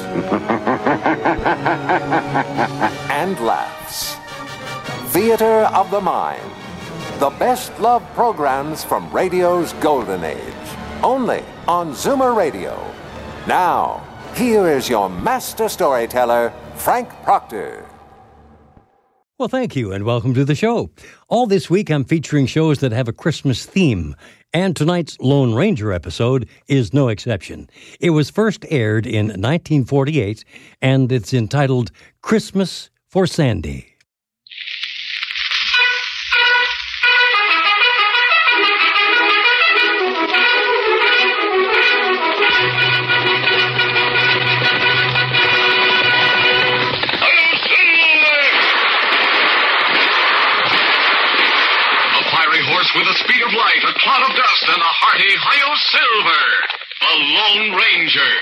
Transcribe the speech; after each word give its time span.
and 3.10 3.38
laughs. 3.40 4.16
Theater 5.12 5.68
of 5.74 5.90
the 5.90 6.00
Mind. 6.00 6.50
The 7.18 7.30
best 7.30 7.78
love 7.80 8.02
programs 8.14 8.84
from 8.84 9.10
radio's 9.10 9.72
golden 9.74 10.24
age. 10.24 10.54
Only 11.02 11.42
on 11.66 11.92
Zoomer 11.92 12.36
Radio. 12.36 12.76
Now, 13.46 14.06
here 14.34 14.68
is 14.68 14.88
your 14.88 15.08
master 15.08 15.68
storyteller, 15.68 16.52
Frank 16.74 17.08
Proctor. 17.22 17.86
Well, 19.38 19.48
thank 19.48 19.76
you, 19.76 19.92
and 19.92 20.04
welcome 20.04 20.32
to 20.32 20.46
the 20.46 20.54
show. 20.54 20.88
All 21.28 21.46
this 21.46 21.68
week, 21.68 21.90
I'm 21.90 22.04
featuring 22.04 22.46
shows 22.46 22.78
that 22.78 22.92
have 22.92 23.06
a 23.06 23.12
Christmas 23.12 23.66
theme, 23.66 24.16
and 24.56 24.74
tonight's 24.74 25.20
Lone 25.20 25.52
Ranger 25.52 25.92
episode 25.92 26.48
is 26.66 26.94
no 26.94 27.08
exception. 27.08 27.68
It 28.00 28.10
was 28.10 28.30
first 28.30 28.64
aired 28.70 29.06
in 29.06 29.26
1948, 29.26 30.46
and 30.80 31.12
it's 31.12 31.34
entitled 31.34 31.90
Christmas 32.22 32.88
for 33.06 33.26
Sandy. 33.26 33.95
Cloud 54.06 54.22
of 54.22 54.36
dust, 54.36 54.64
and 54.68 54.78
a 54.78 54.92
hearty 55.02 55.34
Hi-Yo 55.34 55.74
Silver, 55.90 56.46
the 57.02 57.14
Lone 57.34 57.74
Ranger. 57.74 58.32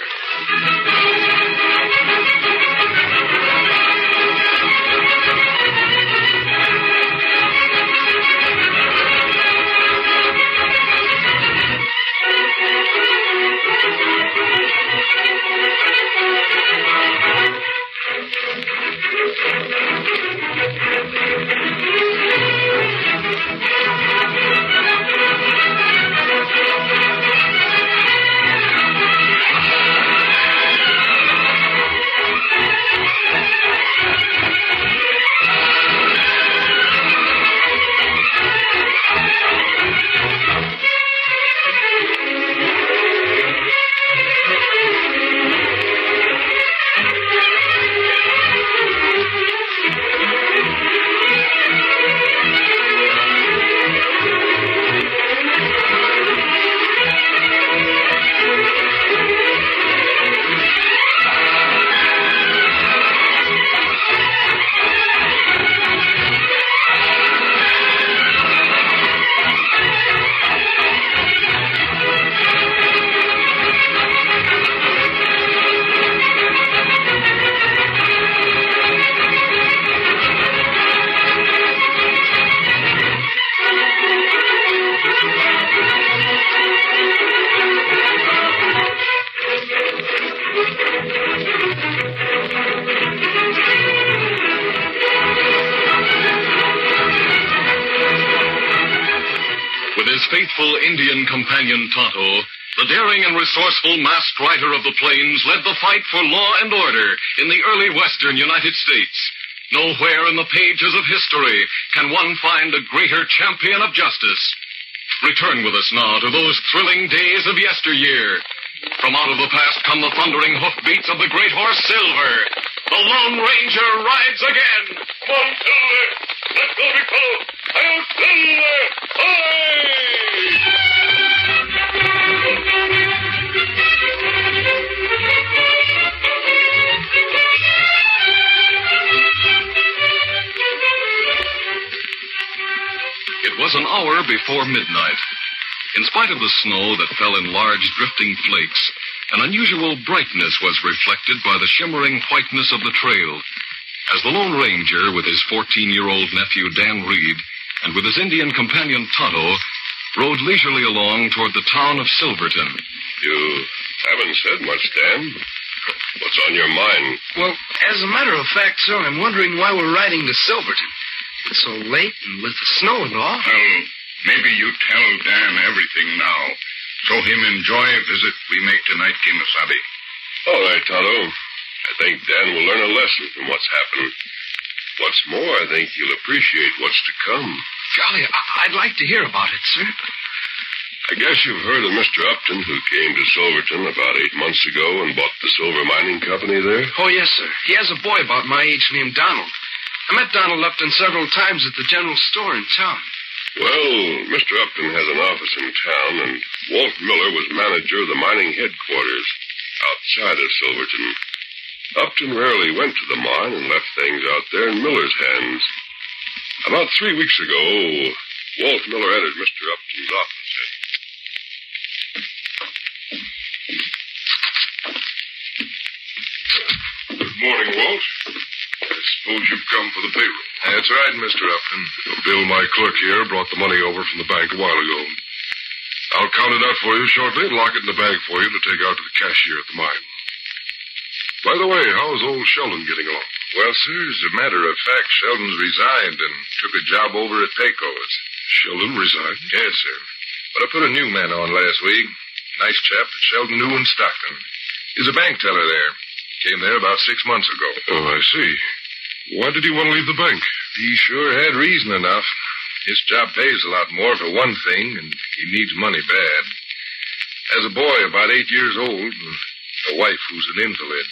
Masked 104.00 104.40
rider 104.40 104.72
of 104.72 104.82
the 104.82 104.96
plains 104.98 105.44
led 105.46 105.62
the 105.62 105.78
fight 105.80 106.02
for 106.10 106.22
law 106.22 106.50
and 106.62 106.72
order 106.72 107.08
in 107.42 107.48
the 107.48 107.62
early 107.66 107.90
western 107.94 108.36
United 108.36 108.74
States. 108.74 109.18
Nowhere 109.72 110.28
in 110.28 110.36
the 110.36 110.50
pages 110.54 110.94
of 110.94 111.04
history 111.08 111.60
can 111.94 112.12
one 112.12 112.36
find 112.42 112.74
a 112.74 112.86
greater 112.90 113.24
champion 113.26 113.82
of 113.82 113.94
justice. 113.94 114.44
Return 115.24 115.64
with 115.64 115.74
us 115.74 115.90
now 115.94 116.20
to 116.20 116.30
those 116.30 116.60
thrilling 116.70 117.08
days 117.08 117.46
of 117.46 117.58
yesteryear. 117.58 118.40
From 119.00 119.16
out 119.16 119.32
of 119.32 119.38
the 119.38 119.48
past 119.48 119.82
come 119.84 120.00
the 120.00 120.12
thundering 120.14 120.56
hoofbeats 120.60 121.08
of 121.08 121.18
the 121.18 121.32
great 121.32 121.52
horse 121.52 121.80
Silver. 121.88 122.34
The 122.90 123.00
Lone 123.00 123.38
Ranger 123.40 123.90
rides 124.04 124.42
again. 124.44 124.84
Come 125.26 125.34
on, 125.34 125.52
Silver. 125.56 126.04
Let's 126.54 126.74
go, 126.76 126.86
big. 126.92 127.38
Hi-yo, 127.74 127.94
Silver. 128.14 128.78
Hi! 129.16 129.83
Hour 144.04 144.20
before 144.28 144.68
midnight. 144.68 145.20
In 145.96 146.04
spite 146.04 146.30
of 146.30 146.40
the 146.40 146.54
snow 146.60 146.96
that 146.96 147.16
fell 147.16 147.36
in 147.40 147.52
large 147.52 147.86
drifting 147.96 148.36
flakes, 148.44 148.82
an 149.32 149.48
unusual 149.48 149.96
brightness 150.04 150.60
was 150.60 150.84
reflected 150.84 151.40
by 151.44 151.56
the 151.56 151.70
shimmering 151.80 152.20
whiteness 152.28 152.68
of 152.72 152.84
the 152.84 152.92
trail. 152.92 153.40
As 154.12 154.20
the 154.22 154.34
Lone 154.36 154.60
Ranger, 154.60 155.12
with 155.16 155.24
his 155.24 155.40
14 155.48 155.64
year 155.88 156.08
old 156.08 156.28
nephew 156.36 156.68
Dan 156.76 157.08
Reed, 157.08 157.38
and 157.84 157.94
with 157.94 158.04
his 158.04 158.20
Indian 158.20 158.50
companion 158.52 159.08
Tonto, 159.16 159.56
rode 160.20 160.40
leisurely 160.44 160.84
along 160.84 161.30
toward 161.32 161.54
the 161.54 161.64
town 161.72 161.98
of 161.98 162.06
Silverton. 162.20 162.68
You 163.24 163.64
haven't 164.04 164.36
said 164.44 164.60
much, 164.68 164.84
Dan. 165.00 165.32
What's 166.20 166.40
on 166.48 166.54
your 166.54 166.68
mind? 166.68 167.18
Well, 167.36 167.54
as 167.88 167.98
a 168.02 168.12
matter 168.12 168.34
of 168.36 168.46
fact, 168.52 168.80
sir, 168.84 168.96
I'm 168.96 169.20
wondering 169.20 169.56
why 169.56 169.72
we're 169.72 169.94
riding 169.94 170.26
to 170.26 170.34
Silverton. 170.34 170.90
It's 171.50 171.62
so 171.62 171.74
late 171.92 172.14
and 172.26 172.42
with 172.42 172.52
the 172.56 172.68
snow 172.80 173.04
and 173.04 173.14
all. 173.16 173.38
Well, 173.44 173.80
maybe 174.26 174.50
you 174.56 174.68
tell 174.90 175.08
Dan 175.24 175.52
everything 175.64 176.08
now. 176.18 176.42
So 177.08 177.14
him 177.20 177.40
enjoy 177.44 177.84
a 177.84 178.00
visit 178.08 178.34
we 178.50 178.64
make 178.64 178.80
tonight, 178.88 179.14
Kimasabi. 179.20 179.80
All 180.48 180.62
right, 180.68 180.84
Tonto. 180.88 181.18
I 181.84 181.92
think 182.00 182.24
Dan 182.26 182.54
will 182.54 182.64
learn 182.64 182.90
a 182.90 182.94
lesson 182.96 183.28
from 183.36 183.48
what's 183.48 183.68
happened. 183.68 184.12
What's 185.00 185.22
more, 185.28 185.52
I 185.60 185.66
think 185.68 185.90
he'll 185.90 186.16
appreciate 186.16 186.72
what's 186.80 186.96
to 187.04 187.12
come. 187.26 187.50
Golly, 187.96 188.24
I- 188.24 188.64
I'd 188.64 188.72
like 188.72 188.96
to 188.96 189.06
hear 189.06 189.22
about 189.24 189.52
it, 189.52 189.60
sir. 189.64 189.86
I 191.10 191.14
guess 191.16 191.44
you've 191.44 191.60
heard 191.62 191.84
of 191.84 191.92
Mr. 191.92 192.24
Upton, 192.32 192.62
who 192.62 192.78
came 192.88 193.14
to 193.14 193.24
Silverton 193.36 193.86
about 193.86 194.16
eight 194.16 194.34
months 194.34 194.64
ago 194.66 195.02
and 195.04 195.14
bought 195.14 195.36
the 195.42 195.48
silver 195.50 195.84
mining 195.84 196.20
company 196.20 196.60
there? 196.60 196.86
Oh, 196.96 197.08
yes, 197.08 197.28
sir. 197.36 197.50
He 197.66 197.74
has 197.74 197.90
a 197.90 197.96
boy 198.02 198.16
about 198.24 198.46
my 198.46 198.62
age 198.62 198.88
named 198.92 199.14
Donald. 199.14 199.50
I 200.10 200.14
met 200.20 200.32
Donald 200.32 200.64
Upton 200.64 200.90
several 200.92 201.26
times 201.32 201.64
at 201.64 201.72
the 201.76 201.88
general 201.88 202.16
store 202.16 202.54
in 202.54 202.64
town. 202.76 203.00
Well, 203.56 204.28
Mr. 204.34 204.52
Upton 204.60 204.90
has 204.92 205.08
an 205.08 205.20
office 205.24 205.54
in 205.56 205.70
town, 205.72 206.12
and 206.28 206.42
Walt 206.72 206.96
Miller 207.00 207.30
was 207.32 207.46
manager 207.56 208.02
of 208.02 208.08
the 208.08 208.20
mining 208.20 208.52
headquarters 208.52 209.28
outside 209.88 210.38
of 210.42 210.56
Silverton. 210.60 211.14
Upton 211.96 212.36
rarely 212.36 212.76
went 212.76 212.92
to 212.92 213.06
the 213.08 213.22
mine 213.22 213.54
and 213.54 213.68
left 213.70 213.86
things 213.96 214.22
out 214.28 214.44
there 214.52 214.68
in 214.68 214.82
Miller's 214.82 215.14
hands. 215.24 215.62
About 216.66 216.88
three 216.98 217.14
weeks 217.16 217.38
ago, 217.40 217.62
Walt 218.60 218.82
Miller 218.88 219.12
entered 219.14 219.38
Mr. 219.38 219.62
Upton's 219.72 220.12
office 220.20 220.52
and 220.60 220.74
Good 227.18 227.36
morning, 227.40 227.72
Walt. 227.76 228.02
I 228.88 229.00
suppose 229.00 229.44
you've 229.48 229.72
come 229.72 229.88
for 229.92 230.02
the 230.04 230.14
payroll. 230.14 230.48
That's 230.68 230.90
right, 230.90 231.14
Mr. 231.20 231.44
Upton. 231.44 231.82
Bill, 232.24 232.44
my 232.48 232.64
clerk 232.76 232.96
here, 233.00 233.24
brought 233.28 233.48
the 233.50 233.60
money 233.60 233.80
over 233.84 234.04
from 234.04 234.18
the 234.20 234.30
bank 234.30 234.52
a 234.52 234.60
while 234.60 234.76
ago. 234.76 235.00
I'll 236.20 236.36
count 236.36 236.54
it 236.54 236.62
out 236.62 236.78
for 236.78 236.94
you 236.94 237.06
shortly 237.10 237.50
and 237.50 237.58
lock 237.58 237.74
it 237.74 237.82
in 237.82 237.90
the 237.90 237.98
bag 237.98 238.16
for 238.28 238.38
you 238.38 238.48
to 238.48 238.62
take 238.62 238.82
out 238.86 238.94
to 238.94 239.04
the 239.04 239.18
cashier 239.18 239.58
at 239.58 239.68
the 239.72 239.78
mine. 239.80 240.04
By 241.44 241.54
the 241.60 241.68
way, 241.68 241.84
how's 242.00 242.24
old 242.24 242.46
Sheldon 242.46 242.86
getting 242.88 243.08
along? 243.10 243.30
Well, 243.58 243.74
sir, 243.74 243.98
as 243.98 244.22
a 244.24 244.38
matter 244.40 244.62
of 244.64 244.84
fact, 244.88 245.08
Sheldon's 245.10 245.60
resigned 245.60 246.18
and 246.18 246.34
took 246.62 246.74
a 246.74 246.88
job 246.88 247.10
over 247.14 247.36
at 247.42 247.56
Pecos. 247.58 248.12
Sheldon 248.48 248.96
resigned? 248.96 249.42
Yes, 249.52 249.72
sir. 249.74 249.98
But 250.54 250.62
I 250.64 250.72
put 250.72 250.88
a 250.88 250.96
new 250.96 251.08
man 251.10 251.30
on 251.34 251.52
last 251.52 251.82
week. 251.84 252.08
Nice 252.62 252.78
chap 252.88 253.06
that 253.06 253.28
Sheldon 253.28 253.58
knew 253.58 253.76
in 253.76 253.84
Stockton. 253.84 254.36
He's 254.96 255.10
a 255.10 255.18
bank 255.18 255.38
teller 255.42 255.66
there. 255.66 255.90
Came 256.46 256.60
there 256.60 256.78
about 256.78 256.98
six 257.02 257.18
months 257.26 257.48
ago. 257.50 257.70
Oh, 257.98 258.04
I 258.14 258.20
see. 258.22 258.52
Why 259.32 259.48
did 259.56 259.64
he 259.64 259.72
want 259.72 259.88
to 259.88 259.96
leave 259.96 260.06
the 260.06 260.20
bank? 260.20 260.42
He 260.76 260.92
sure 261.08 261.32
had 261.32 261.56
reason 261.56 261.92
enough. 261.96 262.26
His 262.84 263.00
job 263.08 263.32
pays 263.32 263.60
a 263.64 263.72
lot 263.72 263.88
more 263.96 264.14
for 264.16 264.28
one 264.28 264.52
thing, 264.68 265.00
and 265.00 265.08
he 265.08 265.44
needs 265.48 265.72
money 265.80 266.00
bad. 266.04 266.42
Has 267.56 267.64
a 267.64 267.74
boy 267.74 267.98
about 268.04 268.30
eight 268.30 268.50
years 268.52 268.76
old, 268.76 269.12
and 269.14 269.36
a 269.92 269.96
wife 269.96 270.20
who's 270.28 270.48
an 270.56 270.68
invalid. 270.68 271.06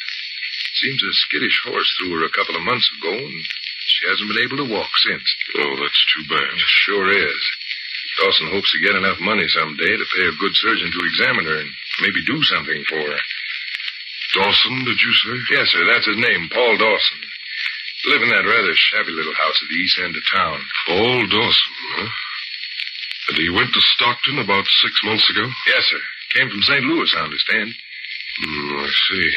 Seems 0.85 1.01
a 1.01 1.13
skittish 1.25 1.59
horse 1.65 1.89
threw 1.97 2.21
her 2.21 2.25
a 2.29 2.37
couple 2.37 2.57
of 2.57 2.69
months 2.69 2.89
ago, 3.01 3.17
and 3.17 3.45
she 3.89 4.09
hasn't 4.09 4.29
been 4.29 4.45
able 4.45 4.61
to 4.61 4.73
walk 4.73 4.93
since. 5.09 5.25
Oh, 5.57 5.77
that's 5.81 6.05
too 6.13 6.25
bad. 6.29 6.53
It 6.53 6.73
sure 6.85 7.09
is. 7.09 7.43
Dawson 8.21 8.53
hopes 8.53 8.71
to 8.73 8.85
get 8.85 8.97
enough 8.97 9.21
money 9.21 9.49
someday 9.49 9.89
to 9.97 10.13
pay 10.13 10.25
a 10.29 10.41
good 10.41 10.53
surgeon 10.61 10.93
to 10.93 11.07
examine 11.09 11.47
her 11.49 11.59
and 11.65 11.73
maybe 12.05 12.21
do 12.29 12.43
something 12.45 12.85
for 12.85 13.01
her. 13.01 13.21
Dawson, 14.37 14.85
did 14.85 15.01
you 15.01 15.13
say? 15.17 15.57
Yes, 15.57 15.69
sir. 15.73 15.85
That's 15.89 16.09
his 16.09 16.21
name, 16.21 16.49
Paul 16.53 16.77
Dawson. 16.77 17.21
Live 18.05 18.23
in 18.23 18.31
that 18.35 18.43
rather 18.43 18.75
shabby 18.75 19.15
little 19.15 19.35
house 19.35 19.59
at 19.63 19.69
the 19.71 19.79
east 19.79 19.99
end 20.03 20.17
of 20.17 20.23
town. 20.27 20.59
Paul 20.91 21.23
Dawson, 21.31 21.75
huh? 21.95 22.11
And 23.31 23.39
he 23.39 23.49
went 23.51 23.71
to 23.73 23.81
Stockton 23.95 24.43
about 24.43 24.67
six 24.83 24.99
months 25.05 25.31
ago? 25.31 25.47
Yes, 25.71 25.87
sir. 25.87 26.03
Came 26.35 26.51
from 26.51 26.67
St. 26.67 26.83
Louis, 26.83 27.15
I 27.15 27.23
understand. 27.23 27.71
Hmm, 28.43 28.75
I 28.83 28.91
see. 28.91 29.31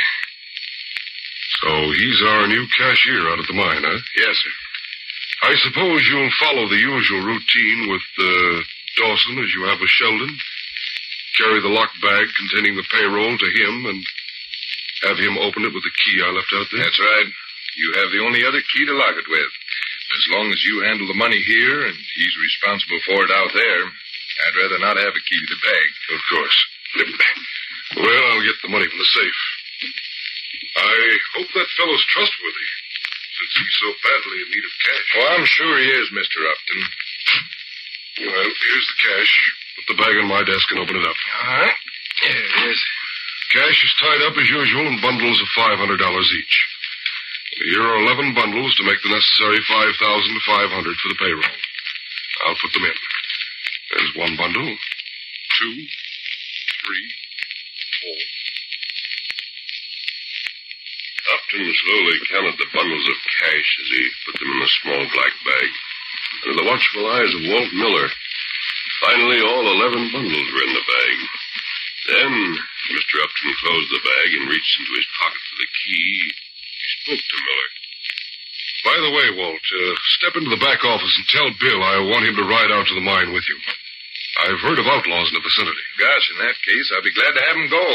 So 1.61 1.69
he's 1.93 2.19
our 2.25 2.47
new 2.47 2.65
cashier 2.73 3.29
out 3.29 3.39
at 3.39 3.47
the 3.47 3.53
mine, 3.53 3.85
huh? 3.85 4.01
Yes, 4.17 4.33
sir. 4.33 4.53
I 5.45 5.53
suppose 5.61 6.01
you'll 6.09 6.41
follow 6.41 6.65
the 6.65 6.81
usual 6.81 7.21
routine 7.21 7.79
with 7.85 8.07
uh, 8.17 8.57
Dawson 8.97 9.45
as 9.45 9.53
you 9.53 9.69
have 9.69 9.77
with 9.77 9.93
Sheldon. 9.93 10.33
Carry 11.37 11.61
the 11.61 11.69
locked 11.69 12.01
bag 12.01 12.25
containing 12.33 12.75
the 12.75 12.87
payroll 12.89 13.37
to 13.37 13.49
him 13.61 13.85
and 13.85 14.01
have 15.05 15.19
him 15.21 15.37
open 15.37 15.69
it 15.69 15.73
with 15.75 15.83
the 15.83 15.97
key 16.01 16.17
I 16.25 16.31
left 16.33 16.49
out 16.55 16.65
there? 16.71 16.81
That's 16.81 16.99
right. 16.99 17.29
You 17.75 17.91
have 17.99 18.09
the 18.11 18.23
only 18.23 18.43
other 18.47 18.63
key 18.71 18.85
to 18.87 18.95
lock 18.95 19.15
it 19.19 19.27
with. 19.27 19.51
As 20.15 20.25
long 20.31 20.47
as 20.51 20.63
you 20.63 20.85
handle 20.87 21.07
the 21.07 21.19
money 21.19 21.41
here 21.43 21.85
and 21.85 21.95
he's 21.95 22.35
responsible 22.39 23.01
for 23.03 23.19
it 23.27 23.31
out 23.35 23.51
there, 23.51 23.83
I'd 23.83 24.59
rather 24.63 24.79
not 24.79 24.95
have 24.95 25.15
a 25.15 25.25
key 25.27 25.39
to 25.43 25.49
the 25.51 25.63
bag. 25.63 25.87
Of 26.15 26.21
course. 26.31 26.57
Well, 27.99 28.25
I'll 28.31 28.47
get 28.47 28.59
the 28.63 28.71
money 28.71 28.87
from 28.87 28.99
the 28.99 29.11
safe. 29.11 29.41
I 30.75 30.95
hope 31.35 31.49
that 31.55 31.75
fellow's 31.79 32.05
trustworthy, 32.11 32.69
since 33.39 33.53
he's 33.59 33.77
so 33.79 33.89
badly 34.03 34.37
in 34.43 34.47
need 34.51 34.65
of 34.67 34.75
cash. 34.83 35.07
Oh, 35.15 35.27
I'm 35.35 35.47
sure 35.47 35.73
he 35.79 35.87
is, 35.99 36.07
Mr. 36.11 36.39
Upton. 36.47 36.81
Well, 38.27 38.47
here's 38.47 38.87
the 38.87 38.99
cash. 39.03 39.31
Put 39.75 39.85
the 39.95 39.99
bag 40.03 40.15
on 40.19 40.27
my 40.31 40.43
desk 40.43 40.67
and 40.71 40.79
open 40.79 40.95
it 40.95 41.07
up. 41.07 41.15
All 41.15 41.59
right. 41.59 41.79
Here 42.23 42.39
it 42.39 42.71
is. 42.71 42.79
Cash 43.51 43.83
is 43.83 43.93
tied 43.99 44.23
up 44.23 44.35
as 44.35 44.49
usual 44.49 44.87
in 44.87 44.99
bundles 44.99 45.39
of 45.39 45.47
$500 45.55 45.99
each. 45.99 46.55
Here 47.55 47.79
are 47.79 48.03
11 48.03 48.35
bundles 48.35 48.75
to 48.75 48.83
make 48.83 48.99
the 48.99 49.15
necessary 49.15 49.63
5500 49.63 49.87
for 50.99 51.07
the 51.07 51.19
payroll. 51.23 51.55
I'll 52.43 52.59
put 52.59 52.73
them 52.75 52.83
in. 52.83 52.97
There's 53.95 54.11
one 54.19 54.35
bundle, 54.35 54.67
two, 54.67 55.75
three, 56.83 57.07
four. 58.03 58.19
Upton 61.31 61.63
slowly 61.63 62.17
counted 62.27 62.59
the 62.59 62.73
bundles 62.75 63.07
of 63.07 63.23
cash 63.39 63.69
as 63.79 63.87
he 63.87 64.03
put 64.27 64.35
them 64.35 64.51
in 64.51 64.59
a 64.59 64.75
small 64.83 65.03
black 65.15 65.33
bag. 65.47 65.69
Under 66.43 66.59
the 66.59 66.67
watchful 66.67 67.07
eyes 67.07 67.31
of 67.39 67.47
Walt 67.47 67.71
Miller, 67.71 68.07
finally 68.99 69.39
all 69.39 69.63
11 69.63 70.11
bundles 70.11 70.47
were 70.51 70.65
in 70.67 70.75
the 70.75 70.87
bag. 70.91 71.17
Then 72.11 72.31
Mr. 72.99 73.15
Upton 73.23 73.51
closed 73.63 73.89
the 73.95 74.03
bag 74.03 74.29
and 74.43 74.51
reached 74.51 74.75
into 74.75 74.91
his 74.99 75.07
pocket 75.15 75.39
for 75.39 75.57
the 75.63 75.71
key. 75.71 76.44
He 77.05 77.13
spoke 77.13 77.21
to 77.21 77.37
Miller. 77.45 77.69
By 78.85 78.97
the 79.01 79.13
way, 79.13 79.27
Walt, 79.37 79.61
uh, 79.61 79.93
step 80.17 80.33
into 80.37 80.49
the 80.49 80.61
back 80.61 80.81
office 80.85 81.13
and 81.17 81.25
tell 81.29 81.49
Bill 81.61 81.81
I 81.81 82.01
want 82.05 82.25
him 82.25 82.37
to 82.37 82.49
ride 82.49 82.73
out 82.73 82.85
to 82.85 82.95
the 82.97 83.05
mine 83.05 83.33
with 83.33 83.45
you. 83.49 83.57
I've 84.45 84.61
heard 84.61 84.77
of 84.81 84.89
outlaws 84.89 85.29
in 85.29 85.37
the 85.37 85.45
vicinity. 85.45 85.85
Gosh, 85.97 86.25
in 86.33 86.37
that 86.45 86.57
case, 86.65 86.87
I'll 86.93 87.05
be 87.05 87.13
glad 87.13 87.33
to 87.33 87.45
have 87.45 87.57
him 87.57 87.69
go. 87.69 87.85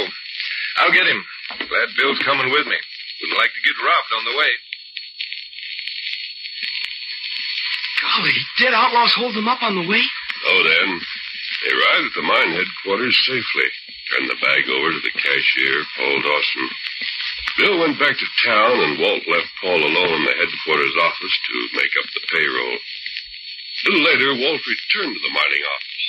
I'll 0.83 0.95
get 0.95 1.07
him. 1.07 1.21
Glad 1.59 1.95
Bill's 1.99 2.23
coming 2.23 2.51
with 2.51 2.67
me. 2.67 2.79
Wouldn't 3.21 3.39
like 3.39 3.51
to 3.51 3.67
get 3.67 3.83
robbed 3.83 4.13
on 4.15 4.25
the 4.31 4.39
way. 4.39 4.53
Golly, 8.01 8.39
did 8.59 8.73
outlaws 8.75 9.15
hold 9.15 9.35
them 9.35 9.49
up 9.51 9.63
on 9.63 9.75
the 9.75 9.87
way? 9.91 10.03
Oh, 10.47 10.63
then. 10.65 10.89
They 11.61 11.71
arrived 11.77 12.07
at 12.09 12.17
the 12.17 12.25
mine 12.25 12.53
headquarters 12.57 13.19
safely. 13.27 13.69
Turned 14.11 14.31
the 14.31 14.41
bag 14.41 14.65
over 14.71 14.91
to 14.91 15.01
the 15.03 15.15
cashier, 15.19 15.77
Paul 15.99 16.19
Dawson. 16.23 16.67
Bill 17.59 17.79
went 17.81 17.99
back 17.99 18.17
to 18.17 18.27
town, 18.45 18.81
and 18.81 18.99
Walt 18.99 19.27
left 19.27 19.51
Paul 19.61 19.81
alone 19.83 20.13
in 20.21 20.25
the 20.25 20.37
headquarters 20.39 20.97
office 21.03 21.37
to 21.49 21.55
make 21.77 21.93
up 21.99 22.07
the 22.15 22.27
payroll. 22.31 22.79
A 22.79 23.91
little 23.91 24.05
later, 24.05 24.29
Walt 24.39 24.61
returned 24.61 25.15
to 25.17 25.23
the 25.23 25.35
mining 25.35 25.65
office. 25.65 26.07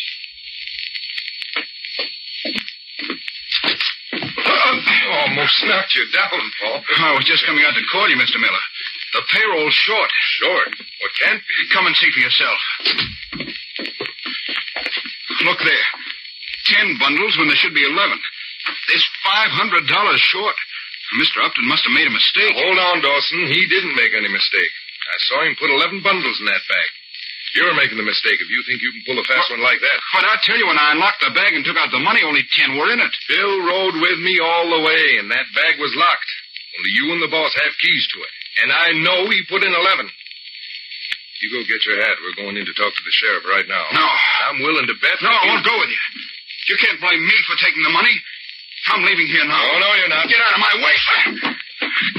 Almost 5.11 5.65
knocked 5.65 5.95
you 5.95 6.05
down, 6.11 6.51
Paul. 6.61 6.83
I 6.99 7.15
was 7.15 7.25
just 7.25 7.45
coming 7.45 7.63
out 7.65 7.75
to 7.75 7.83
call 7.91 8.09
you, 8.09 8.17
Mr. 8.17 8.39
Miller. 8.39 8.65
The 9.13 9.23
payroll's 9.33 9.73
short. 9.73 10.09
Short? 10.39 10.67
What 10.69 11.11
can't 11.19 11.41
be? 11.41 11.55
Come 11.73 11.85
and 11.87 11.95
see 11.95 12.11
for 12.11 12.19
yourself. 12.19 12.59
Look 15.43 15.59
there. 15.59 15.87
Ten 16.65 16.97
bundles 16.99 17.37
when 17.37 17.47
there 17.47 17.57
should 17.57 17.73
be 17.73 17.83
eleven. 17.83 18.19
This 18.87 19.03
five 19.23 19.49
hundred 19.51 19.87
dollars 19.87 20.21
short. 20.21 20.55
Mr. 21.19 21.43
Upton 21.43 21.67
must 21.67 21.83
have 21.83 21.95
made 21.95 22.07
a 22.07 22.13
mistake. 22.13 22.55
Now, 22.55 22.63
hold 22.63 22.79
on, 22.79 23.03
Dawson. 23.03 23.51
He 23.51 23.67
didn't 23.67 23.99
make 23.99 24.15
any 24.15 24.31
mistake. 24.31 24.73
I 25.11 25.17
saw 25.27 25.43
him 25.43 25.59
put 25.59 25.73
eleven 25.73 25.99
bundles 25.99 26.39
in 26.39 26.47
that 26.47 26.63
bag. 26.71 26.89
You're 27.51 27.75
making 27.75 27.99
the 27.99 28.07
mistake 28.07 28.39
if 28.39 28.47
you 28.47 28.63
think 28.63 28.79
you 28.79 28.95
can 28.95 29.03
pull 29.03 29.19
a 29.19 29.27
fast 29.27 29.51
one 29.51 29.59
like 29.59 29.83
that. 29.83 29.99
But 30.15 30.23
I 30.23 30.39
tell 30.39 30.55
you, 30.55 30.71
when 30.71 30.79
I 30.79 30.95
unlocked 30.95 31.19
the 31.19 31.35
bag 31.35 31.51
and 31.51 31.67
took 31.67 31.75
out 31.75 31.91
the 31.91 31.99
money, 31.99 32.23
only 32.23 32.47
ten 32.55 32.79
were 32.79 32.87
in 32.87 33.03
it. 33.03 33.11
Bill 33.27 33.59
rode 33.67 33.99
with 33.99 34.19
me 34.23 34.39
all 34.39 34.71
the 34.71 34.79
way, 34.87 35.19
and 35.19 35.27
that 35.35 35.51
bag 35.51 35.75
was 35.75 35.91
locked. 35.99 36.31
Only 36.79 36.91
you 36.95 37.11
and 37.11 37.19
the 37.19 37.27
boss 37.27 37.51
have 37.59 37.75
keys 37.75 38.07
to 38.15 38.17
it. 38.23 38.33
And 38.63 38.69
I 38.71 38.87
know 39.03 39.27
he 39.27 39.43
put 39.51 39.67
in 39.67 39.75
eleven. 39.75 40.07
You 41.43 41.49
go 41.51 41.59
get 41.67 41.83
your 41.89 41.99
hat. 41.99 42.15
We're 42.23 42.39
going 42.39 42.55
in 42.55 42.63
to 42.69 42.75
talk 42.77 42.93
to 42.93 43.03
the 43.03 43.15
sheriff 43.19 43.43
right 43.49 43.67
now. 43.67 43.83
No. 43.91 44.07
I'm 44.47 44.61
willing 44.61 44.87
to 44.87 44.95
bet. 45.01 45.17
No, 45.19 45.33
I 45.33 45.43
won't 45.49 45.65
go 45.65 45.75
with 45.75 45.89
you. 45.89 46.01
You 46.69 46.77
can't 46.77 47.01
blame 47.01 47.19
me 47.19 47.35
for 47.49 47.57
taking 47.57 47.81
the 47.83 47.89
money. 47.91 48.13
I'm 48.91 49.07
leaving 49.07 49.27
here 49.27 49.47
now. 49.47 49.55
Oh, 49.55 49.79
no, 49.79 49.89
you're 49.95 50.11
not. 50.11 50.27
Get 50.27 50.41
out 50.43 50.51
of 50.51 50.59
my 50.59 50.75
way. 50.83 50.95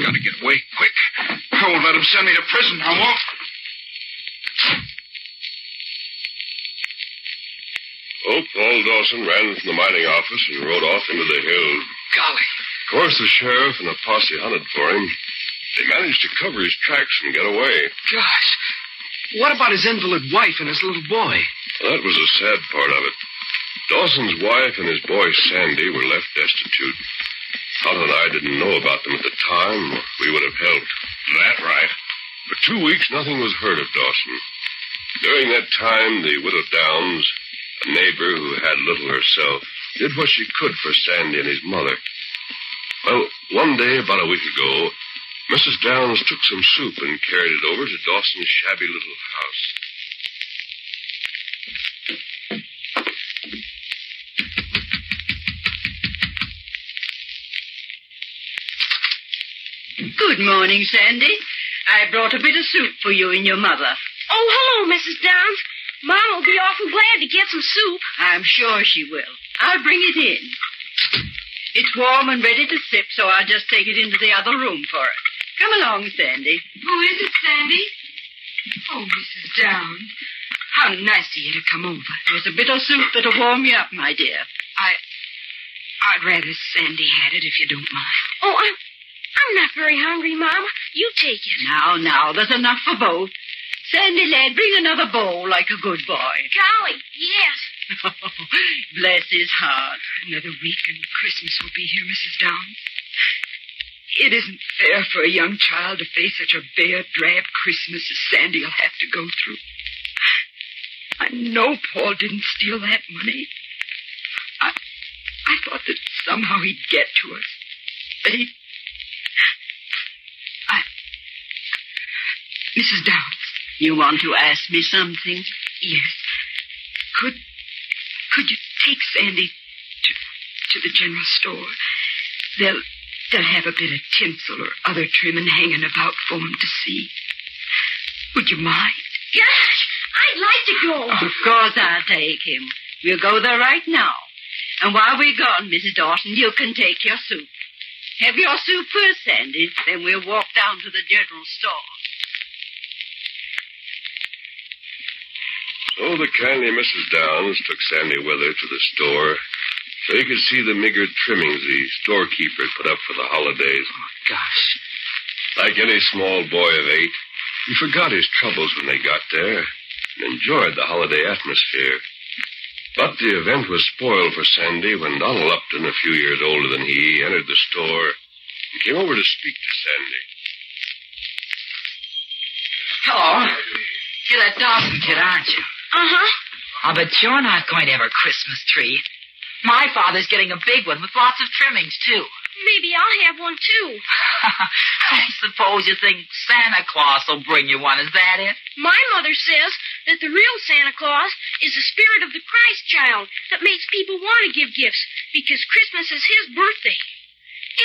Gotta 0.01 0.21
get 0.25 0.41
away 0.41 0.57
quick. 0.81 0.97
I 1.53 1.69
won't 1.69 1.85
let 1.85 1.95
him 1.95 2.03
send 2.09 2.25
me 2.27 2.33
to 2.33 2.45
prison. 2.49 2.81
I 2.81 2.93
won't. 2.97 3.23
Oh, 8.33 8.41
Paul 8.55 8.79
Dawson 8.87 9.27
ran 9.27 9.53
from 9.53 9.67
the 9.69 9.77
mining 9.77 10.07
office 10.07 10.45
and 10.55 10.65
rode 10.65 10.87
off 10.87 11.05
into 11.11 11.27
the 11.29 11.41
hills. 11.45 11.85
Golly. 12.17 12.49
Of 12.49 12.87
course, 12.89 13.17
the 13.19 13.27
sheriff 13.27 13.77
and 13.81 13.89
a 13.89 13.97
posse 14.07 14.41
hunted 14.41 14.65
for 14.73 14.89
him. 14.89 15.05
They 15.77 15.85
managed 15.89 16.21
to 16.23 16.37
cover 16.41 16.61
his 16.61 16.77
tracks 16.87 17.21
and 17.25 17.35
get 17.35 17.45
away. 17.45 17.91
Gosh. 18.13 18.49
What 19.41 19.57
about 19.57 19.73
his 19.73 19.85
invalid 19.85 20.23
wife 20.33 20.57
and 20.61 20.69
his 20.69 20.83
little 20.83 21.03
boy? 21.09 21.37
That 21.83 22.05
was 22.05 22.15
the 22.15 22.29
sad 22.39 22.61
part 22.71 22.91
of 22.91 23.03
it. 23.05 23.17
Dawson's 23.93 24.41
wife 24.41 24.75
and 24.81 24.89
his 24.89 25.05
boy 25.05 25.29
Sandy 25.53 25.93
were 25.93 26.09
left 26.09 26.25
destitute. 26.33 26.97
Hal 27.85 28.01
and 28.01 28.13
I 28.13 28.27
didn't 28.33 28.59
know 28.59 28.81
about 28.81 29.05
them 29.05 29.21
at 29.21 29.23
the 29.23 29.37
time. 29.37 29.85
We 30.25 30.33
would 30.33 30.49
have 30.49 30.57
helped. 30.57 30.93
That 31.37 31.61
right. 31.61 31.93
For 32.49 32.57
two 32.73 32.81
weeks, 32.89 33.13
nothing 33.13 33.37
was 33.37 33.53
heard 33.61 33.77
of 33.77 33.93
Dawson. 33.93 34.37
During 35.21 35.47
that 35.53 35.69
time, 35.77 36.25
the 36.25 36.41
widow 36.41 36.65
Downs, 36.73 37.25
a 37.85 37.89
neighbor 37.93 38.33
who 38.33 38.57
had 38.65 38.81
little 38.81 39.13
herself, 39.13 39.61
did 40.01 40.17
what 40.17 40.33
she 40.33 40.49
could 40.57 40.73
for 40.81 40.97
Sandy 40.97 41.45
and 41.45 41.49
his 41.49 41.61
mother. 41.63 41.93
Well, 43.05 43.29
one 43.53 43.77
day, 43.77 44.01
about 44.01 44.25
a 44.25 44.31
week 44.31 44.43
ago, 44.57 44.89
Mrs. 45.53 45.77
Downs 45.85 46.25
took 46.25 46.41
some 46.49 46.65
soup 46.65 46.97
and 46.97 47.29
carried 47.29 47.53
it 47.53 47.69
over 47.69 47.85
to 47.85 48.05
Dawson's 48.09 48.49
shabby 48.49 48.89
little 48.89 49.19
house. 49.37 49.82
Good 60.33 60.49
morning, 60.49 60.81
Sandy. 60.89 61.29
I 61.93 62.09
brought 62.09 62.33
a 62.33 62.41
bit 62.41 62.57
of 62.57 62.65
soup 62.65 62.97
for 63.05 63.13
you 63.13 63.37
and 63.37 63.45
your 63.45 63.61
mother. 63.61 63.93
Oh, 64.33 64.47
hello, 64.49 64.89
Mrs. 64.89 65.21
Downs. 65.21 65.61
Mom 66.09 66.25
will 66.33 66.49
be 66.49 66.57
awful 66.57 66.89
glad 66.89 67.21
to 67.21 67.29
get 67.29 67.53
some 67.53 67.61
soup. 67.61 68.01
I'm 68.17 68.41
sure 68.41 68.81
she 68.81 69.05
will. 69.13 69.29
I'll 69.61 69.85
bring 69.85 70.01
it 70.01 70.17
in. 70.17 70.41
It's 71.77 71.93
warm 72.01 72.33
and 72.33 72.41
ready 72.41 72.65
to 72.65 72.79
sip, 72.89 73.13
so 73.13 73.29
I'll 73.29 73.45
just 73.45 73.69
take 73.69 73.85
it 73.85 74.01
into 74.01 74.17
the 74.17 74.33
other 74.33 74.57
room 74.57 74.81
for 74.89 75.05
her. 75.05 75.19
Come 75.61 75.73
along, 75.85 76.09
Sandy. 76.17 76.57
Who 76.81 76.97
is 77.13 77.29
it, 77.29 77.33
Sandy? 77.45 77.85
Oh, 78.89 79.05
Mrs. 79.05 79.69
Downs. 79.69 80.09
How 80.81 80.97
nice 80.97 81.29
of 81.29 81.45
you 81.45 81.53
to 81.61 81.71
come 81.71 81.85
over. 81.85 82.15
There's 82.33 82.49
a 82.49 82.57
bit 82.57 82.73
of 82.73 82.81
soup 82.81 83.05
that'll 83.13 83.37
warm 83.37 83.69
you 83.69 83.77
up, 83.77 83.93
my 83.93 84.17
dear. 84.17 84.41
I. 84.81 84.97
I'd 86.09 86.25
rather 86.25 86.57
Sandy 86.73 87.05
had 87.21 87.37
it 87.37 87.45
if 87.45 87.61
you 87.61 87.69
don't 87.69 87.85
mind. 87.93 88.25
Oh, 88.43 88.57
I'm, 88.57 88.75
I'm 89.43 89.55
not 89.57 89.71
very 89.75 89.99
hungry, 89.99 90.35
Mama. 90.35 90.69
You 90.95 91.11
take 91.17 91.43
it. 91.43 91.59
Now, 91.67 91.97
now, 91.97 92.33
there's 92.33 92.55
enough 92.55 92.79
for 92.85 92.97
both. 92.99 93.31
Sandy, 93.91 94.27
lad, 94.31 94.55
bring 94.55 94.75
another 94.79 95.11
bowl 95.11 95.49
like 95.49 95.69
a 95.69 95.83
good 95.83 96.01
boy. 96.07 96.37
Golly, 96.57 96.97
yes. 97.19 97.59
Bless 98.97 99.27
his 99.31 99.51
heart. 99.51 100.01
Another 100.29 100.55
week 100.63 100.83
and 100.89 101.03
Christmas 101.21 101.59
will 101.61 101.75
be 101.75 101.85
here, 101.91 102.07
Mrs. 102.07 102.39
Downs. 102.41 102.79
It 104.21 104.33
isn't 104.33 104.61
fair 104.79 105.05
for 105.13 105.23
a 105.23 105.29
young 105.29 105.57
child 105.59 105.99
to 105.99 106.05
face 106.05 106.37
such 106.39 106.55
a 106.55 106.63
bare, 106.77 107.05
drab 107.15 107.45
Christmas 107.63 108.05
as 108.11 108.21
Sandy'll 108.31 108.71
have 108.71 108.93
to 109.01 109.07
go 109.09 109.25
through. 109.25 109.57
I 111.21 111.29
know 111.31 111.77
Paul 111.93 112.15
didn't 112.19 112.43
steal 112.43 112.81
that 112.81 113.01
money. 113.11 113.49
I, 114.61 114.73
I 115.47 115.57
thought 115.65 115.81
that 115.87 115.99
somehow 116.27 116.59
he'd 116.61 116.81
get 116.91 117.07
to 117.23 117.35
us. 117.35 117.45
But 118.25 118.33
he. 118.33 118.49
I. 120.69 120.83
Mrs. 122.77 123.05
Downs. 123.05 123.43
You 123.79 123.97
want 123.97 124.21
to 124.21 124.35
ask 124.39 124.71
me 124.71 124.83
something? 124.83 125.43
Yes. 125.83 126.11
Could. 127.21 127.35
Could 128.33 128.51
you 128.51 128.57
take 128.87 128.99
Sandy 129.15 129.49
to, 129.49 130.11
to 130.73 130.81
the 130.83 130.93
general 130.95 131.25
store? 131.25 131.69
They'll. 132.59 132.81
They'll 133.33 133.43
have 133.43 133.65
a 133.65 133.73
bit 133.73 133.93
of 133.93 134.01
tinsel 134.19 134.61
or 134.61 134.69
other 134.85 135.07
trimming 135.09 135.47
hanging 135.47 135.85
about 135.85 136.13
for 136.29 136.37
him 136.37 136.53
to 136.53 136.67
see. 136.85 137.09
Would 138.37 138.51
you 138.51 138.59
mind? 138.59 139.01
Gosh, 139.33 139.89
I'd 140.21 140.41
like 140.41 140.65
to 140.69 140.77
go. 140.85 141.27
Of 141.27 141.33
course 141.43 141.73
I'll 141.77 142.05
take 142.05 142.45
him. 142.45 142.69
We'll 143.05 143.19
go 143.19 143.41
there 143.41 143.59
right 143.59 143.83
now. 143.89 144.13
And 144.83 144.93
while 144.93 145.17
we're 145.17 145.37
gone, 145.37 145.71
Mrs. 145.71 145.95
Dawson, 145.95 146.33
you 146.37 146.53
can 146.57 146.75
take 146.75 147.05
your 147.05 147.17
soup. 147.27 147.49
Have 148.21 148.37
your 148.37 148.57
soup 148.65 148.87
first, 148.93 149.25
Sandy. 149.25 149.71
Then 149.87 150.05
we'll 150.05 150.27
walk 150.27 150.47
down 150.55 150.79
to 150.79 150.91
the 150.91 151.03
general 151.09 151.45
store. 151.45 151.89
So 156.03 156.19
the 156.19 156.27
kindly 156.35 156.67
Mrs. 156.75 157.15
Downs 157.15 157.63
took 157.63 157.79
Sandy 157.87 158.19
with 158.19 158.43
her 158.43 158.51
to 158.51 158.67
the 158.67 158.83
store 158.91 159.39
so 160.03 160.19
he 160.19 160.27
could 160.27 160.43
see 160.51 160.59
the 160.67 160.75
meager 160.75 161.07
trimmings 161.23 161.63
the 161.63 161.81
storekeeper 162.03 162.67
had 162.67 162.75
put 162.75 162.91
up 162.91 162.99
for 163.07 163.15
the 163.15 163.31
holidays. 163.31 163.87
Oh, 163.87 164.11
gosh. 164.35 164.63
Like 165.63 165.79
any 165.79 166.03
small 166.11 166.43
boy 166.51 166.73
of 166.75 166.91
eight, 166.91 167.15
he 167.71 167.87
forgot 167.87 168.11
his 168.11 168.27
troubles 168.35 168.75
when 168.75 168.91
they 168.91 168.99
got 168.99 169.23
there 169.31 169.63
and 169.63 170.27
enjoyed 170.27 170.75
the 170.75 170.91
holiday 170.91 171.23
atmosphere. 171.23 172.03
But 172.99 173.15
the 173.23 173.39
event 173.39 173.71
was 173.71 173.87
spoiled 173.95 174.35
for 174.35 174.43
Sandy 174.43 174.99
when 174.99 175.23
Donald 175.23 175.55
Upton, 175.55 175.87
a 175.87 176.01
few 176.03 176.19
years 176.19 176.43
older 176.43 176.67
than 176.67 176.83
he, 176.83 177.23
entered 177.23 177.47
the 177.47 177.63
store 177.71 178.11
and 178.11 178.83
came 178.83 178.99
over 178.99 179.15
to 179.15 179.23
speak 179.39 179.55
to 179.55 179.73
Sandy. 179.87 180.23
Hello. 183.07 183.55
You're 184.35 184.43
that 184.51 184.59
Dawson 184.59 184.99
kid, 185.07 185.19
aren't 185.23 185.47
you? 185.47 185.63
Uh-huh. 185.93 186.29
I 186.85 186.95
bet 186.95 187.13
you're 187.23 187.43
not 187.43 187.69
going 187.69 187.87
to 187.87 187.93
have 187.93 188.05
a 188.05 188.11
Christmas 188.11 188.65
tree. 188.67 188.99
My 189.63 189.87
father's 189.95 190.27
getting 190.27 190.51
a 190.51 190.59
big 190.59 190.87
one 190.89 190.99
with 190.99 191.15
lots 191.15 191.39
of 191.39 191.47
trimmings, 191.55 191.95
too. 192.03 192.25
Maybe 192.67 192.91
I'll 192.91 193.27
have 193.31 193.39
one, 193.39 193.55
too. 193.55 193.89
I 195.13 195.23
suppose 195.39 195.87
you 195.87 195.95
think 196.01 196.27
Santa 196.49 196.83
Claus 196.89 197.23
will 197.29 197.45
bring 197.47 197.69
you 197.71 197.79
one. 197.79 198.03
Is 198.03 198.11
that 198.11 198.43
it? 198.43 198.57
My 198.77 198.99
mother 199.15 199.31
says 199.31 199.73
that 200.11 200.19
the 200.19 200.35
real 200.35 200.57
Santa 200.67 200.91
Claus 200.97 201.31
is 201.63 201.75
the 201.75 201.89
spirit 201.95 202.27
of 202.27 202.35
the 202.35 202.43
Christ 202.43 202.83
child 202.91 203.29
that 203.55 203.63
makes 203.63 203.87
people 203.95 204.19
want 204.19 204.51
to 204.51 204.57
give 204.57 204.75
gifts 204.75 205.03
because 205.31 205.63
Christmas 205.71 206.11
is 206.11 206.25
his 206.27 206.57
birthday. 206.57 206.99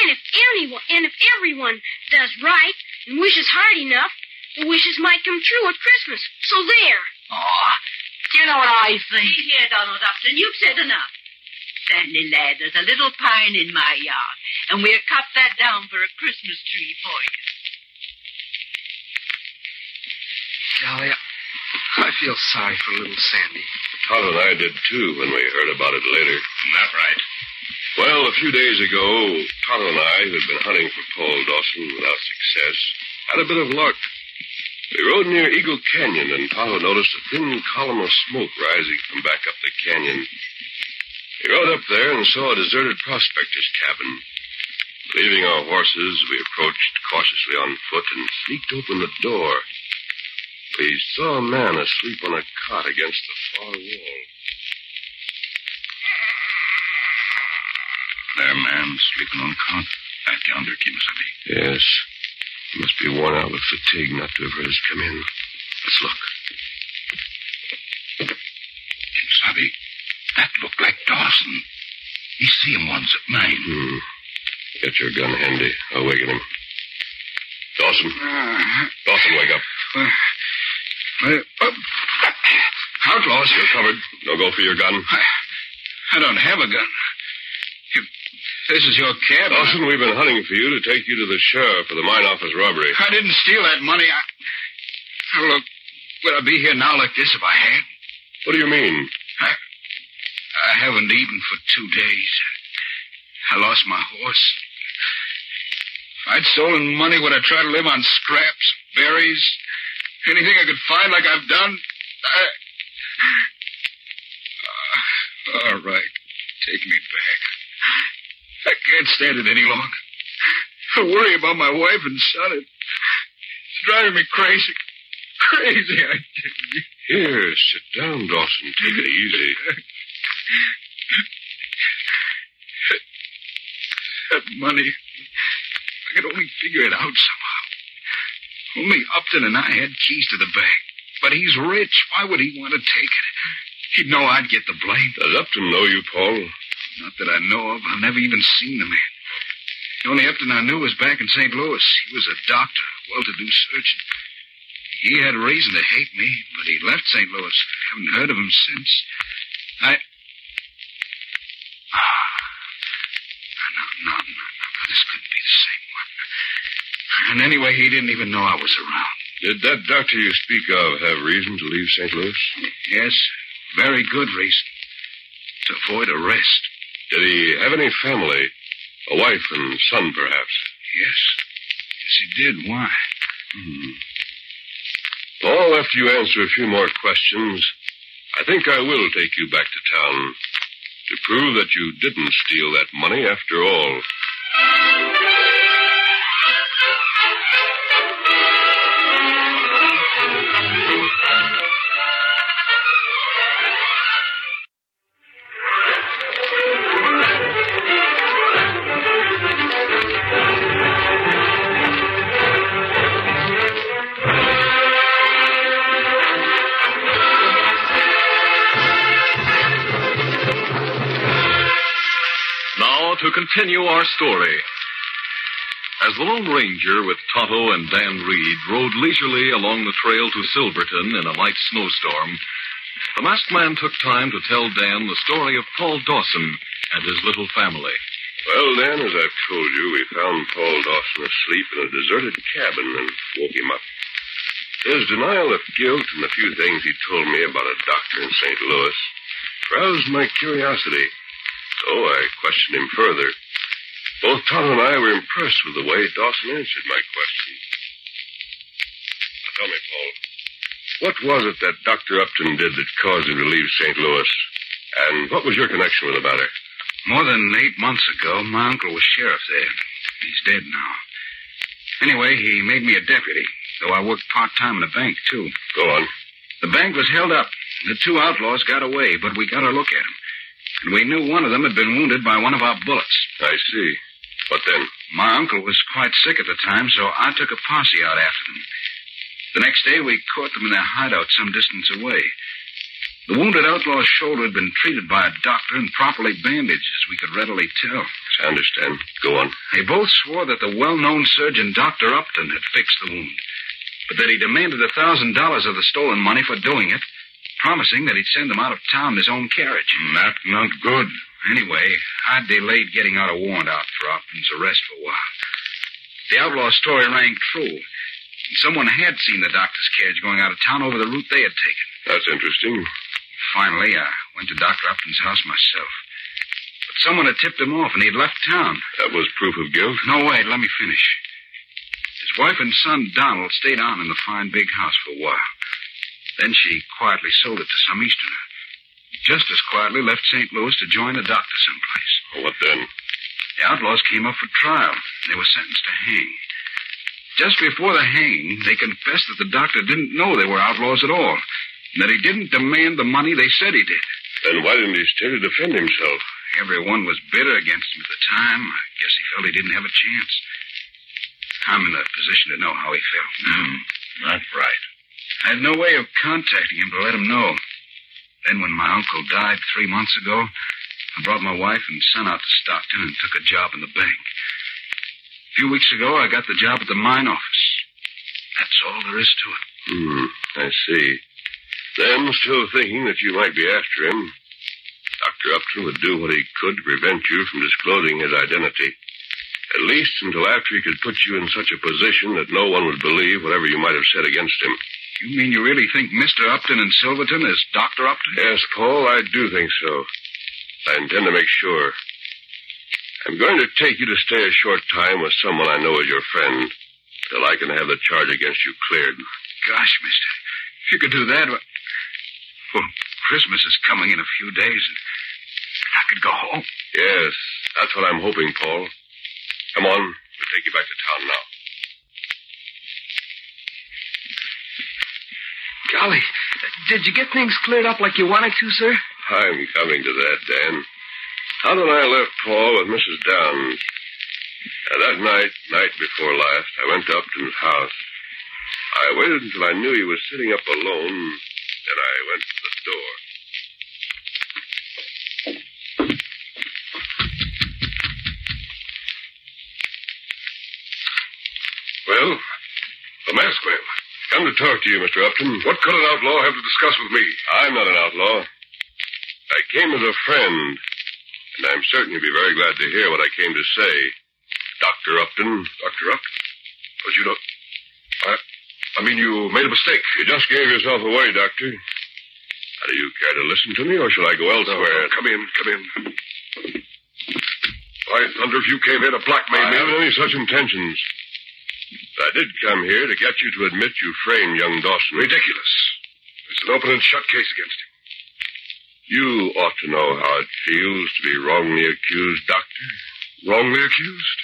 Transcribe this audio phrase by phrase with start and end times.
[0.02, 0.22] And if
[0.52, 1.78] anyone, and if everyone
[2.10, 4.12] does right and wishes hard enough,
[4.58, 6.22] the wishes might come true at Christmas.
[6.50, 7.04] So there.
[7.30, 7.97] Do
[8.36, 9.28] you know what I think?
[9.30, 11.12] See here, Donald Upton, you've said enough.
[11.88, 14.38] Sandy, lad, there's a little pine in my yard,
[14.72, 17.44] and we'll cut that down for a Christmas tree for you.
[20.84, 23.64] Golly, I feel sorry for little Sandy.
[24.08, 26.38] Tonto and I did too when we heard about it later.
[26.76, 27.22] That's right.
[27.98, 29.08] Well, a few days ago,
[29.66, 32.78] Tonto and I, who'd been hunting for Paul Dawson without success,
[33.32, 33.96] had a bit of luck.
[34.92, 39.22] We rode near Eagle Canyon, and Tonto noticed a thin column of smoke rising from
[39.22, 40.26] back up the canyon.
[41.44, 44.22] We rode up there and saw a deserted prospector's cabin.
[45.16, 49.56] Leaving our horses, we approached cautiously on foot and sneaked open the door.
[50.80, 54.20] We saw a man asleep on a cot against the far wall.
[58.38, 59.86] There, man, sleeping on cot.
[60.28, 61.28] Back yonder, Kimasabi.
[61.74, 61.84] Yes.
[62.74, 65.16] He must be worn out with fatigue not to have heard us come in.
[65.18, 66.20] Let's look.
[68.28, 69.68] Kimasabi,
[70.38, 71.64] that looked like Dawson.
[72.40, 73.58] We see him once at mine.
[73.66, 73.98] Hmm.
[74.84, 75.74] Get your gun handy.
[75.96, 76.42] I'll waken him.
[77.80, 78.12] Dawson.
[79.06, 79.62] Dawson, wake up.
[79.96, 80.10] Uh,
[81.26, 81.72] uh,
[83.06, 83.52] outlaws.
[83.56, 83.96] You're covered.
[84.26, 84.94] Now go for your gun.
[84.94, 85.22] I,
[86.14, 86.88] I don't have a gun.
[88.68, 89.56] This is your cabin.
[89.56, 92.28] Dawson, we've been hunting for you to take you to the sheriff for the mine
[92.28, 92.92] office robbery.
[93.00, 94.04] I didn't steal that money.
[94.04, 94.22] I,
[95.40, 95.64] I look,
[96.24, 97.84] would I be here now like this if I had?
[98.44, 99.08] What do you mean?
[99.40, 99.56] I,
[100.68, 102.32] I haven't eaten for two days.
[103.52, 104.46] I lost my horse.
[106.20, 109.44] If I'd stolen money, would I try to live on scraps, berries,
[110.28, 111.72] anything I could find like I've done?
[111.72, 112.44] I...
[114.68, 116.12] Uh, all right.
[116.68, 117.57] Take me back.
[118.68, 120.02] I can't stand it any longer.
[120.98, 122.52] I worry about my wife and son.
[122.60, 124.74] It's driving me crazy.
[125.40, 126.16] Crazy, I.
[127.08, 128.74] Here, sit down, Dawson.
[128.84, 129.56] Take it easy.
[134.32, 134.92] That money.
[134.92, 137.64] I could only figure it out somehow.
[138.84, 140.82] Only Upton and I had keys to the bank.
[141.22, 142.06] But he's rich.
[142.12, 143.28] Why would he want to take it?
[143.96, 145.14] He'd know I'd get the blame.
[145.18, 146.50] Does Upton know you, Paul?
[147.02, 147.82] Not that I know of.
[147.86, 149.12] I've never even seen the man.
[150.04, 151.54] The only Upton I knew was back in St.
[151.54, 151.86] Louis.
[152.08, 154.00] He was a doctor, well-to-do surgeon.
[155.02, 157.30] He had reason to hate me, but he left St.
[157.30, 157.54] Louis.
[157.54, 159.04] I Haven't heard of him since.
[159.82, 159.98] I.
[161.94, 162.28] Ah.
[163.78, 164.46] No, no, no, no.
[164.90, 166.10] This couldn't be the same one.
[167.30, 169.18] And anyway, he didn't even know I was around.
[169.42, 172.14] Did that doctor you speak of have reason to leave St.
[172.14, 172.42] Louis?
[172.90, 173.14] Yes,
[173.76, 174.66] very good reason.
[175.68, 176.67] To avoid arrest.
[177.12, 178.44] Did he have any family?
[179.12, 180.54] A wife and son, perhaps?
[181.00, 181.20] Yes.
[182.04, 182.70] Yes, he did.
[182.70, 182.88] Why?
[183.54, 183.92] Hmm.
[185.42, 187.66] Paul, after you answer a few more questions,
[188.40, 190.36] I think I will take you back to town
[191.08, 194.02] to prove that you didn't steal that money after all.
[223.20, 224.58] To continue our story.
[226.06, 230.52] As the Lone Ranger with Tonto and Dan Reed rode leisurely along the trail to
[230.54, 232.38] Silverton in a light snowstorm,
[233.18, 236.48] the masked man took time to tell Dan the story of Paul Dawson
[236.94, 237.98] and his little family.
[238.54, 242.88] Well, Dan, as I've told you, we found Paul Dawson asleep in a deserted cabin
[243.02, 243.10] and
[243.42, 243.82] woke him up.
[244.86, 248.30] His denial of guilt and the few things he told me about a doctor in
[248.30, 248.62] St.
[248.70, 248.98] Louis
[249.74, 251.10] roused my curiosity.
[251.84, 253.30] So I questioned him further.
[254.22, 257.62] Both Tonto and I were impressed with the way Dawson answered my questions.
[259.46, 260.10] Now tell me, Paul,
[260.98, 262.18] what was it that Dr.
[262.18, 263.98] Upton did that caused him to leave St.
[263.98, 264.32] Louis?
[264.98, 266.50] And what was your connection with the matter?
[267.08, 269.74] More than eight months ago, my uncle was sheriff there.
[270.26, 270.92] He's dead now.
[272.02, 273.46] Anyway, he made me a deputy,
[273.82, 275.50] though I worked part-time in a bank, too.
[275.76, 276.08] Go on.
[276.62, 277.50] The bank was held up.
[277.86, 280.16] The two outlaws got away, but we got a look at them.
[280.84, 283.18] And we knew one of them had been wounded by one of our bullets.
[283.42, 283.96] I see.
[284.50, 284.88] What then?
[285.16, 288.44] My uncle was quite sick at the time, so I took a posse out after
[288.48, 288.64] them.
[289.56, 292.22] The next day, we caught them in their hideout some distance away.
[293.28, 297.18] The wounded outlaw's shoulder had been treated by a doctor and properly bandaged, as we
[297.18, 298.06] could readily tell.
[298.40, 299.00] I understand.
[299.22, 299.52] Go on.
[299.74, 302.14] They both swore that the well-known surgeon, Dr.
[302.14, 303.36] Upton, had fixed the wound,
[304.08, 307.02] but that he demanded a thousand dollars of the stolen money for doing it,
[307.60, 309.92] promising that he'd send them out of town in his own carriage.
[310.02, 311.08] Mm, not, not good.
[311.52, 311.88] Anyway,
[312.30, 315.32] I delayed getting out a warrant out for Upton's arrest for a while.
[316.30, 317.78] The outlaw story rang true.
[317.78, 321.44] And someone had seen the doctor's carriage going out of town over the route they
[321.44, 321.88] had taken.
[322.08, 322.86] That's interesting.
[323.54, 324.90] Finally, I went to Dr.
[324.92, 325.92] Upton's house myself.
[326.88, 328.76] But someone had tipped him off, and he'd left town.
[329.00, 329.98] That was proof of guilt?
[330.08, 331.04] No, wait, let me finish.
[332.22, 335.48] His wife and son, Donald, stayed on in the fine big house for a while.
[336.40, 338.44] Then she quietly sold it to some Easterner.
[339.26, 340.52] Just as quietly left St.
[340.54, 342.14] Louis to join the doctor someplace.
[342.46, 342.88] What then?
[343.58, 344.94] The outlaws came up for trial.
[345.28, 346.30] They were sentenced to hang.
[347.38, 351.14] Just before the hanging, they confessed that the doctor didn't know they were outlaws at
[351.14, 354.04] all, and that he didn't demand the money they said he did.
[354.46, 356.22] Then why didn't he stay to defend himself?
[356.62, 358.62] Everyone was bitter against him at the time.
[358.66, 360.34] I guess he felt he didn't have a chance.
[361.68, 363.62] I'm in a position to know how he felt now.
[363.66, 363.76] Hmm,
[364.30, 364.84] That's right.
[365.46, 367.56] I had no way of contacting him to let him know.
[368.48, 372.40] Then, when my uncle died three months ago, I brought my wife and son out
[372.40, 374.18] to Stockton and took a job in the bank.
[374.18, 377.64] A few weeks ago, I got the job at the mine office.
[378.60, 379.66] That's all there is to it.
[379.90, 380.26] Hmm,
[380.58, 381.20] I see.
[381.98, 384.32] Then, still thinking that you might be after him,
[385.18, 385.50] Dr.
[385.56, 388.94] Upton would do what he could to prevent you from disclosing his identity.
[389.76, 392.86] At least until after he could put you in such a position that no one
[392.86, 394.78] would believe whatever you might have said against him.
[395.22, 396.46] You mean you really think Mr.
[396.46, 398.06] Upton and Silverton is Dr.
[398.08, 398.34] Upton?
[398.38, 400.06] Yes, Paul, I do think so.
[400.94, 401.92] I intend to make sure.
[403.26, 406.08] I'm going to take you to stay a short time with someone I know is
[406.08, 406.70] your friend,
[407.30, 409.18] till I can have the charge against you cleared.
[409.68, 410.32] Gosh, mister.
[410.86, 412.88] If you could do that, well, well,
[413.28, 414.98] Christmas is coming in a few days, and
[415.98, 416.64] I could go home.
[416.96, 417.34] Yes,
[417.76, 418.88] that's what I'm hoping, Paul.
[419.76, 421.57] Come on, we'll take you back to town now.
[425.92, 426.22] Golly,
[426.90, 428.94] did you get things cleared up like you wanted to, sir?
[429.30, 430.84] I'm coming to that, Dan.
[431.64, 433.20] Tonto and I left Paul with Mrs.
[433.28, 433.80] Downs.
[434.92, 437.98] And that night, night before last, I went to Upton's house.
[438.96, 441.16] I waited until I knew he was sitting up alone.
[441.88, 443.10] Then I went to the door.
[452.08, 452.40] Well,
[453.28, 453.84] the masked man.
[454.32, 455.20] Come to talk to you, Mr.
[455.28, 455.52] Upton.
[455.68, 457.26] What could an outlaw have to discuss with me?
[457.52, 458.36] I'm not an outlaw.
[458.44, 460.56] I came as a friend,
[461.58, 463.96] and I'm certain you'll be very glad to hear what I came to say.
[464.80, 465.20] Dr.
[465.20, 465.52] Upton.
[465.84, 466.06] Dr.
[466.16, 466.36] Upton?
[467.04, 467.44] But you don't.
[468.28, 468.32] I,
[469.00, 470.02] I mean, you made a mistake.
[470.20, 471.72] You just gave yourself away, Doctor.
[471.72, 474.96] Now, do you care to listen to me, or shall I go elsewhere?
[474.96, 475.82] No, no, come in, come in.
[478.08, 479.76] Why thunder if you came here to blackmail me.
[479.76, 480.96] I haven't any such intentions.
[482.18, 485.18] But I did come here to get you to admit you framed young Dawson.
[485.22, 485.72] Ridiculous.
[486.50, 487.92] It's an open and shut case against him.
[489.10, 492.86] You ought to know how it feels to be wrongly accused, Doctor.
[493.48, 494.40] Wrongly accused?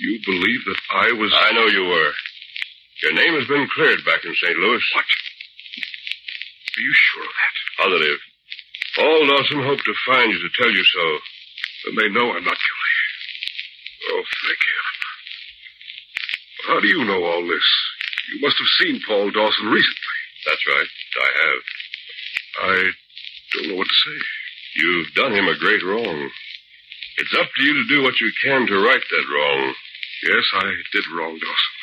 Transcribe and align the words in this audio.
You 0.00 0.20
believe 0.26 0.64
that 0.66 0.80
I 0.90 1.12
was. 1.12 1.32
I 1.32 1.52
know 1.52 1.66
you 1.66 1.86
were. 1.86 2.12
Your 3.02 3.14
name 3.14 3.34
has 3.38 3.46
been 3.46 3.68
cleared 3.74 4.04
back 4.04 4.24
in 4.24 4.34
St. 4.34 4.58
Louis. 4.58 4.82
What? 4.94 5.04
Are 5.06 6.80
you 6.82 6.94
sure 6.94 7.22
of 7.22 7.30
that? 7.30 7.54
Positive. 7.82 8.18
Paul 8.96 9.26
Dawson 9.26 9.62
hoped 9.62 9.84
to 9.84 9.94
find 10.06 10.32
you 10.32 10.38
to 10.38 10.50
tell 10.60 10.70
you 10.70 10.84
so. 10.84 11.04
Then 11.86 11.94
they 11.96 12.08
know 12.10 12.28
I'm 12.28 12.44
not 12.44 12.58
guilty. 12.58 12.92
Oh, 14.10 14.22
thank 14.44 14.58
heaven. 14.58 14.91
How 16.66 16.78
do 16.80 16.86
you 16.86 17.04
know 17.04 17.24
all 17.24 17.42
this? 17.46 17.68
You 18.34 18.40
must 18.40 18.56
have 18.58 18.76
seen 18.80 19.02
Paul 19.06 19.30
Dawson 19.30 19.66
recently. 19.66 20.18
That's 20.46 20.66
right. 20.68 20.90
I 21.20 21.30
have. 21.42 21.62
I 22.62 22.76
don't 23.52 23.68
know 23.70 23.76
what 23.76 23.88
to 23.88 23.94
say. 23.94 24.18
You've 24.76 25.14
done 25.14 25.32
him 25.32 25.48
a 25.48 25.58
great 25.58 25.82
wrong. 25.82 26.30
It's 27.18 27.36
up 27.38 27.48
to 27.50 27.62
you 27.62 27.74
to 27.74 27.88
do 27.88 28.02
what 28.02 28.20
you 28.20 28.30
can 28.42 28.66
to 28.66 28.78
right 28.78 29.02
that 29.02 29.26
wrong. 29.34 29.74
Yes, 30.22 30.44
I 30.54 30.70
did 30.92 31.04
wrong 31.12 31.34
Dawson. 31.34 31.76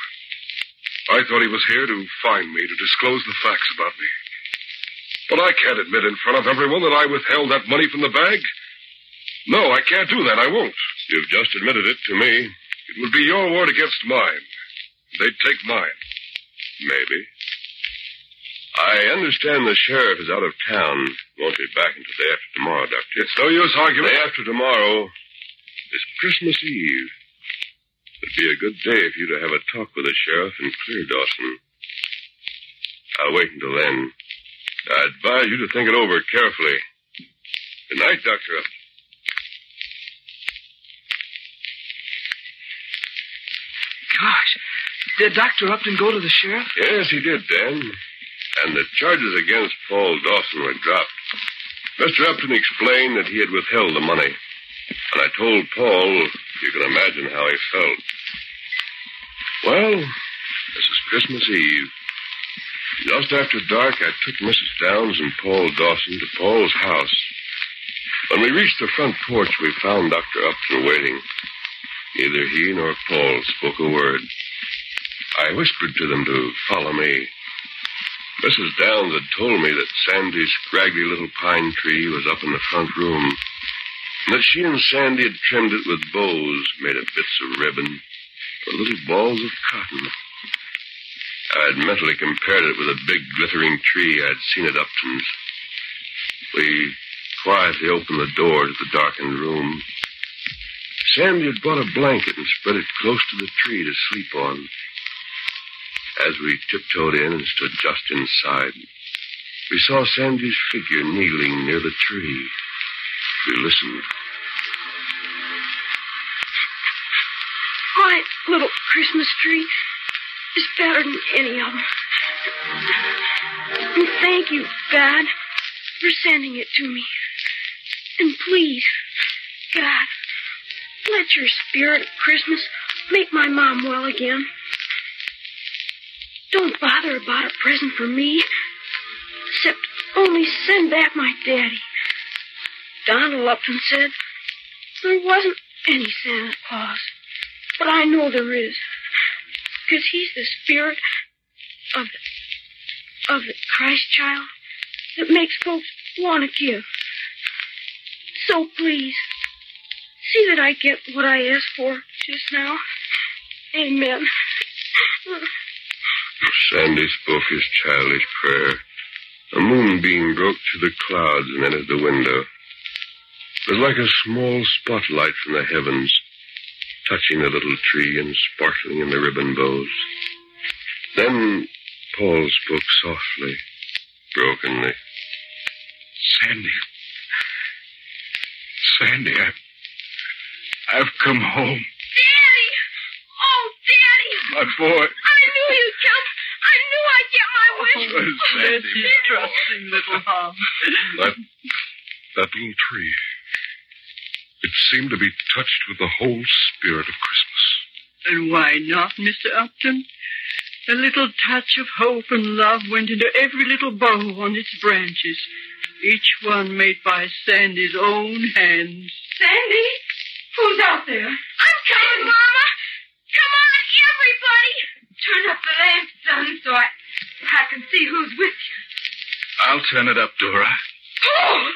I 1.11 1.19
thought 1.25 1.41
he 1.41 1.51
was 1.51 1.65
here 1.67 1.85
to 1.85 2.05
find 2.23 2.47
me, 2.53 2.61
to 2.61 2.75
disclose 2.75 3.23
the 3.25 3.37
facts 3.43 3.69
about 3.75 3.93
me. 3.99 4.09
But 5.29 5.41
I 5.41 5.51
can't 5.53 5.79
admit 5.79 6.05
in 6.05 6.15
front 6.23 6.39
of 6.39 6.47
everyone 6.47 6.81
that 6.81 6.97
I 6.97 7.05
withheld 7.05 7.51
that 7.51 7.67
money 7.67 7.89
from 7.91 8.01
the 8.01 8.13
bag. 8.13 8.39
No, 9.47 9.71
I 9.71 9.81
can't 9.81 10.09
do 10.09 10.23
that. 10.23 10.39
I 10.39 10.47
won't. 10.47 10.75
You've 11.09 11.29
just 11.29 11.55
admitted 11.55 11.85
it 11.85 11.97
to 12.07 12.13
me. 12.15 12.49
It 12.89 12.95
would 13.01 13.11
be 13.11 13.25
your 13.25 13.51
word 13.53 13.69
against 13.69 14.05
mine. 14.05 14.43
They'd 15.17 15.41
take 15.41 15.65
mine. 15.65 15.97
Maybe. 16.85 17.19
I 18.77 19.11
understand 19.11 19.65
the 19.65 19.75
sheriff 19.75 20.19
is 20.21 20.29
out 20.29 20.45
of 20.45 20.53
town. 20.69 20.97
Won't 21.39 21.57
be 21.57 21.67
back 21.75 21.91
until 21.97 22.13
the 22.15 22.23
day 22.23 22.31
after 22.31 22.49
tomorrow, 22.55 22.85
Doctor. 22.85 23.17
It's 23.17 23.37
no 23.37 23.47
use 23.49 23.75
arguing. 23.75 24.07
Day 24.07 24.21
after 24.23 24.43
tomorrow 24.45 25.03
is 25.03 26.03
Christmas 26.21 26.55
Eve. 26.63 27.09
It'd 28.23 28.37
be 28.37 28.51
a 28.51 28.61
good 28.61 28.77
day 28.83 29.03
for 29.09 29.19
you 29.19 29.27
to 29.35 29.41
have 29.41 29.51
a 29.51 29.65
talk 29.75 29.89
with 29.95 30.05
the 30.05 30.13
sheriff 30.13 30.53
and 30.59 30.71
clear 30.85 31.03
Dawson. 31.11 31.59
I'll 33.19 33.35
wait 33.35 33.51
until 33.51 33.75
then. 33.75 34.11
I 34.91 35.07
advise 35.11 35.47
you 35.51 35.57
to 35.57 35.71
think 35.73 35.89
it 35.89 35.95
over 35.95 36.21
carefully. 36.31 36.77
Good 37.89 37.99
night, 37.99 38.23
Dr. 38.23 38.53
Gosh, 44.19 44.57
did 45.17 45.33
Dr. 45.33 45.71
Upton 45.71 45.95
go 45.97 46.11
to 46.11 46.19
the 46.19 46.29
sheriff? 46.29 46.67
Yes, 46.77 47.09
he 47.09 47.19
did, 47.19 47.41
Dan. 47.47 47.81
And 48.63 48.75
the 48.75 48.83
charges 48.95 49.33
against 49.43 49.75
Paul 49.87 50.19
Dawson 50.23 50.61
were 50.63 50.73
dropped. 50.83 51.11
Mr. 51.99 52.27
Upton 52.27 52.51
explained 52.51 53.17
that 53.17 53.27
he 53.27 53.39
had 53.39 53.51
withheld 53.51 53.95
the 53.95 53.99
money. 53.99 54.31
And 55.13 55.21
I 55.21 55.27
told 55.37 55.65
Paul, 55.75 56.11
you 56.63 56.71
can 56.71 56.91
imagine 56.91 57.29
how 57.31 57.45
he 57.47 57.57
felt. 57.71 57.99
Well, 59.65 59.95
this 59.99 60.87
is 60.87 61.07
Christmas 61.09 61.49
Eve. 61.49 61.89
Just 63.07 63.31
after 63.31 63.59
dark, 63.69 63.95
I 63.99 64.11
took 64.23 64.35
Mrs. 64.41 64.71
Downs 64.81 65.19
and 65.19 65.31
Paul 65.41 65.69
Dawson 65.77 66.19
to 66.19 66.27
Paul's 66.37 66.73
house. 66.73 67.15
When 68.31 68.41
we 68.41 68.51
reached 68.51 68.79
the 68.79 68.91
front 68.95 69.15
porch, 69.27 69.51
we 69.61 69.73
found 69.81 70.11
Dr. 70.11 70.39
Upton 70.47 70.85
waiting. 70.85 71.19
Neither 72.15 72.47
he 72.47 72.73
nor 72.73 72.93
Paul 73.07 73.41
spoke 73.43 73.79
a 73.79 73.89
word. 73.89 74.21
I 75.39 75.53
whispered 75.53 75.95
to 75.95 76.07
them 76.07 76.25
to 76.25 76.51
follow 76.67 76.91
me. 76.91 77.27
Mrs. 78.43 78.75
Downs 78.77 79.13
had 79.13 79.27
told 79.37 79.61
me 79.61 79.71
that 79.71 79.97
Sandy's 80.07 80.51
scraggly 80.67 81.05
little 81.07 81.29
pine 81.39 81.71
tree 81.77 82.09
was 82.09 82.27
up 82.27 82.43
in 82.43 82.51
the 82.51 82.67
front 82.69 82.89
room, 82.97 83.23
and 84.27 84.35
that 84.35 84.43
she 84.43 84.63
and 84.63 84.79
Sandy 84.79 85.23
had 85.23 85.39
trimmed 85.47 85.71
it 85.71 85.87
with 85.87 86.11
bows 86.11 86.67
made 86.81 86.97
of 86.97 87.07
bits 87.15 87.39
of 87.43 87.59
ribbon 87.59 88.01
or 88.67 88.73
little 88.73 88.99
balls 89.07 89.39
of 89.41 89.51
cotton. 89.71 90.07
I 91.55 91.63
had 91.71 91.85
mentally 91.87 92.15
compared 92.15 92.63
it 92.63 92.77
with 92.77 92.89
a 92.89 93.03
big 93.07 93.21
glittering 93.37 93.79
tree 93.83 94.21
I'd 94.21 94.43
seen 94.53 94.65
at 94.65 94.75
Upton's. 94.75 95.27
We 96.55 96.93
quietly 97.43 97.89
opened 97.89 98.19
the 98.19 98.35
door 98.35 98.65
to 98.65 98.73
the 98.73 98.91
darkened 98.91 99.39
room. 99.39 99.81
Sandy 101.15 101.45
had 101.45 101.61
brought 101.61 101.79
a 101.79 101.93
blanket 101.95 102.37
and 102.37 102.45
spread 102.59 102.75
it 102.75 102.85
close 103.01 103.21
to 103.31 103.37
the 103.37 103.49
tree 103.63 103.83
to 103.83 103.93
sleep 104.11 104.35
on. 104.35 104.67
As 106.27 106.35
we 106.43 106.59
tiptoed 106.69 107.15
in 107.15 107.31
and 107.31 107.45
stood 107.45 107.71
just 107.81 108.03
inside, 108.11 108.73
we 109.71 109.79
saw 109.79 110.03
Sandy's 110.03 110.57
figure 110.71 111.03
kneeling 111.03 111.65
near 111.65 111.79
the 111.79 111.91
tree. 112.07 112.49
We 113.47 113.63
listened. 113.63 114.03
My 117.97 118.21
little 118.49 118.69
Christmas 118.91 119.27
tree 119.43 119.65
is 120.57 120.67
better 120.77 121.03
than 121.03 121.17
any 121.37 121.59
of 121.61 121.67
them. 121.67 121.83
And 123.95 124.07
thank 124.21 124.51
you, 124.51 124.65
God, 124.91 125.25
for 126.01 126.09
sending 126.27 126.57
it 126.57 126.67
to 126.75 126.87
me. 126.87 127.03
And 128.19 128.35
please, 128.45 128.83
God, 129.73 130.07
let 131.13 131.35
your 131.35 131.47
spirit 131.47 132.01
of 132.01 132.07
Christmas 132.23 132.61
make 133.11 133.31
my 133.31 133.47
mom 133.47 133.83
well 133.83 134.05
again. 134.05 134.45
Don't 136.59 136.81
bother 136.81 137.15
about 137.15 137.45
a 137.45 137.51
present 137.63 137.93
for 137.93 138.05
me, 138.05 138.43
except 139.47 139.77
only 140.17 140.43
send 140.67 140.91
back 140.91 141.15
my 141.15 141.31
daddy. 141.45 141.79
Donald 143.07 143.47
Upton 143.47 143.79
said 143.87 144.09
there 145.01 145.21
wasn't 145.23 145.55
any 145.87 146.07
Santa 146.21 146.51
Claus, 146.67 146.99
but 147.79 147.87
I 147.87 148.03
know 148.03 148.29
there 148.29 148.53
is, 148.53 148.75
because 149.85 150.05
he's 150.11 150.31
the 150.35 150.43
spirit 150.43 150.97
of 151.95 152.07
the, 152.07 153.35
of 153.35 153.41
the 153.43 153.53
Christ 153.77 154.11
child 154.11 154.45
that 155.17 155.29
makes 155.29 155.55
folks 155.63 155.87
want 156.17 156.43
to 156.43 156.65
give. 156.65 156.83
So 158.47 158.67
please, 158.77 159.15
see 160.33 160.49
that 160.49 160.59
I 160.59 160.73
get 160.73 160.97
what 161.13 161.23
I 161.23 161.47
asked 161.47 161.71
for 161.77 161.99
just 162.25 162.51
now. 162.51 162.75
Amen. 163.77 164.25
Sandy 166.71 167.07
spoke 167.21 167.43
his 167.49 167.63
childish 167.83 168.27
prayer. 168.41 168.73
A 169.53 169.59
moonbeam 169.59 170.35
broke 170.35 170.57
through 170.57 170.89
the 170.89 170.95
clouds 171.07 171.47
and 171.55 171.65
entered 171.65 171.87
the 171.87 172.03
window. 172.03 172.43
It 173.67 173.71
was 173.71 173.79
like 173.79 173.97
a 173.97 174.09
small 174.25 174.63
spotlight 174.81 175.33
from 175.43 175.53
the 175.53 175.63
heavens, 175.63 176.13
touching 177.09 177.39
the 177.41 177.49
little 177.49 177.75
tree 177.91 178.19
and 178.19 178.35
sparkling 178.53 178.99
in 178.99 179.09
the 179.09 179.19
ribbon 179.19 179.55
bows. 179.55 179.87
Then 181.15 181.67
Paul 182.17 182.49
spoke 182.49 182.83
softly, 183.01 183.55
brokenly. 184.35 184.93
Sandy. 186.41 186.69
Sandy, 188.99 189.33
I've, 189.33 189.53
I've 190.93 191.11
come 191.23 191.41
home. 191.41 191.85
Daddy! 192.15 192.69
Oh, 193.41 193.69
Daddy! 193.87 194.55
My 194.55 194.65
boy. 194.77 195.05
Knew 196.89 197.05
I'd 197.15 197.31
get 197.31 197.47
my 197.55 197.69
wish. 197.79 198.05
Oh, 198.09 198.31
Sandy. 198.61 199.03
trusting 199.27 199.83
little 199.89 200.19
Hum. 200.25 200.55
That, 201.19 201.33
that 202.35 202.49
little 202.55 202.73
tree. 202.89 203.13
It 204.61 204.71
seemed 204.91 205.09
to 205.11 205.17
be 205.17 205.29
touched 205.55 205.81
with 205.87 205.97
the 205.99 206.11
whole 206.19 206.43
spirit 206.43 207.07
of 207.07 207.15
Christmas. 207.15 207.63
And 208.27 208.51
why 208.51 208.77
not, 208.83 209.13
Mr. 209.17 209.47
Upton? 209.55 210.03
A 210.89 210.93
little 210.93 211.29
touch 211.47 211.77
of 211.79 211.87
hope 211.97 212.25
and 212.31 212.57
love 212.57 212.81
went 212.91 213.09
into 213.09 213.29
every 213.39 213.63
little 213.65 213.91
bow 213.91 214.41
on 214.43 214.55
its 214.55 214.73
branches, 214.81 215.37
each 216.03 216.29
one 216.43 216.75
made 216.75 216.97
by 217.05 217.27
Sandy's 217.45 217.95
own 217.95 218.41
hands. 218.55 219.11
Sandy? 219.37 219.87
Who's 220.57 220.79
out 220.83 221.05
there? 221.05 221.27
I'm 221.29 221.79
coming, 221.87 222.25
Mama. 222.25 222.65
Come 223.31 223.53
on, 223.53 223.79
everybody. 224.09 224.73
Turn 225.29 225.45
up 225.51 225.61
the 225.61 225.75
lamp, 225.77 226.09
son, 226.25 226.59
so 226.63 226.71
I, 226.73 226.85
I 227.53 227.63
can 227.69 227.83
see 227.91 228.05
who's 228.09 228.33
with 228.33 228.57
you. 228.57 228.77
I'll 229.67 229.83
turn 229.91 230.07
it 230.07 230.17
up, 230.17 230.31
Dora. 230.39 230.65
Paul! 230.65 231.71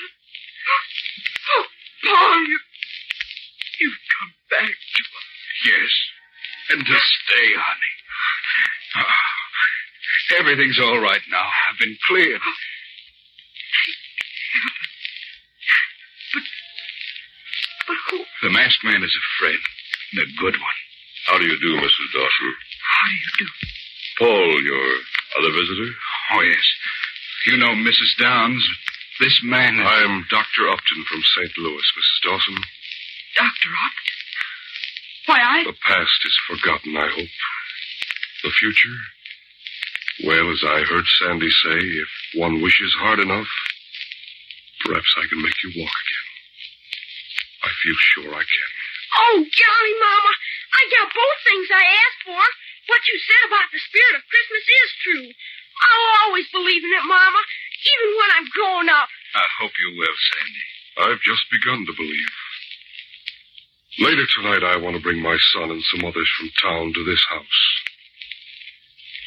Oh, 1.53 1.65
Paul, 2.03 2.39
you, 2.47 2.59
you've 3.79 4.01
come 4.17 4.33
back 4.49 4.73
to 4.73 5.01
us. 5.05 5.29
Yes. 5.65 5.91
And 6.71 6.81
to 6.85 6.97
stay, 6.97 7.47
honey. 7.53 7.93
Oh, 8.95 10.39
everything's 10.39 10.79
all 10.79 10.99
right 10.99 11.21
now. 11.29 11.45
I've 11.45 11.77
been 11.79 11.97
cleared. 12.07 12.41
Oh, 12.41 12.57
but 17.87 17.97
who? 18.09 18.25
The 18.41 18.49
masked 18.49 18.83
man 18.83 19.03
is 19.03 19.13
a 19.13 19.25
friend, 19.37 19.59
and 20.13 20.21
a 20.23 20.41
good 20.41 20.55
one. 20.59 20.79
How 21.27 21.37
do 21.37 21.45
you 21.45 21.59
do, 21.59 21.75
Mrs. 21.77 22.13
Dawson? 22.13 22.55
How 23.03 23.09
do 23.11 23.19
you 23.19 23.31
do? 23.35 23.47
Paul, 24.15 24.63
your 24.63 24.87
other 25.35 25.51
visitor? 25.51 25.91
Oh, 26.31 26.41
yes. 26.41 26.65
You 27.47 27.57
know 27.57 27.75
Mrs. 27.75 28.15
Downs. 28.15 28.63
This 29.19 29.41
man 29.43 29.75
is... 29.75 29.83
I'm 29.83 30.23
Dr. 30.31 30.71
Upton 30.71 31.03
from 31.11 31.19
St. 31.35 31.51
Louis, 31.57 31.83
Mrs. 31.83 32.19
Dawson. 32.23 32.55
Dr. 33.35 33.71
Upton? 33.75 34.15
Why, 35.27 35.39
I... 35.43 35.63
The 35.67 35.75
past 35.83 36.19
is 36.23 36.47
forgotten, 36.47 36.95
I 36.95 37.11
hope. 37.11 37.35
The 38.43 38.51
future? 38.55 38.95
Well, 40.23 40.47
as 40.51 40.63
I 40.63 40.87
heard 40.87 41.07
Sandy 41.19 41.51
say, 41.51 41.79
if 41.83 42.39
one 42.39 42.61
wishes 42.61 42.95
hard 43.03 43.19
enough, 43.19 43.51
perhaps 44.85 45.11
I 45.19 45.27
can 45.27 45.43
make 45.43 45.59
you 45.59 45.83
walk 45.83 45.91
again. 45.91 46.27
I 47.67 47.69
feel 47.83 47.99
sure 48.15 48.31
I 48.31 48.47
can. 48.47 48.71
Oh, 49.19 49.43
Johnny, 49.43 49.93
Mama, 49.99 50.33
I 50.71 50.81
got 50.87 51.11
both 51.11 51.39
things 51.43 51.67
I 51.67 51.83
asked 51.83 52.23
for. 52.23 52.43
What 52.87 53.01
you 53.07 53.17
said 53.19 53.43
about 53.47 53.71
the 53.71 53.79
spirit 53.79 54.15
of 54.19 54.27
Christmas 54.27 54.65
is 54.67 54.91
true. 55.03 55.27
I'll 55.31 56.09
always 56.27 56.47
believe 56.51 56.83
in 56.83 56.91
it, 56.91 57.05
Mama, 57.07 57.41
even 57.81 58.09
when 58.19 58.29
I'm 58.35 58.47
grown 58.51 58.87
up. 58.91 59.09
I 59.35 59.45
hope 59.59 59.71
you 59.79 59.97
will, 59.97 60.17
Sandy. 60.29 60.67
I've 61.07 61.23
just 61.23 61.43
begun 61.49 61.85
to 61.87 61.93
believe. 61.95 62.33
Later 63.99 64.25
tonight, 64.35 64.63
I 64.63 64.77
want 64.77 64.95
to 64.95 65.01
bring 65.01 65.21
my 65.21 65.37
son 65.53 65.71
and 65.71 65.83
some 65.93 66.05
others 66.05 66.29
from 66.37 66.49
town 66.61 66.93
to 66.93 67.03
this 67.05 67.23
house. 67.29 67.61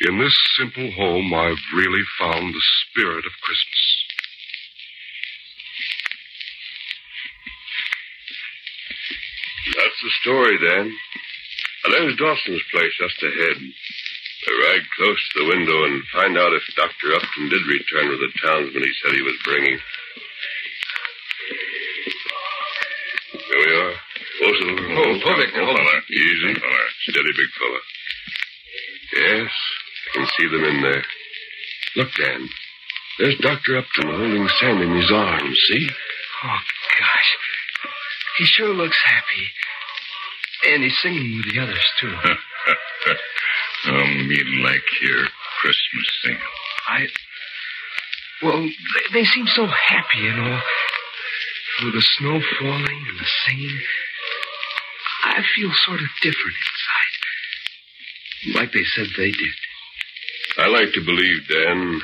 In 0.08 0.18
this 0.18 0.36
simple 0.58 0.90
home, 0.92 1.32
I've 1.32 1.62
really 1.74 2.02
found 2.18 2.52
the 2.52 2.64
spirit 2.84 3.24
of 3.24 3.32
Christmas. 3.42 3.82
That's 9.76 10.00
the 10.02 10.10
story, 10.20 10.58
Dan. 10.58 10.92
There's 11.90 12.16
Dawson's 12.16 12.62
place 12.72 12.92
just 12.98 13.22
ahead. 13.22 13.58
We'll 13.58 14.60
ride 14.62 14.86
close 14.96 15.22
to 15.30 15.38
the 15.40 15.48
window 15.48 15.84
and 15.84 16.02
find 16.12 16.38
out 16.38 16.52
if 16.52 16.62
Dr. 16.76 17.14
Upton 17.14 17.48
did 17.48 17.66
return 17.66 18.08
with 18.10 18.20
the 18.20 18.32
townsman 18.42 18.82
he 18.82 18.92
said 19.02 19.12
he 19.14 19.22
was 19.22 19.38
bringing. 19.44 19.78
Here 23.32 23.60
we 23.66 23.72
are. 23.74 23.94
Close 24.38 24.58
to 24.60 24.66
the 24.66 24.74
window. 24.74 25.02
Oh, 25.02 25.18
hold 25.24 25.40
it, 25.40 25.54
hold 25.54 25.78
it. 25.78 26.04
Easy. 26.10 26.54
Steady, 27.08 27.32
big 27.36 27.50
fella. 27.58 27.80
Yes, 29.16 29.50
I 29.50 30.18
can 30.18 30.26
see 30.36 30.46
them 30.48 30.64
in 30.64 30.82
there. 30.82 31.02
Look, 31.96 32.08
Dan. 32.14 32.48
There's 33.18 33.38
Dr. 33.38 33.78
Upton 33.78 34.10
holding 34.10 34.48
Sam 34.60 34.82
in 34.82 34.96
his 34.96 35.10
arms, 35.10 35.58
see? 35.68 35.88
Oh, 36.44 36.58
gosh. 36.98 37.36
He 38.38 38.44
sure 38.44 38.74
looks 38.74 38.98
happy. 39.02 39.46
And 40.66 40.82
he's 40.82 40.98
singing 41.02 41.36
with 41.36 41.54
the 41.54 41.60
others, 41.60 41.86
too. 42.00 42.08
um, 43.88 44.28
you 44.30 44.62
like 44.64 44.82
your 45.00 45.24
Christmas 45.60 46.06
singing. 46.24 46.38
I. 46.88 47.06
Well, 48.42 48.62
they, 48.62 49.20
they 49.20 49.24
seem 49.24 49.46
so 49.46 49.66
happy, 49.66 50.28
and 50.28 50.40
all. 50.40 50.60
With 51.84 51.94
the 51.94 52.04
snow 52.18 52.40
falling 52.58 53.04
and 53.08 53.18
the 53.18 53.26
singing. 53.46 53.80
I 55.24 55.42
feel 55.54 55.70
sort 55.84 56.00
of 56.00 56.06
different 56.22 56.56
inside. 56.56 58.60
Like 58.60 58.72
they 58.72 58.84
said 58.94 59.06
they 59.16 59.30
did. 59.30 59.54
I 60.58 60.68
like 60.68 60.92
to 60.94 61.04
believe, 61.04 61.48
Dan, 61.48 62.00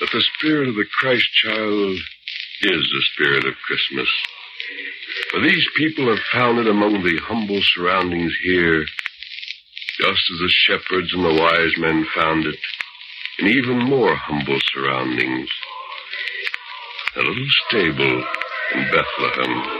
that 0.00 0.10
the 0.12 0.22
spirit 0.36 0.68
of 0.68 0.74
the 0.74 0.86
Christ 0.98 1.26
child 1.44 1.96
is 2.62 2.82
the 2.90 3.02
spirit 3.14 3.44
of 3.44 3.54
Christmas. 3.66 4.08
For 5.30 5.40
these 5.40 5.66
people 5.76 6.08
have 6.08 6.24
found 6.32 6.58
it 6.58 6.66
among 6.66 7.02
the 7.02 7.18
humble 7.22 7.60
surroundings 7.62 8.32
here, 8.42 8.84
just 10.00 10.22
as 10.32 10.38
the 10.40 10.48
shepherds 10.48 11.12
and 11.12 11.24
the 11.24 11.42
wise 11.42 11.76
men 11.78 12.06
found 12.14 12.46
it 12.46 12.56
in 13.38 13.48
even 13.48 13.78
more 13.78 14.14
humble 14.14 14.58
surroundings. 14.72 15.50
A 17.16 17.20
little 17.20 17.46
stable 17.68 18.24
in 18.74 18.90
Bethlehem. 18.90 19.77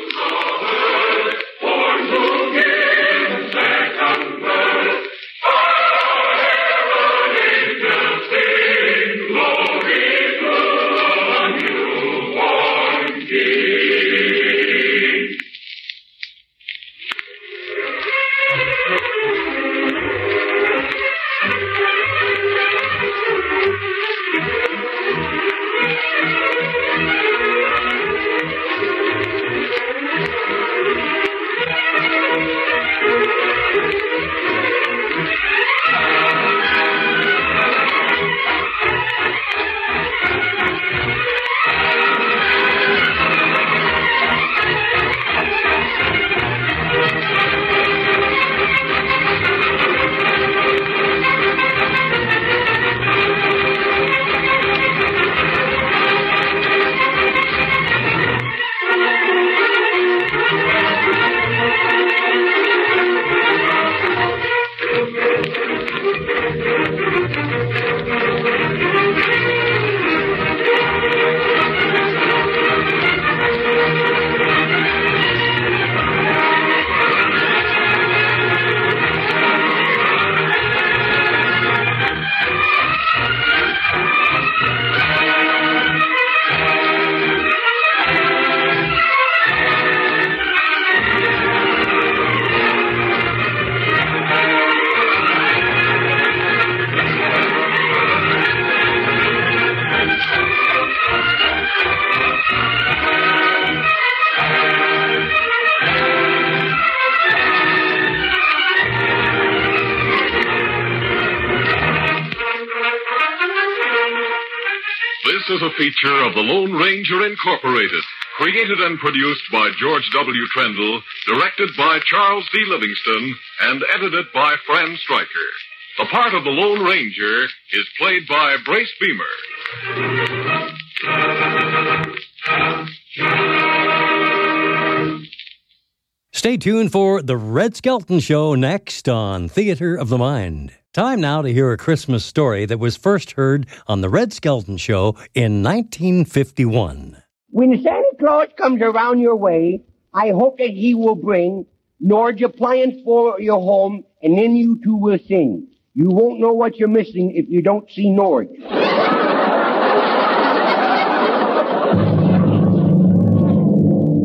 Feature 115.88 116.22
of 116.24 116.35
the 116.35 116.40
Lone 116.40 116.72
Ranger 116.72 117.24
Incorporated, 117.24 118.05
created 118.37 118.79
and 118.79 118.98
produced 118.98 119.44
by 119.51 119.70
George 119.81 120.07
W. 120.12 120.44
Trendle, 120.55 121.01
directed 121.27 121.70
by 121.79 121.98
Charles 122.05 122.46
D. 122.53 122.62
Livingston, 122.68 123.35
and 123.62 123.83
edited 123.94 124.27
by 124.35 124.55
Fran 124.66 124.98
Stryker. 124.98 125.48
The 125.96 126.05
part 126.11 126.35
of 126.35 126.44
the 126.44 126.51
Lone 126.51 126.85
Ranger 126.85 127.44
is 127.72 127.88
played 127.98 128.29
by 128.29 128.57
Brace 128.66 128.92
Beemer. 129.01 129.33
Stay 136.35 136.59
tuned 136.59 136.92
for 136.92 137.22
The 137.22 137.38
Red 137.38 137.77
Skelton 137.77 138.20
Show 138.20 138.55
next 138.55 139.09
on 139.09 139.48
Theater 139.48 139.96
of 139.96 140.11
the 140.11 140.18
Mind. 140.18 140.77
Time 140.94 141.20
now 141.20 141.42
to 141.42 141.53
hear 141.53 141.70
a 141.70 141.77
Christmas 141.77 142.24
story 142.24 142.64
that 142.64 142.79
was 142.79 142.96
first 142.96 143.33
heard 143.33 143.66
on 143.88 144.01
The 144.01 144.09
Red 144.09 144.33
Skelton 144.33 144.79
Show 144.79 145.16
in 145.35 145.62
1951. 145.62 147.22
When 147.51 147.83
Santa 147.83 148.12
Claus 148.18 148.48
comes 148.57 148.81
around 148.81 149.20
your 149.20 149.37
way, 149.37 149.83
I 150.14 150.31
hope 150.31 150.57
that 150.57 150.70
he 150.70 150.94
will 150.94 151.14
bring 151.14 151.66
Norge 152.01 152.40
appliance 152.40 153.03
for 153.05 153.38
your 153.38 153.61
home, 153.61 154.03
and 154.22 154.38
then 154.38 154.57
you 154.57 154.81
too 154.83 154.96
will 154.96 155.18
sing. 155.29 155.68
You 155.92 156.09
won't 156.09 156.40
know 156.40 156.55
what 156.55 156.77
you're 156.77 156.88
missing 156.88 157.33
if 157.37 157.51
you 157.51 157.61
don't 157.61 157.90
see 157.90 158.09
Nord. 158.09 158.48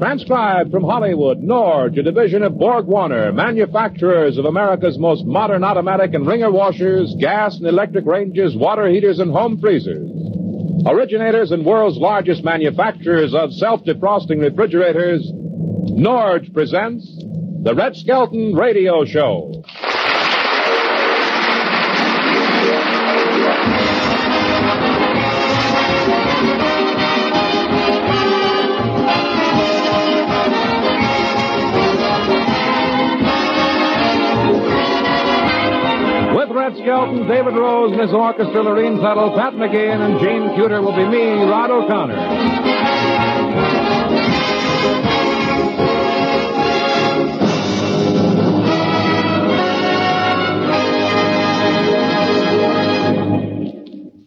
Transcribed 0.04 0.70
from 0.70 0.84
Hollywood, 0.84 1.42
Norge, 1.42 1.98
a 1.98 2.04
division 2.04 2.44
of 2.44 2.58
Borg 2.58 2.88
Warner, 2.88 3.32
manufacturers 3.32 4.38
of 4.38 4.44
America's 4.44 5.00
most 5.00 5.24
modern 5.24 5.64
automatic 5.64 6.14
and 6.14 6.28
wringer 6.28 6.52
washers, 6.52 7.16
gas 7.22 7.56
and 7.56 7.66
electric 7.66 8.06
ranges, 8.06 8.54
water 8.54 8.90
heaters, 8.90 9.20
and 9.20 9.32
home 9.32 9.62
freezers. 9.62 10.10
Originators 10.86 11.52
and 11.52 11.66
world's 11.66 11.98
largest 11.98 12.44
manufacturers 12.44 13.34
of 13.34 13.54
self-defrosting 13.54 14.42
refrigerators, 14.42 15.26
Norge 15.34 16.52
presents 16.54 17.10
the 17.64 17.74
Red 17.74 17.96
Skelton 17.96 18.56
Radio 18.56 19.06
Show. 19.06 19.64
Red 36.54 36.74
Skelton, 36.78 37.28
David 37.28 37.56
Rose 37.56 37.92
and 37.94 38.02
his 38.02 38.14
orchestra, 38.14 38.62
Lurene 38.62 39.02
Tuttle, 39.02 39.34
Pat 39.36 39.54
McGeehan, 39.54 40.02
and 40.02 40.20
Gene 40.20 40.56
Cuter 40.56 40.84
will 40.84 40.96
be 40.96 41.08
me, 41.08 41.44
Rod 41.44 41.72
O'Connor. 41.72 42.14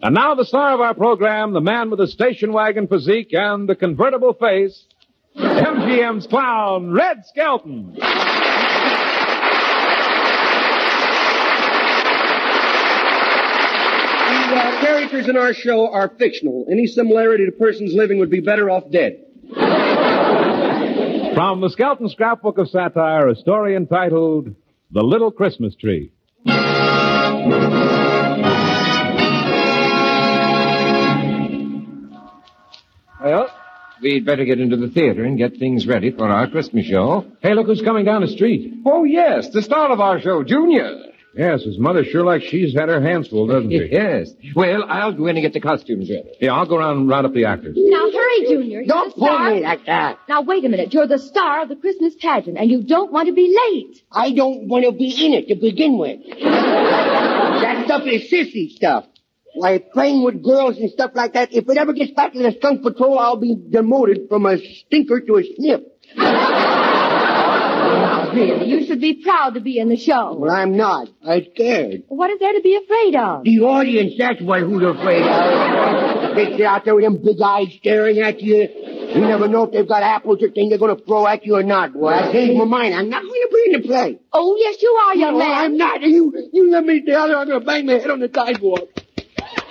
And 0.02 0.14
now 0.14 0.34
the 0.34 0.44
star 0.44 0.74
of 0.74 0.80
our 0.80 0.94
program, 0.94 1.52
the 1.52 1.60
man 1.60 1.90
with 1.90 2.00
the 2.00 2.08
station 2.08 2.52
wagon 2.52 2.88
physique 2.88 3.32
and 3.32 3.68
the 3.68 3.76
convertible 3.76 4.34
face, 4.34 4.84
MGM's 5.36 6.26
clown, 6.26 6.90
Red 6.90 7.24
Skelton. 7.26 7.96
The 14.56 14.62
uh, 14.62 14.80
characters 14.80 15.28
in 15.28 15.36
our 15.36 15.52
show 15.52 15.92
are 15.92 16.08
fictional. 16.08 16.64
Any 16.70 16.86
similarity 16.86 17.44
to 17.44 17.52
persons 17.52 17.92
living 17.94 18.20
would 18.20 18.30
be 18.30 18.40
better 18.40 18.70
off 18.70 18.90
dead. 18.90 19.22
From 21.34 21.60
the 21.60 21.68
Skelton 21.68 22.08
Scrapbook 22.08 22.56
of 22.56 22.70
Satire, 22.70 23.28
a 23.28 23.36
story 23.36 23.76
entitled 23.76 24.54
The 24.92 25.02
Little 25.02 25.30
Christmas 25.30 25.74
Tree. 25.74 26.10
Well, 33.22 33.50
we'd 34.00 34.24
better 34.24 34.46
get 34.46 34.58
into 34.58 34.78
the 34.78 34.88
theater 34.88 35.24
and 35.24 35.36
get 35.36 35.58
things 35.58 35.86
ready 35.86 36.12
for 36.12 36.28
our 36.30 36.48
Christmas 36.48 36.86
show. 36.86 37.26
Hey, 37.42 37.52
look 37.52 37.66
who's 37.66 37.82
coming 37.82 38.06
down 38.06 38.22
the 38.22 38.28
street. 38.28 38.72
Oh, 38.86 39.04
yes, 39.04 39.50
the 39.50 39.60
star 39.60 39.92
of 39.92 40.00
our 40.00 40.18
show, 40.18 40.42
Junior. 40.44 41.12
Yes, 41.36 41.64
his 41.64 41.78
mother 41.78 42.02
sure 42.02 42.24
like 42.24 42.42
she's 42.42 42.74
had 42.74 42.88
her 42.88 43.00
hands 43.00 43.28
full, 43.28 43.46
doesn't 43.46 43.70
she? 43.70 43.88
yes. 43.92 44.30
Well, 44.54 44.84
I'll 44.88 45.12
go 45.12 45.26
in 45.26 45.36
and 45.36 45.44
get 45.44 45.52
the 45.52 45.60
costumes 45.60 46.08
ready. 46.10 46.30
Yeah, 46.40 46.54
I'll 46.54 46.66
go 46.66 46.76
around 46.76 46.98
and 46.98 47.08
round 47.08 47.26
up 47.26 47.34
the 47.34 47.44
actors. 47.44 47.76
Now 47.78 48.10
hurry, 48.10 48.46
Junior. 48.46 48.80
You're 48.80 48.86
Don't 48.86 49.14
the 49.14 49.20
pull 49.20 49.28
star. 49.28 49.50
me 49.54 49.60
like 49.60 49.84
that. 49.84 50.18
Now 50.28 50.40
wait 50.42 50.64
a 50.64 50.68
minute. 50.70 50.94
You're 50.94 51.06
the 51.06 51.18
star 51.18 51.62
of 51.62 51.68
the 51.68 51.76
Christmas 51.76 52.14
pageant, 52.18 52.56
and 52.56 52.70
you 52.70 52.82
don't 52.84 53.12
want 53.12 53.28
to 53.28 53.34
be 53.34 53.54
late. 53.54 54.02
I 54.10 54.32
don't 54.32 54.66
want 54.66 54.86
to 54.86 54.92
be 54.92 55.26
in 55.26 55.34
it 55.34 55.48
to 55.48 55.56
begin 55.56 55.98
with. 55.98 56.20
that 56.40 57.82
stuff 57.84 58.02
is 58.06 58.30
sissy 58.30 58.70
stuff. 58.70 59.04
Like 59.54 59.92
playing 59.92 60.22
with 60.22 60.42
girls 60.42 60.78
and 60.78 60.90
stuff 60.90 61.12
like 61.14 61.34
that. 61.34 61.52
If 61.52 61.68
it 61.68 61.76
ever 61.76 61.92
gets 61.92 62.12
back 62.12 62.32
to 62.32 62.38
the 62.38 62.52
skunk 62.52 62.82
patrol, 62.82 63.18
I'll 63.18 63.36
be 63.36 63.54
demoted 63.54 64.28
from 64.28 64.46
a 64.46 64.58
stinker 64.58 65.20
to 65.20 65.36
a 65.36 65.44
sniff. 65.44 65.80
Really, 68.36 68.68
you 68.68 68.86
should 68.86 69.00
be 69.00 69.22
proud 69.22 69.54
to 69.54 69.60
be 69.60 69.78
in 69.78 69.88
the 69.88 69.96
show. 69.96 70.34
Well, 70.34 70.50
I'm 70.50 70.76
not. 70.76 71.08
I'm 71.26 71.46
scared. 71.54 72.02
What 72.08 72.30
is 72.30 72.38
there 72.38 72.52
to 72.52 72.60
be 72.60 72.76
afraid 72.76 73.16
of? 73.16 73.44
The 73.44 73.60
audience, 73.60 74.12
that's 74.18 74.42
what 74.42 74.60
who's 74.60 74.82
afraid 74.82 75.22
of. 75.22 76.36
They 76.36 76.56
sit 76.56 76.66
out 76.66 76.84
there 76.84 76.94
with 76.94 77.04
them 77.04 77.22
big 77.24 77.40
eyes 77.42 77.68
staring 77.78 78.18
at 78.18 78.42
you. 78.42 78.68
You 79.16 79.20
never 79.22 79.48
know 79.48 79.62
if 79.64 79.72
they've 79.72 79.88
got 79.88 80.02
apples 80.02 80.42
or 80.42 80.50
things 80.50 80.68
they're 80.68 80.78
going 80.78 80.94
to 80.94 81.02
throw 81.02 81.26
at 81.26 81.46
you 81.46 81.56
or 81.56 81.62
not. 81.62 81.96
Well, 81.96 82.12
I 82.12 82.30
changed 82.30 82.58
my 82.58 82.66
mind. 82.66 82.94
I'm 82.94 83.08
not 83.08 83.22
going 83.22 83.32
to 83.32 83.48
be 83.50 83.62
in 83.74 83.80
the 83.80 83.88
play. 83.88 84.18
Oh, 84.34 84.54
yes, 84.58 84.82
you 84.82 84.90
are, 84.90 85.16
young 85.16 85.32
no, 85.32 85.38
man. 85.38 85.52
I'm 85.52 85.76
not. 85.78 86.02
You, 86.02 86.50
you 86.52 86.70
let 86.70 86.84
me 86.84 87.00
down 87.00 87.28
there, 87.28 87.38
I'm 87.38 87.46
going 87.46 87.60
to 87.60 87.64
bang 87.64 87.86
my 87.86 87.94
head 87.94 88.10
on 88.10 88.20
the 88.20 88.30
sidewalk. 88.34 88.90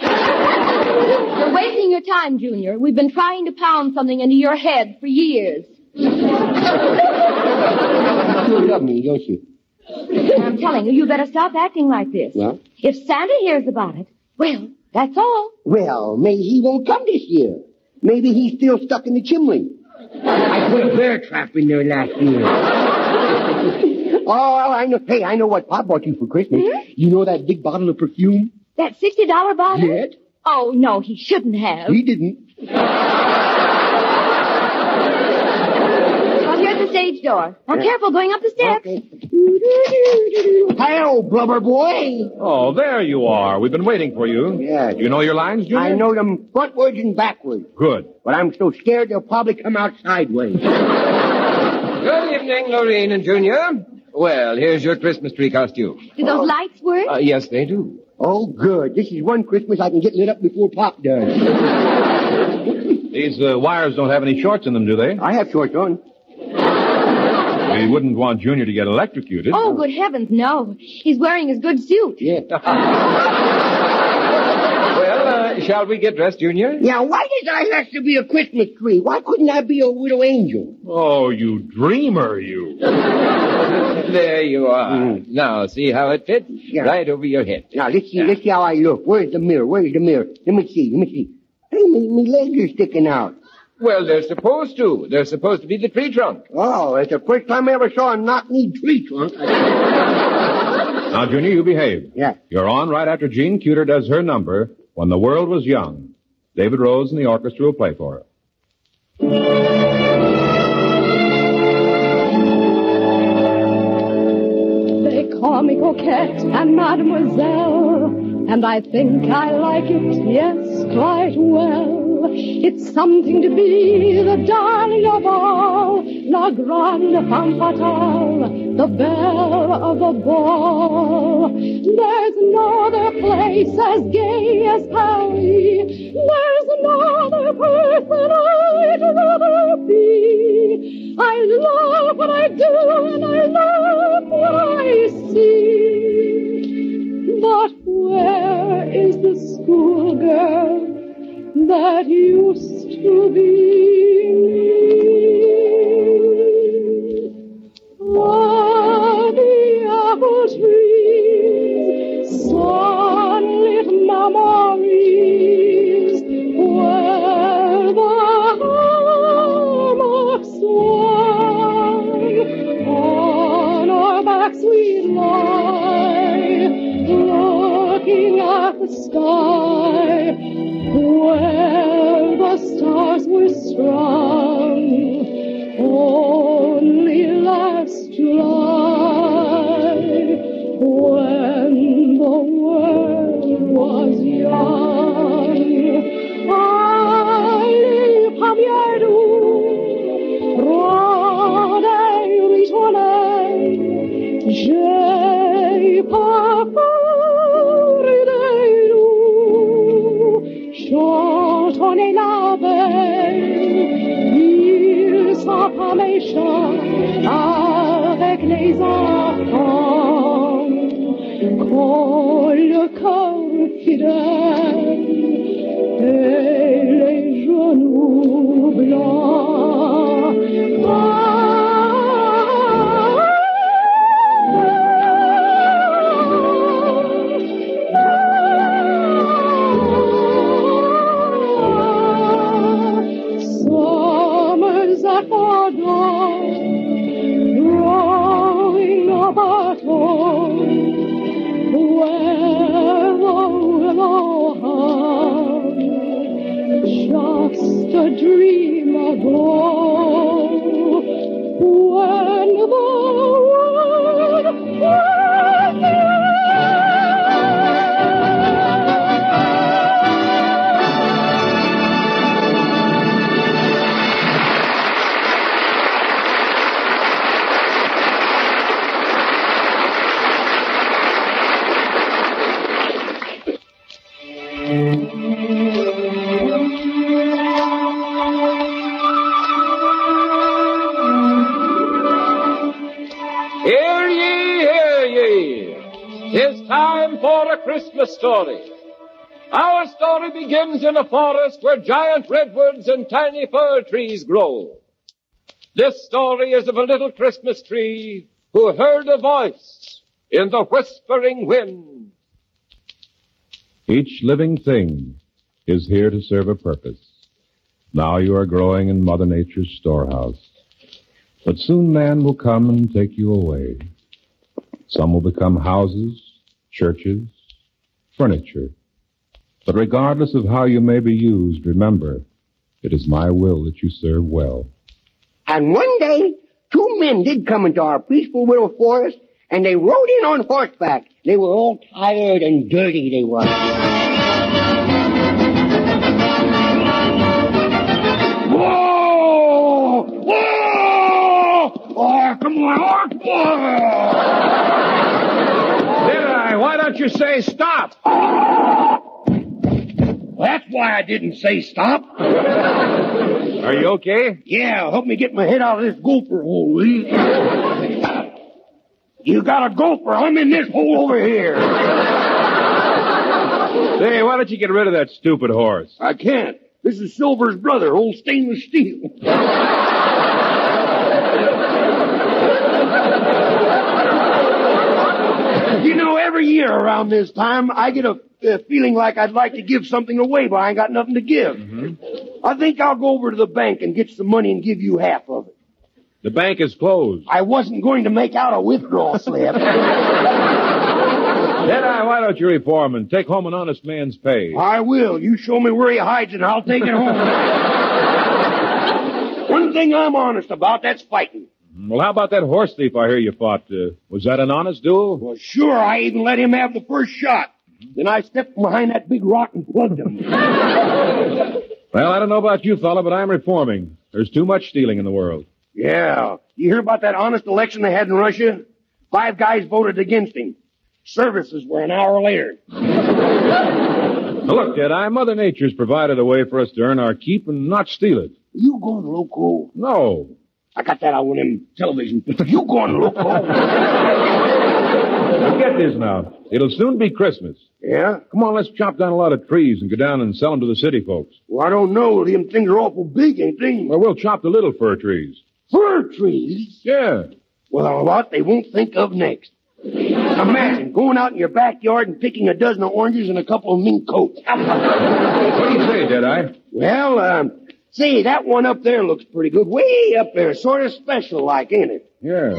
You're 0.01 1.53
wasting 1.53 1.91
your 1.91 2.01
time, 2.01 2.39
Junior. 2.39 2.79
We've 2.79 2.95
been 2.95 3.11
trying 3.11 3.45
to 3.45 3.51
pound 3.51 3.93
something 3.93 4.19
into 4.19 4.35
your 4.35 4.55
head 4.55 4.97
for 4.99 5.05
years. 5.07 5.65
You 5.95 6.09
love 8.67 8.81
me, 8.83 9.01
don't 9.05 9.21
you? 9.21 9.41
I'm 10.43 10.57
telling 10.57 10.85
you, 10.85 10.91
you 10.91 11.07
better 11.07 11.25
stop 11.25 11.53
acting 11.55 11.87
like 11.87 12.11
this. 12.11 12.33
Well? 12.35 12.59
If 12.77 13.05
Santa 13.05 13.33
hears 13.41 13.67
about 13.67 13.95
it, 13.95 14.07
well, 14.37 14.69
that's 14.93 15.17
all. 15.17 15.51
Well, 15.63 16.17
maybe 16.17 16.41
he 16.41 16.61
won't 16.63 16.85
come 16.85 17.03
this 17.05 17.21
year. 17.27 17.59
Maybe 18.01 18.33
he's 18.33 18.57
still 18.57 18.77
stuck 18.79 19.07
in 19.07 19.13
the 19.13 19.21
chimney. 19.21 19.69
I 20.23 20.67
put 20.69 20.93
a 20.93 20.95
bear 20.97 21.21
trap 21.21 21.55
in 21.55 21.67
there 21.67 21.83
last 21.83 22.11
year. 22.21 22.41
oh, 24.27 24.69
I 24.71 24.85
know. 24.87 24.99
Hey, 25.07 25.23
I 25.23 25.35
know 25.35 25.47
what 25.47 25.67
Pop 25.69 25.87
bought 25.87 26.05
you 26.05 26.15
for 26.15 26.27
Christmas. 26.27 26.61
Hmm? 26.65 26.79
You 26.95 27.09
know 27.09 27.23
that 27.25 27.47
big 27.47 27.63
bottle 27.63 27.89
of 27.89 27.97
perfume? 27.97 28.51
That 28.77 28.95
$60 28.99 29.57
bottle? 29.57 29.87
Yes. 29.87 30.13
Oh, 30.45 30.73
no, 30.75 30.99
he 30.99 31.15
shouldn't 31.17 31.55
have. 31.55 31.89
He 31.89 32.03
didn't. 32.03 32.39
Well, 36.45 36.59
here's 36.59 36.87
the 36.87 36.93
stage 37.15 37.23
door. 37.25 37.57
Now, 37.67 37.75
Yeah. 37.75 37.83
careful 37.83 38.11
going 38.11 38.31
up 38.33 38.41
the 38.41 38.49
steps. 38.49 38.87
Hello, 40.77 41.21
blubber 41.23 41.59
boy. 41.59 42.29
Oh, 42.39 42.73
there 42.73 43.01
you 43.01 43.25
are. 43.27 43.59
We've 43.59 43.71
been 43.71 43.85
waiting 43.85 44.13
for 44.15 44.27
you. 44.27 44.59
Yeah. 44.59 44.91
Do 44.93 45.01
you 45.01 45.09
know 45.09 45.21
your 45.21 45.33
lines, 45.35 45.63
Junior? 45.63 45.77
I 45.79 45.93
know 45.93 46.13
them 46.13 46.47
frontwards 46.53 46.99
and 46.99 47.15
backwards, 47.15 47.65
Good. 47.75 48.07
but 48.23 48.33
I'm 48.35 48.53
so 48.53 48.71
scared 48.71 49.09
they'll 49.09 49.21
probably 49.21 49.55
come 49.55 49.75
out 49.77 49.93
sideways. 50.03 50.55
Good 50.57 50.63
evening, 52.33 52.65
Lurene 52.69 53.11
and 53.13 53.23
Junior. 53.23 53.85
Well, 54.13 54.55
here's 54.55 54.83
your 54.83 54.95
Christmas 54.97 55.33
tree 55.33 55.49
costume. 55.51 55.99
Do 56.15 56.23
those 56.25 56.47
lights 56.47 56.81
work? 56.81 57.07
Uh, 57.09 57.17
yes, 57.17 57.47
they 57.49 57.65
do. 57.65 57.99
Oh, 58.17 58.47
good. 58.47 58.95
This 58.95 59.07
is 59.11 59.21
one 59.21 59.43
Christmas 59.43 59.79
I 59.81 59.89
can 59.89 59.99
get 59.99 60.13
lit 60.15 60.29
up 60.29 60.41
before 60.41 60.69
Pop 60.69 61.03
does. 61.03 61.33
These 63.11 63.41
uh, 63.41 63.57
wires 63.59 63.95
don't 63.95 64.09
have 64.09 64.23
any 64.23 64.41
shorts 64.41 64.67
in 64.67 64.73
them, 64.73 64.85
do 64.85 64.95
they? 64.95 65.17
I 65.17 65.33
have 65.33 65.49
shorts 65.51 65.75
on. 65.75 65.99
We 67.77 67.87
wouldn't 67.91 68.15
want 68.15 68.41
Junior 68.41 68.65
to 68.65 68.73
get 68.73 68.87
electrocuted. 68.87 69.53
Oh, 69.55 69.73
good 69.73 69.91
heavens, 69.91 70.27
no. 70.29 70.75
He's 70.79 71.17
wearing 71.17 71.49
his 71.49 71.59
good 71.59 71.79
suit. 71.79 72.17
Yeah. 72.19 72.41
Well, 74.95 75.27
uh, 75.27 75.59
shall 75.65 75.85
we 75.85 75.97
get 75.97 76.15
dressed, 76.15 76.39
Junior? 76.39 76.79
Now, 76.79 77.03
why 77.03 77.23
does 77.23 77.49
I 77.51 77.75
have 77.77 77.89
to 77.91 78.01
be 78.01 78.15
a 78.17 78.23
Christmas 78.23 78.69
tree? 78.79 79.01
Why 79.01 79.19
couldn't 79.21 79.49
I 79.49 79.61
be 79.61 79.81
a 79.81 79.87
little 79.87 80.23
angel? 80.23 80.75
Oh, 80.87 81.29
you 81.31 81.59
dreamer, 81.59 82.39
you. 82.39 82.77
There 84.05 84.43
you 84.43 84.67
are. 84.67 85.17
Now, 85.27 85.65
see 85.67 85.91
how 85.91 86.11
it 86.11 86.25
fits? 86.27 86.45
Yeah. 86.49 86.83
Right 86.83 87.09
over 87.09 87.25
your 87.25 87.43
head. 87.43 87.65
Now, 87.73 87.89
let's 87.89 88.09
see, 88.11 88.21
let's 88.23 88.41
see 88.43 88.49
how 88.49 88.61
I 88.61 88.73
look. 88.75 89.01
Where's 89.03 89.31
the 89.33 89.39
mirror? 89.39 89.65
Where's 89.65 89.91
the 89.91 89.99
mirror? 89.99 90.25
Let 90.45 90.55
me 90.55 90.67
see, 90.67 90.91
let 90.93 90.99
me 90.99 91.07
see. 91.07 91.31
Hey, 91.71 91.83
my, 91.87 91.99
my 91.99 92.29
legs 92.29 92.57
are 92.63 92.73
sticking 92.73 93.07
out. 93.07 93.35
Well, 93.79 94.05
they're 94.05 94.23
supposed 94.23 94.77
to. 94.77 95.07
They're 95.09 95.25
supposed 95.25 95.61
to 95.63 95.67
be 95.67 95.77
the 95.77 95.89
tree 95.89 96.11
trunk. 96.13 96.45
Oh, 96.55 96.95
it's 96.95 97.11
the 97.11 97.19
first 97.19 97.47
time 97.47 97.67
I 97.67 97.73
ever 97.73 97.89
saw 97.93 98.13
a 98.13 98.17
knock-knee 98.17 98.71
tree 98.79 99.05
trunk. 99.07 99.33
Now, 99.35 101.25
Junior, 101.29 101.49
you 101.51 101.63
behave. 101.63 102.11
Yeah. 102.15 102.35
You're 102.49 102.69
on 102.69 102.89
right 102.89 103.07
after 103.07 103.27
Jean 103.27 103.59
Cuter 103.59 103.85
does 103.85 104.07
her 104.07 104.21
number, 104.23 104.71
When 104.93 105.09
the 105.09 105.17
World 105.17 105.49
Was 105.49 105.65
Young. 105.65 106.09
David 106.55 106.79
Rose 106.79 107.11
and 107.11 107.19
the 107.19 107.25
orchestra 107.25 107.65
will 107.65 107.73
play 107.73 107.93
for 107.95 108.13
her. 108.13 108.23
They 115.05 115.29
call 115.39 115.63
me 115.63 115.75
coquette 115.75 116.41
and 116.41 116.75
mademoiselle. 116.75 118.05
And 118.49 118.65
I 118.65 118.81
think 118.81 119.31
I 119.31 119.51
like 119.51 119.85
it, 119.85 120.27
yes, 120.27 120.83
quite 120.93 121.35
well. 121.35 122.04
It's 122.37 122.93
something 122.93 123.41
to 123.43 123.49
be 123.49 124.21
the 124.21 124.35
darling 124.45 125.05
of 125.05 125.25
all, 125.25 126.03
la 126.29 126.49
grande 126.51 127.29
femme 127.29 127.57
fatale, 127.57 128.75
the 128.75 128.87
belle 128.87 129.71
of 129.71 129.99
the 129.99 130.11
ball. 130.19 131.47
There's 131.47 132.35
no 132.51 132.87
other 132.87 133.11
place 133.21 133.79
as 133.79 134.01
gay 134.11 134.67
as 134.67 134.85
Paris. 134.87 135.87
There's 135.87 136.67
no 136.83 136.99
other 137.23 137.53
person 137.53 138.31
I'd 138.31 139.01
rather 139.01 139.77
be. 139.87 141.15
I 141.17 141.45
love 141.47 142.17
what 142.17 142.29
I 142.31 142.49
do 142.49 143.13
and 143.13 143.23
I 143.23 143.45
love 143.45 144.23
what 144.27 144.55
I 144.81 145.07
see. 145.31 145.69
But 147.41 147.71
where 147.85 148.89
is 148.91 149.15
the 149.19 149.35
schoolgirl 149.35 151.04
that 151.55 152.05
used 152.05 152.91
to 152.91 153.29
be? 153.33 153.71
Are 158.01 159.31
the 159.31 159.85
apple 159.87 160.47
trees 160.49 162.29
sunlit 162.49 163.87
memories 163.87 164.95
where 166.57 167.93
the 167.93 168.11
on 172.87 173.89
our 173.89 174.23
backs 174.23 174.57
we 174.59 175.01
lie 175.07 176.67
looking 177.07 178.39
at 178.41 178.79
the 178.79 178.87
sky 178.87 180.04
stars 183.75 184.79
were 185.77 185.85
oh, 185.85 186.54
quand 221.75 222.53
le 222.53 222.87
cœur 222.99 223.35
fidèle 223.83 224.95
et 225.99 226.83
les 226.99 227.45
genoux 227.45 228.71
blancs. 228.77 229.34
Christmas 297.95 298.17
story. 298.17 298.71
Our 299.53 299.87
story 299.87 300.31
begins 300.31 300.83
in 300.83 300.97
a 300.97 301.07
forest 301.07 301.59
where 301.61 301.79
giant 301.79 302.29
redwoods 302.29 302.89
and 302.89 303.09
tiny 303.09 303.47
fir 303.49 303.83
trees 303.83 304.25
grow. 304.25 304.79
This 305.75 306.05
story 306.05 306.51
is 306.51 306.67
of 306.67 306.75
a 306.75 306.83
little 306.83 307.13
Christmas 307.13 307.63
tree 307.63 308.27
who 308.51 308.75
heard 308.75 309.07
a 309.07 309.17
voice 309.17 310.01
in 310.29 310.49
the 310.49 310.65
whispering 310.65 311.45
wind. 311.45 312.11
Each 313.87 314.21
living 314.23 314.57
thing 314.57 315.15
is 315.65 315.87
here 315.87 316.09
to 316.09 316.21
serve 316.21 316.49
a 316.49 316.55
purpose. 316.55 316.99
Now 317.93 318.17
you 318.17 318.35
are 318.35 318.45
growing 318.45 318.89
in 318.89 319.05
Mother 319.05 319.25
Nature's 319.25 319.73
storehouse. 319.79 320.49
But 321.45 321.59
soon 321.59 321.93
man 321.93 322.25
will 322.25 322.35
come 322.35 322.69
and 322.69 322.93
take 322.93 323.17
you 323.17 323.33
away. 323.33 323.77
Some 324.89 325.13
will 325.13 325.21
become 325.21 325.55
houses, 325.55 326.21
churches, 326.71 327.29
furniture. 328.17 328.69
But 329.65 329.75
regardless 329.75 330.35
of 330.35 330.45
how 330.47 330.65
you 330.65 330.79
may 330.79 330.99
be 330.99 331.13
used, 331.13 331.65
remember, 331.65 332.21
it 332.83 332.93
is 332.93 333.07
my 333.07 333.31
will 333.31 333.63
that 333.65 333.81
you 333.81 333.89
serve 333.89 334.23
well. 334.23 334.67
And 335.47 335.73
one 335.73 335.99
day, 335.99 336.35
two 336.71 336.99
men 336.99 337.23
did 337.23 337.47
come 337.47 337.65
into 337.65 337.81
our 337.81 337.99
peaceful 337.99 338.47
little 338.47 338.69
forest, 338.69 339.17
and 339.49 339.65
they 339.65 339.75
rode 339.75 340.09
in 340.19 340.25
on 340.25 340.45
horseback. 340.47 341.07
They 341.23 341.37
were 341.37 341.47
all 341.47 341.79
tired 341.93 342.43
and 342.43 342.69
dirty, 342.69 343.09
they 343.09 343.23
were. 343.23 343.45
Whoa! 348.55 350.03
Whoa! 350.03 351.71
Oh, 351.97 352.37
come 352.41 352.57
on! 352.57 353.19
Why 353.19 354.14
don't 356.95 357.11
you 357.11 357.17
say 357.17 357.41
stop? 357.41 357.95
That's 360.37 360.65
why 360.69 360.97
I 360.97 361.01
didn't 361.01 361.35
say 361.35 361.61
stop. 361.61 362.03
Are 362.19 363.73
you 363.73 363.87
okay? 363.95 364.41
Yeah, 364.45 364.89
help 364.91 365.05
me 365.05 365.17
get 365.17 365.33
my 365.33 365.45
head 365.45 365.61
out 365.61 365.79
of 365.79 365.85
this 365.85 366.01
gopher 366.01 366.41
hole, 366.41 366.73
will 366.73 366.85
you? 366.85 367.07
You 369.23 369.43
got 369.43 369.71
a 369.71 369.75
gopher. 369.75 370.11
I'm 370.11 370.37
in 370.37 370.49
this 370.51 370.69
hole 370.69 371.03
over 371.03 371.19
here. 371.19 371.55
Say, 373.99 374.23
why 374.23 374.37
don't 374.37 374.49
you 374.49 374.57
get 374.57 374.71
rid 374.71 374.87
of 374.87 374.93
that 374.93 375.09
stupid 375.09 375.49
horse? 375.49 375.93
I 375.99 376.13
can't. 376.13 376.57
This 376.83 376.99
is 376.99 377.15
Silver's 377.15 377.57
brother, 377.57 377.93
old 377.93 378.15
stainless 378.15 378.63
steel. 378.65 379.09
you 385.85 385.95
know, 385.95 386.17
every 386.35 386.47
year 386.47 386.69
around 386.69 387.07
this 387.09 387.31
time, 387.31 387.71
I 387.71 387.91
get 387.91 388.03
a, 388.03 388.19
a 388.43 388.59
feeling 388.59 388.93
like 388.93 389.17
I'd 389.17 389.31
like 389.31 389.53
to 389.53 389.61
give 389.61 389.85
something 389.85 390.19
away, 390.19 390.49
but 390.49 390.57
I 390.57 390.67
ain't 390.69 390.75
got 390.75 390.91
nothing 390.91 391.13
to 391.13 391.21
give. 391.21 391.55
Mm-hmm. 391.55 392.45
I 392.45 392.57
think 392.57 392.81
I'll 392.81 392.97
go 392.97 393.11
over 393.11 393.31
to 393.31 393.37
the 393.37 393.47
bank 393.47 393.81
and 393.81 393.95
get 393.95 394.09
some 394.09 394.27
money 394.27 394.51
and 394.51 394.61
give 394.61 394.81
you 394.81 394.97
half 394.97 395.29
of 395.29 395.47
it. 395.47 395.55
The 396.23 396.31
bank 396.31 396.59
is 396.59 396.75
closed. 396.75 397.25
I 397.29 397.43
wasn't 397.43 397.83
going 397.83 398.03
to 398.03 398.09
make 398.09 398.35
out 398.35 398.53
a 398.53 398.59
withdrawal 398.59 399.17
slip. 399.17 399.53
Then 399.53 399.63
I, 401.83 402.03
why 402.03 402.19
don't 402.19 402.37
you 402.37 402.47
reform 402.47 402.95
and 402.95 403.09
take 403.09 403.27
home 403.27 403.45
an 403.45 403.53
honest 403.53 403.85
man's 403.85 404.17
pay? 404.17 404.53
I 404.55 404.81
will. 404.81 405.17
You 405.21 405.37
show 405.37 405.57
me 405.57 405.71
where 405.71 405.89
he 405.91 405.99
hides 405.99 406.33
and 406.33 406.43
I'll 406.43 406.63
take 406.63 406.83
it 406.83 406.93
home. 406.93 407.15
One 409.49 409.71
thing 409.73 409.93
I'm 409.93 410.15
honest 410.15 410.51
about, 410.51 410.81
that's 410.81 411.01
fighting. 411.03 411.47
Well, 411.77 411.99
how 411.99 412.09
about 412.09 412.31
that 412.31 412.43
horse 412.43 412.73
thief 412.75 412.95
I 412.95 413.07
hear 413.07 413.17
you 413.17 413.33
fought? 413.33 413.63
Uh, 413.69 413.91
was 414.09 414.23
that 414.23 414.39
an 414.39 414.49
honest 414.49 414.81
duel? 414.83 415.17
Well, 415.17 415.35
sure, 415.37 415.77
I 415.77 416.01
even 416.01 416.23
let 416.23 416.39
him 416.39 416.53
have 416.53 416.73
the 416.73 416.85
first 416.87 417.11
shot. 417.11 417.51
Then 417.95 418.07
I 418.07 418.21
stepped 418.21 418.55
behind 418.55 418.91
that 418.91 419.09
big 419.09 419.23
rock 419.25 419.51
and 419.53 419.67
plugged 419.67 419.99
him. 419.99 420.19
Well, 421.95 422.11
I 422.11 422.19
don't 422.19 422.27
know 422.27 422.39
about 422.39 422.65
you, 422.65 422.75
fella, 422.75 423.03
but 423.03 423.13
I'm 423.13 423.31
reforming. 423.31 423.95
There's 424.11 424.29
too 424.29 424.45
much 424.45 424.67
stealing 424.67 424.97
in 424.99 425.05
the 425.05 425.11
world. 425.11 425.45
Yeah. 425.73 426.35
You 426.57 426.69
hear 426.71 426.79
about 426.79 427.03
that 427.03 427.15
honest 427.15 427.45
election 427.47 427.83
they 427.83 427.91
had 427.93 428.07
in 428.07 428.13
Russia? 428.13 428.63
Five 429.13 429.37
guys 429.37 429.65
voted 429.65 429.97
against 429.97 430.35
him. 430.35 430.57
Services 431.05 431.63
were 431.65 431.81
an 431.81 431.91
hour 431.91 432.21
later. 432.21 432.55
Now 432.67 434.41
look, 434.41 434.75
Deadeye, 434.75 435.07
Mother 435.07 435.35
Nature's 435.35 435.73
provided 435.73 436.19
a 436.19 436.25
way 436.25 436.43
for 436.43 436.59
us 436.59 436.69
to 436.71 436.81
earn 436.81 436.99
our 436.99 437.15
keep 437.15 437.47
and 437.47 437.69
not 437.69 437.87
steal 437.87 438.19
it. 438.19 438.31
You 438.51 438.77
going 438.81 439.05
loco? 439.05 439.71
No. 439.73 440.35
I 440.75 440.83
got 440.83 440.99
that 441.01 441.13
on 441.13 441.27
one 441.27 441.39
of 441.39 441.45
them 441.45 441.67
television. 441.77 442.23
You 442.45 442.65
going 442.65 442.99
loco? 442.99 443.23
Now 445.39 445.57
get 445.57 445.77
this 445.77 445.95
now. 445.97 446.33
It'll 446.51 446.69
soon 446.69 446.97
be 446.97 447.09
Christmas. 447.09 447.57
Yeah? 447.81 448.19
Come 448.31 448.43
on, 448.43 448.53
let's 448.55 448.69
chop 448.71 448.97
down 448.97 449.11
a 449.11 449.15
lot 449.15 449.31
of 449.31 449.47
trees 449.47 449.81
and 449.81 449.89
go 449.89 449.95
down 449.95 450.21
and 450.21 450.35
sell 450.35 450.51
them 450.51 450.59
to 450.61 450.67
the 450.67 450.75
city 450.75 451.01
folks. 451.05 451.33
Well, 451.47 451.65
I 451.65 451.69
don't 451.69 451.93
know. 451.93 452.25
Them 452.25 452.49
things 452.49 452.69
are 452.69 452.77
awful 452.79 453.05
big, 453.05 453.39
ain't 453.39 453.59
they? 453.59 453.85
Well, 453.87 453.99
we'll 453.99 454.15
chop 454.15 454.41
the 454.41 454.49
little 454.49 454.73
fir 454.77 454.95
trees. 454.97 455.35
Fir 455.71 456.09
trees? 456.17 456.81
Yeah. 456.83 457.23
Well, 457.71 457.99
a 457.99 458.03
lot 458.03 458.31
they 458.31 458.41
won't 458.41 458.67
think 458.73 458.95
of 458.95 459.11
next. 459.11 459.51
Imagine 459.83 460.93
going 460.93 461.17
out 461.17 461.31
in 461.31 461.37
your 461.37 461.49
backyard 461.49 462.07
and 462.07 462.19
picking 462.19 462.49
a 462.49 462.53
dozen 462.53 462.83
of 462.83 462.91
oranges 462.91 463.29
and 463.29 463.37
a 463.37 463.43
couple 463.45 463.73
of 463.75 463.79
mink 463.81 464.07
coats. 464.07 464.39
What 465.55 465.69
do 465.69 465.79
you 465.79 465.87
say, 465.87 466.07
Deadeye? 466.09 466.53
Well, 466.71 467.19
um, 467.19 467.64
see, 467.95 468.23
that 468.23 468.45
one 468.45 468.65
up 468.65 468.83
there 468.83 469.03
looks 469.03 469.23
pretty 469.23 469.49
good. 469.49 469.67
Way 469.67 470.15
up 470.19 470.27
there, 470.35 470.53
sort 470.53 470.85
of 470.85 470.91
special 470.93 471.43
like, 471.43 471.71
ain't 471.71 471.91
it? 471.91 472.11
Yeah. 472.21 472.55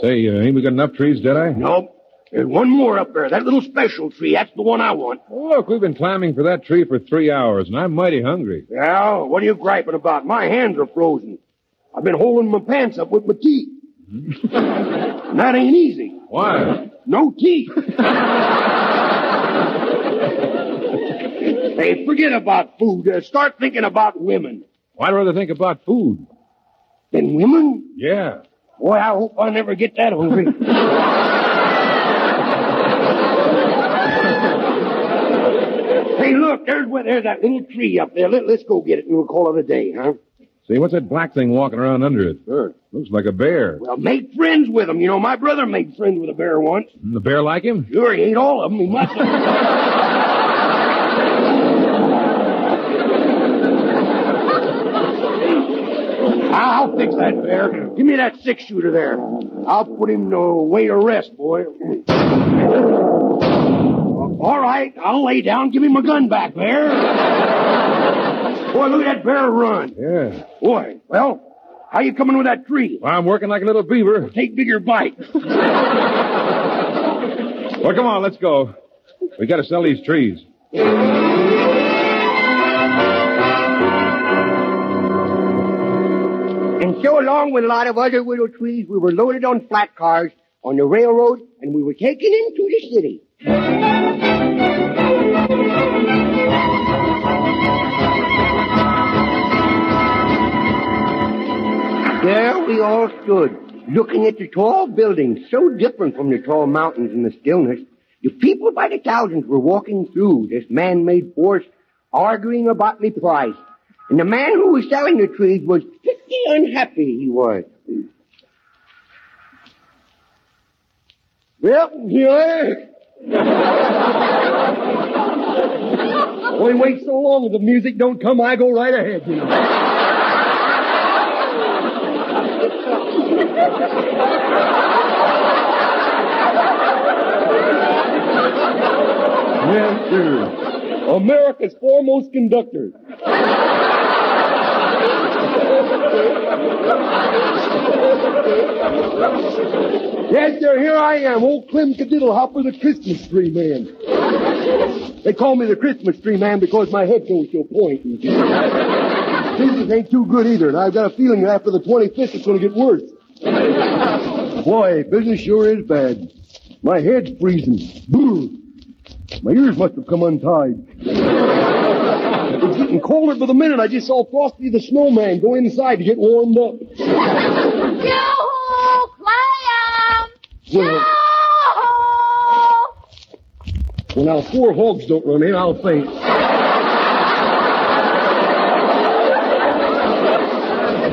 Say, 0.00 0.28
uh, 0.28 0.42
ain't 0.42 0.54
we 0.54 0.62
got 0.62 0.72
enough 0.72 0.92
trees, 0.94 1.20
did 1.22 1.36
I? 1.36 1.52
Nope. 1.52 1.90
There's 2.30 2.46
one 2.46 2.68
more 2.68 2.98
up 2.98 3.14
there. 3.14 3.30
That 3.30 3.44
little 3.44 3.62
special 3.62 4.10
tree. 4.10 4.34
That's 4.34 4.50
the 4.56 4.62
one 4.62 4.80
I 4.80 4.92
want. 4.92 5.20
Oh, 5.30 5.50
look, 5.50 5.68
we've 5.68 5.80
been 5.80 5.94
climbing 5.94 6.34
for 6.34 6.42
that 6.44 6.64
tree 6.64 6.84
for 6.84 6.98
three 6.98 7.30
hours, 7.30 7.68
and 7.68 7.78
I'm 7.78 7.94
mighty 7.94 8.20
hungry. 8.20 8.66
Well, 8.68 9.28
what 9.28 9.42
are 9.42 9.46
you 9.46 9.54
griping 9.54 9.94
about? 9.94 10.26
My 10.26 10.46
hands 10.46 10.76
are 10.78 10.86
frozen. 10.88 11.38
I've 11.96 12.02
been 12.02 12.16
holding 12.18 12.50
my 12.50 12.58
pants 12.58 12.98
up 12.98 13.10
with 13.10 13.24
my 13.24 13.34
teeth. 13.40 13.68
that 14.44 15.54
ain't 15.56 15.74
easy. 15.74 16.16
Why? 16.28 16.90
No 17.04 17.34
teeth. 17.36 17.70
hey, 21.76 22.06
forget 22.06 22.32
about 22.32 22.78
food. 22.78 23.08
Uh, 23.08 23.20
start 23.22 23.56
thinking 23.58 23.82
about 23.82 24.20
women. 24.20 24.64
I'd 25.00 25.10
rather 25.10 25.32
think 25.32 25.50
about 25.50 25.84
food. 25.84 26.26
Than 27.10 27.34
women? 27.34 27.94
Yeah. 27.96 28.42
Boy, 28.78 28.94
I 28.94 29.08
hope 29.08 29.34
I 29.38 29.50
never 29.50 29.74
get 29.74 29.96
that 29.96 30.12
hungry. 30.12 30.44
hey, 36.18 36.34
look, 36.36 36.66
there's 36.66 36.86
where 36.86 37.02
there's 37.02 37.24
that 37.24 37.42
little 37.42 37.64
tree 37.64 37.98
up 37.98 38.14
there. 38.14 38.28
Let, 38.28 38.46
let's 38.46 38.62
go 38.64 38.80
get 38.80 39.00
it 39.00 39.06
and 39.06 39.16
we'll 39.16 39.26
call 39.26 39.56
it 39.56 39.60
a 39.60 39.64
day, 39.64 39.92
huh? 39.92 40.14
See, 40.66 40.78
what's 40.78 40.94
that 40.94 41.10
black 41.10 41.34
thing 41.34 41.50
walking 41.50 41.78
around 41.78 42.02
under 42.02 42.26
it? 42.26 42.38
Sure. 42.46 42.72
Looks 42.90 43.10
like 43.10 43.26
a 43.26 43.32
bear. 43.32 43.76
Well, 43.80 43.98
make 43.98 44.32
friends 44.34 44.68
with 44.70 44.88
him. 44.88 44.98
You 45.00 45.08
know, 45.08 45.20
my 45.20 45.36
brother 45.36 45.66
made 45.66 45.94
friends 45.96 46.18
with 46.18 46.30
a 46.30 46.32
bear 46.32 46.58
once. 46.58 46.86
The 47.02 47.20
bear 47.20 47.42
like 47.42 47.64
him? 47.64 47.86
Sure, 47.92 48.14
he 48.14 48.22
ate 48.22 48.36
all 48.36 48.64
of 48.64 48.70
them. 48.70 48.80
He 48.80 48.86
must. 48.86 49.12
I'll 56.54 56.96
fix 56.96 57.14
that 57.16 57.42
bear. 57.42 57.88
Give 57.96 58.06
me 58.06 58.16
that 58.16 58.36
six 58.42 58.64
shooter 58.64 58.90
there. 58.90 59.18
I'll 59.66 59.84
put 59.84 60.08
him 60.08 60.32
away 60.32 60.86
to 60.86 60.96
rest, 60.96 61.36
boy. 61.36 61.64
All 64.40 64.60
right, 64.60 64.94
I'll 65.02 65.24
lay 65.24 65.42
down. 65.42 65.70
Give 65.70 65.82
me 65.82 65.88
my 65.88 66.00
gun 66.02 66.28
back, 66.28 66.54
bear. 66.54 66.88
Boy, 68.74 68.86
look 68.88 69.06
at 69.06 69.16
that 69.18 69.24
bear 69.24 69.48
run. 69.50 69.94
Yeah. 69.96 70.44
Boy, 70.60 70.96
well, 71.08 71.40
how 71.92 72.00
you 72.00 72.12
coming 72.12 72.36
with 72.36 72.46
that 72.46 72.66
tree? 72.66 72.98
Well, 73.00 73.12
I'm 73.16 73.24
working 73.24 73.48
like 73.48 73.62
a 73.62 73.64
little 73.64 73.84
beaver. 73.84 74.28
Take 74.30 74.54
bigger 74.56 74.80
bite. 74.80 75.16
Well, 77.84 77.94
come 77.94 78.06
on, 78.06 78.22
let's 78.22 78.38
go. 78.38 78.74
We 79.38 79.46
gotta 79.46 79.62
sell 79.64 79.82
these 79.82 80.02
trees. 80.06 80.38
And 86.82 86.96
so 87.02 87.20
along 87.20 87.52
with 87.52 87.64
a 87.64 87.66
lot 87.66 87.86
of 87.86 87.96
other 87.96 88.22
willow 88.22 88.46
trees, 88.48 88.86
we 88.88 88.98
were 88.98 89.12
loaded 89.12 89.44
on 89.44 89.66
flat 89.68 89.94
cars 89.96 90.32
on 90.62 90.76
the 90.76 90.84
railroad 90.84 91.40
and 91.60 91.74
we 91.74 91.82
were 91.82 91.94
taken 91.94 92.32
into 92.32 92.68
the 92.68 92.90
city. 92.94 93.22
There 102.24 102.58
we 102.64 102.80
all 102.80 103.10
stood, 103.22 103.84
looking 103.92 104.24
at 104.26 104.38
the 104.38 104.48
tall 104.48 104.86
buildings, 104.86 105.40
so 105.50 105.68
different 105.68 106.16
from 106.16 106.30
the 106.30 106.38
tall 106.38 106.66
mountains 106.66 107.12
in 107.12 107.22
the 107.22 107.30
stillness. 107.42 107.80
The 108.22 108.30
people 108.30 108.72
by 108.72 108.88
the 108.88 108.98
thousands 108.98 109.44
were 109.44 109.58
walking 109.58 110.08
through 110.10 110.46
this 110.48 110.64
man-made 110.70 111.34
forest, 111.34 111.68
arguing 112.14 112.68
about 112.68 113.02
the 113.02 113.10
price. 113.10 113.52
And 114.08 114.18
the 114.18 114.24
man 114.24 114.54
who 114.54 114.72
was 114.72 114.88
selling 114.88 115.18
the 115.18 115.26
trees 115.26 115.66
was 115.66 115.82
pretty 116.02 116.40
unhappy, 116.46 117.18
he 117.18 117.28
was. 117.28 117.64
Well, 121.60 121.90
here 122.08 122.88
Only 126.54 126.74
wait 126.74 127.04
so 127.04 127.18
long 127.18 127.44
if 127.44 127.52
the 127.52 127.58
music 127.58 127.98
don't 127.98 128.18
come, 128.22 128.40
I 128.40 128.56
go 128.56 128.70
right 128.70 128.94
ahead, 128.94 129.24
you 129.26 129.36
know. 129.36 129.93
Yes, 139.74 140.10
sir. 140.10 141.06
America's 141.16 141.74
foremost 141.80 142.32
conductor. 142.32 142.90
Yes, 150.30 150.60
sir, 150.60 150.78
here 150.78 150.96
I 150.96 151.16
am, 151.18 151.44
old 151.44 151.68
Clem 151.68 151.94
Kadiddlehopper, 151.94 152.64
the 152.64 152.78
Christmas 152.80 153.26
tree 153.28 153.50
man. 153.50 153.94
They 155.22 155.32
call 155.32 155.56
me 155.56 155.66
the 155.66 155.76
Christmas 155.76 156.20
tree 156.20 156.36
man 156.36 156.60
because 156.60 156.90
my 156.90 157.06
head 157.06 157.26
goes 157.28 157.46
a 157.54 157.64
point. 157.64 158.02
Business 159.58 159.90
ain't 159.92 160.10
too 160.10 160.26
good 160.26 160.46
either, 160.46 160.68
and 160.68 160.76
I've 160.76 160.92
got 160.92 161.12
a 161.12 161.16
feeling 161.16 161.42
that 161.42 161.50
after 161.54 161.70
the 161.70 161.80
25th 161.80 162.34
it's 162.34 162.44
going 162.44 162.60
to 162.60 162.68
get 162.68 162.76
worse. 162.76 163.02
Boy, 163.42 165.04
business 165.10 165.40
sure 165.40 165.76
is 165.78 165.84
bad. 165.86 166.30
My 166.82 167.00
head's 167.00 167.30
freezing. 167.40 167.80
Brr. 168.08 168.48
My 169.42 169.52
ears 169.52 169.76
must 169.76 169.96
have 169.96 170.06
come 170.06 170.22
untied. 170.22 170.86
It's 171.00 172.76
getting 172.76 173.00
colder 173.00 173.34
by 173.38 173.46
the 173.46 173.54
minute. 173.54 173.80
I 173.80 173.88
just 173.88 174.06
saw 174.06 174.24
Frosty 174.30 174.70
the 174.70 174.80
Snowman 174.80 175.40
go 175.40 175.54
inside 175.54 175.96
to 175.96 176.04
get 176.04 176.16
warmed 176.18 176.56
up. 176.56 176.74
Yoo-hoo! 176.96 179.08
Clem! 179.18 180.30
Well, 180.72 181.04
well, 184.16 184.24
now, 184.24 184.40
four 184.42 184.72
hogs 184.72 185.06
don't 185.06 185.26
run 185.26 185.42
in, 185.42 185.54
I'll 185.56 185.74
faint. 185.82 186.06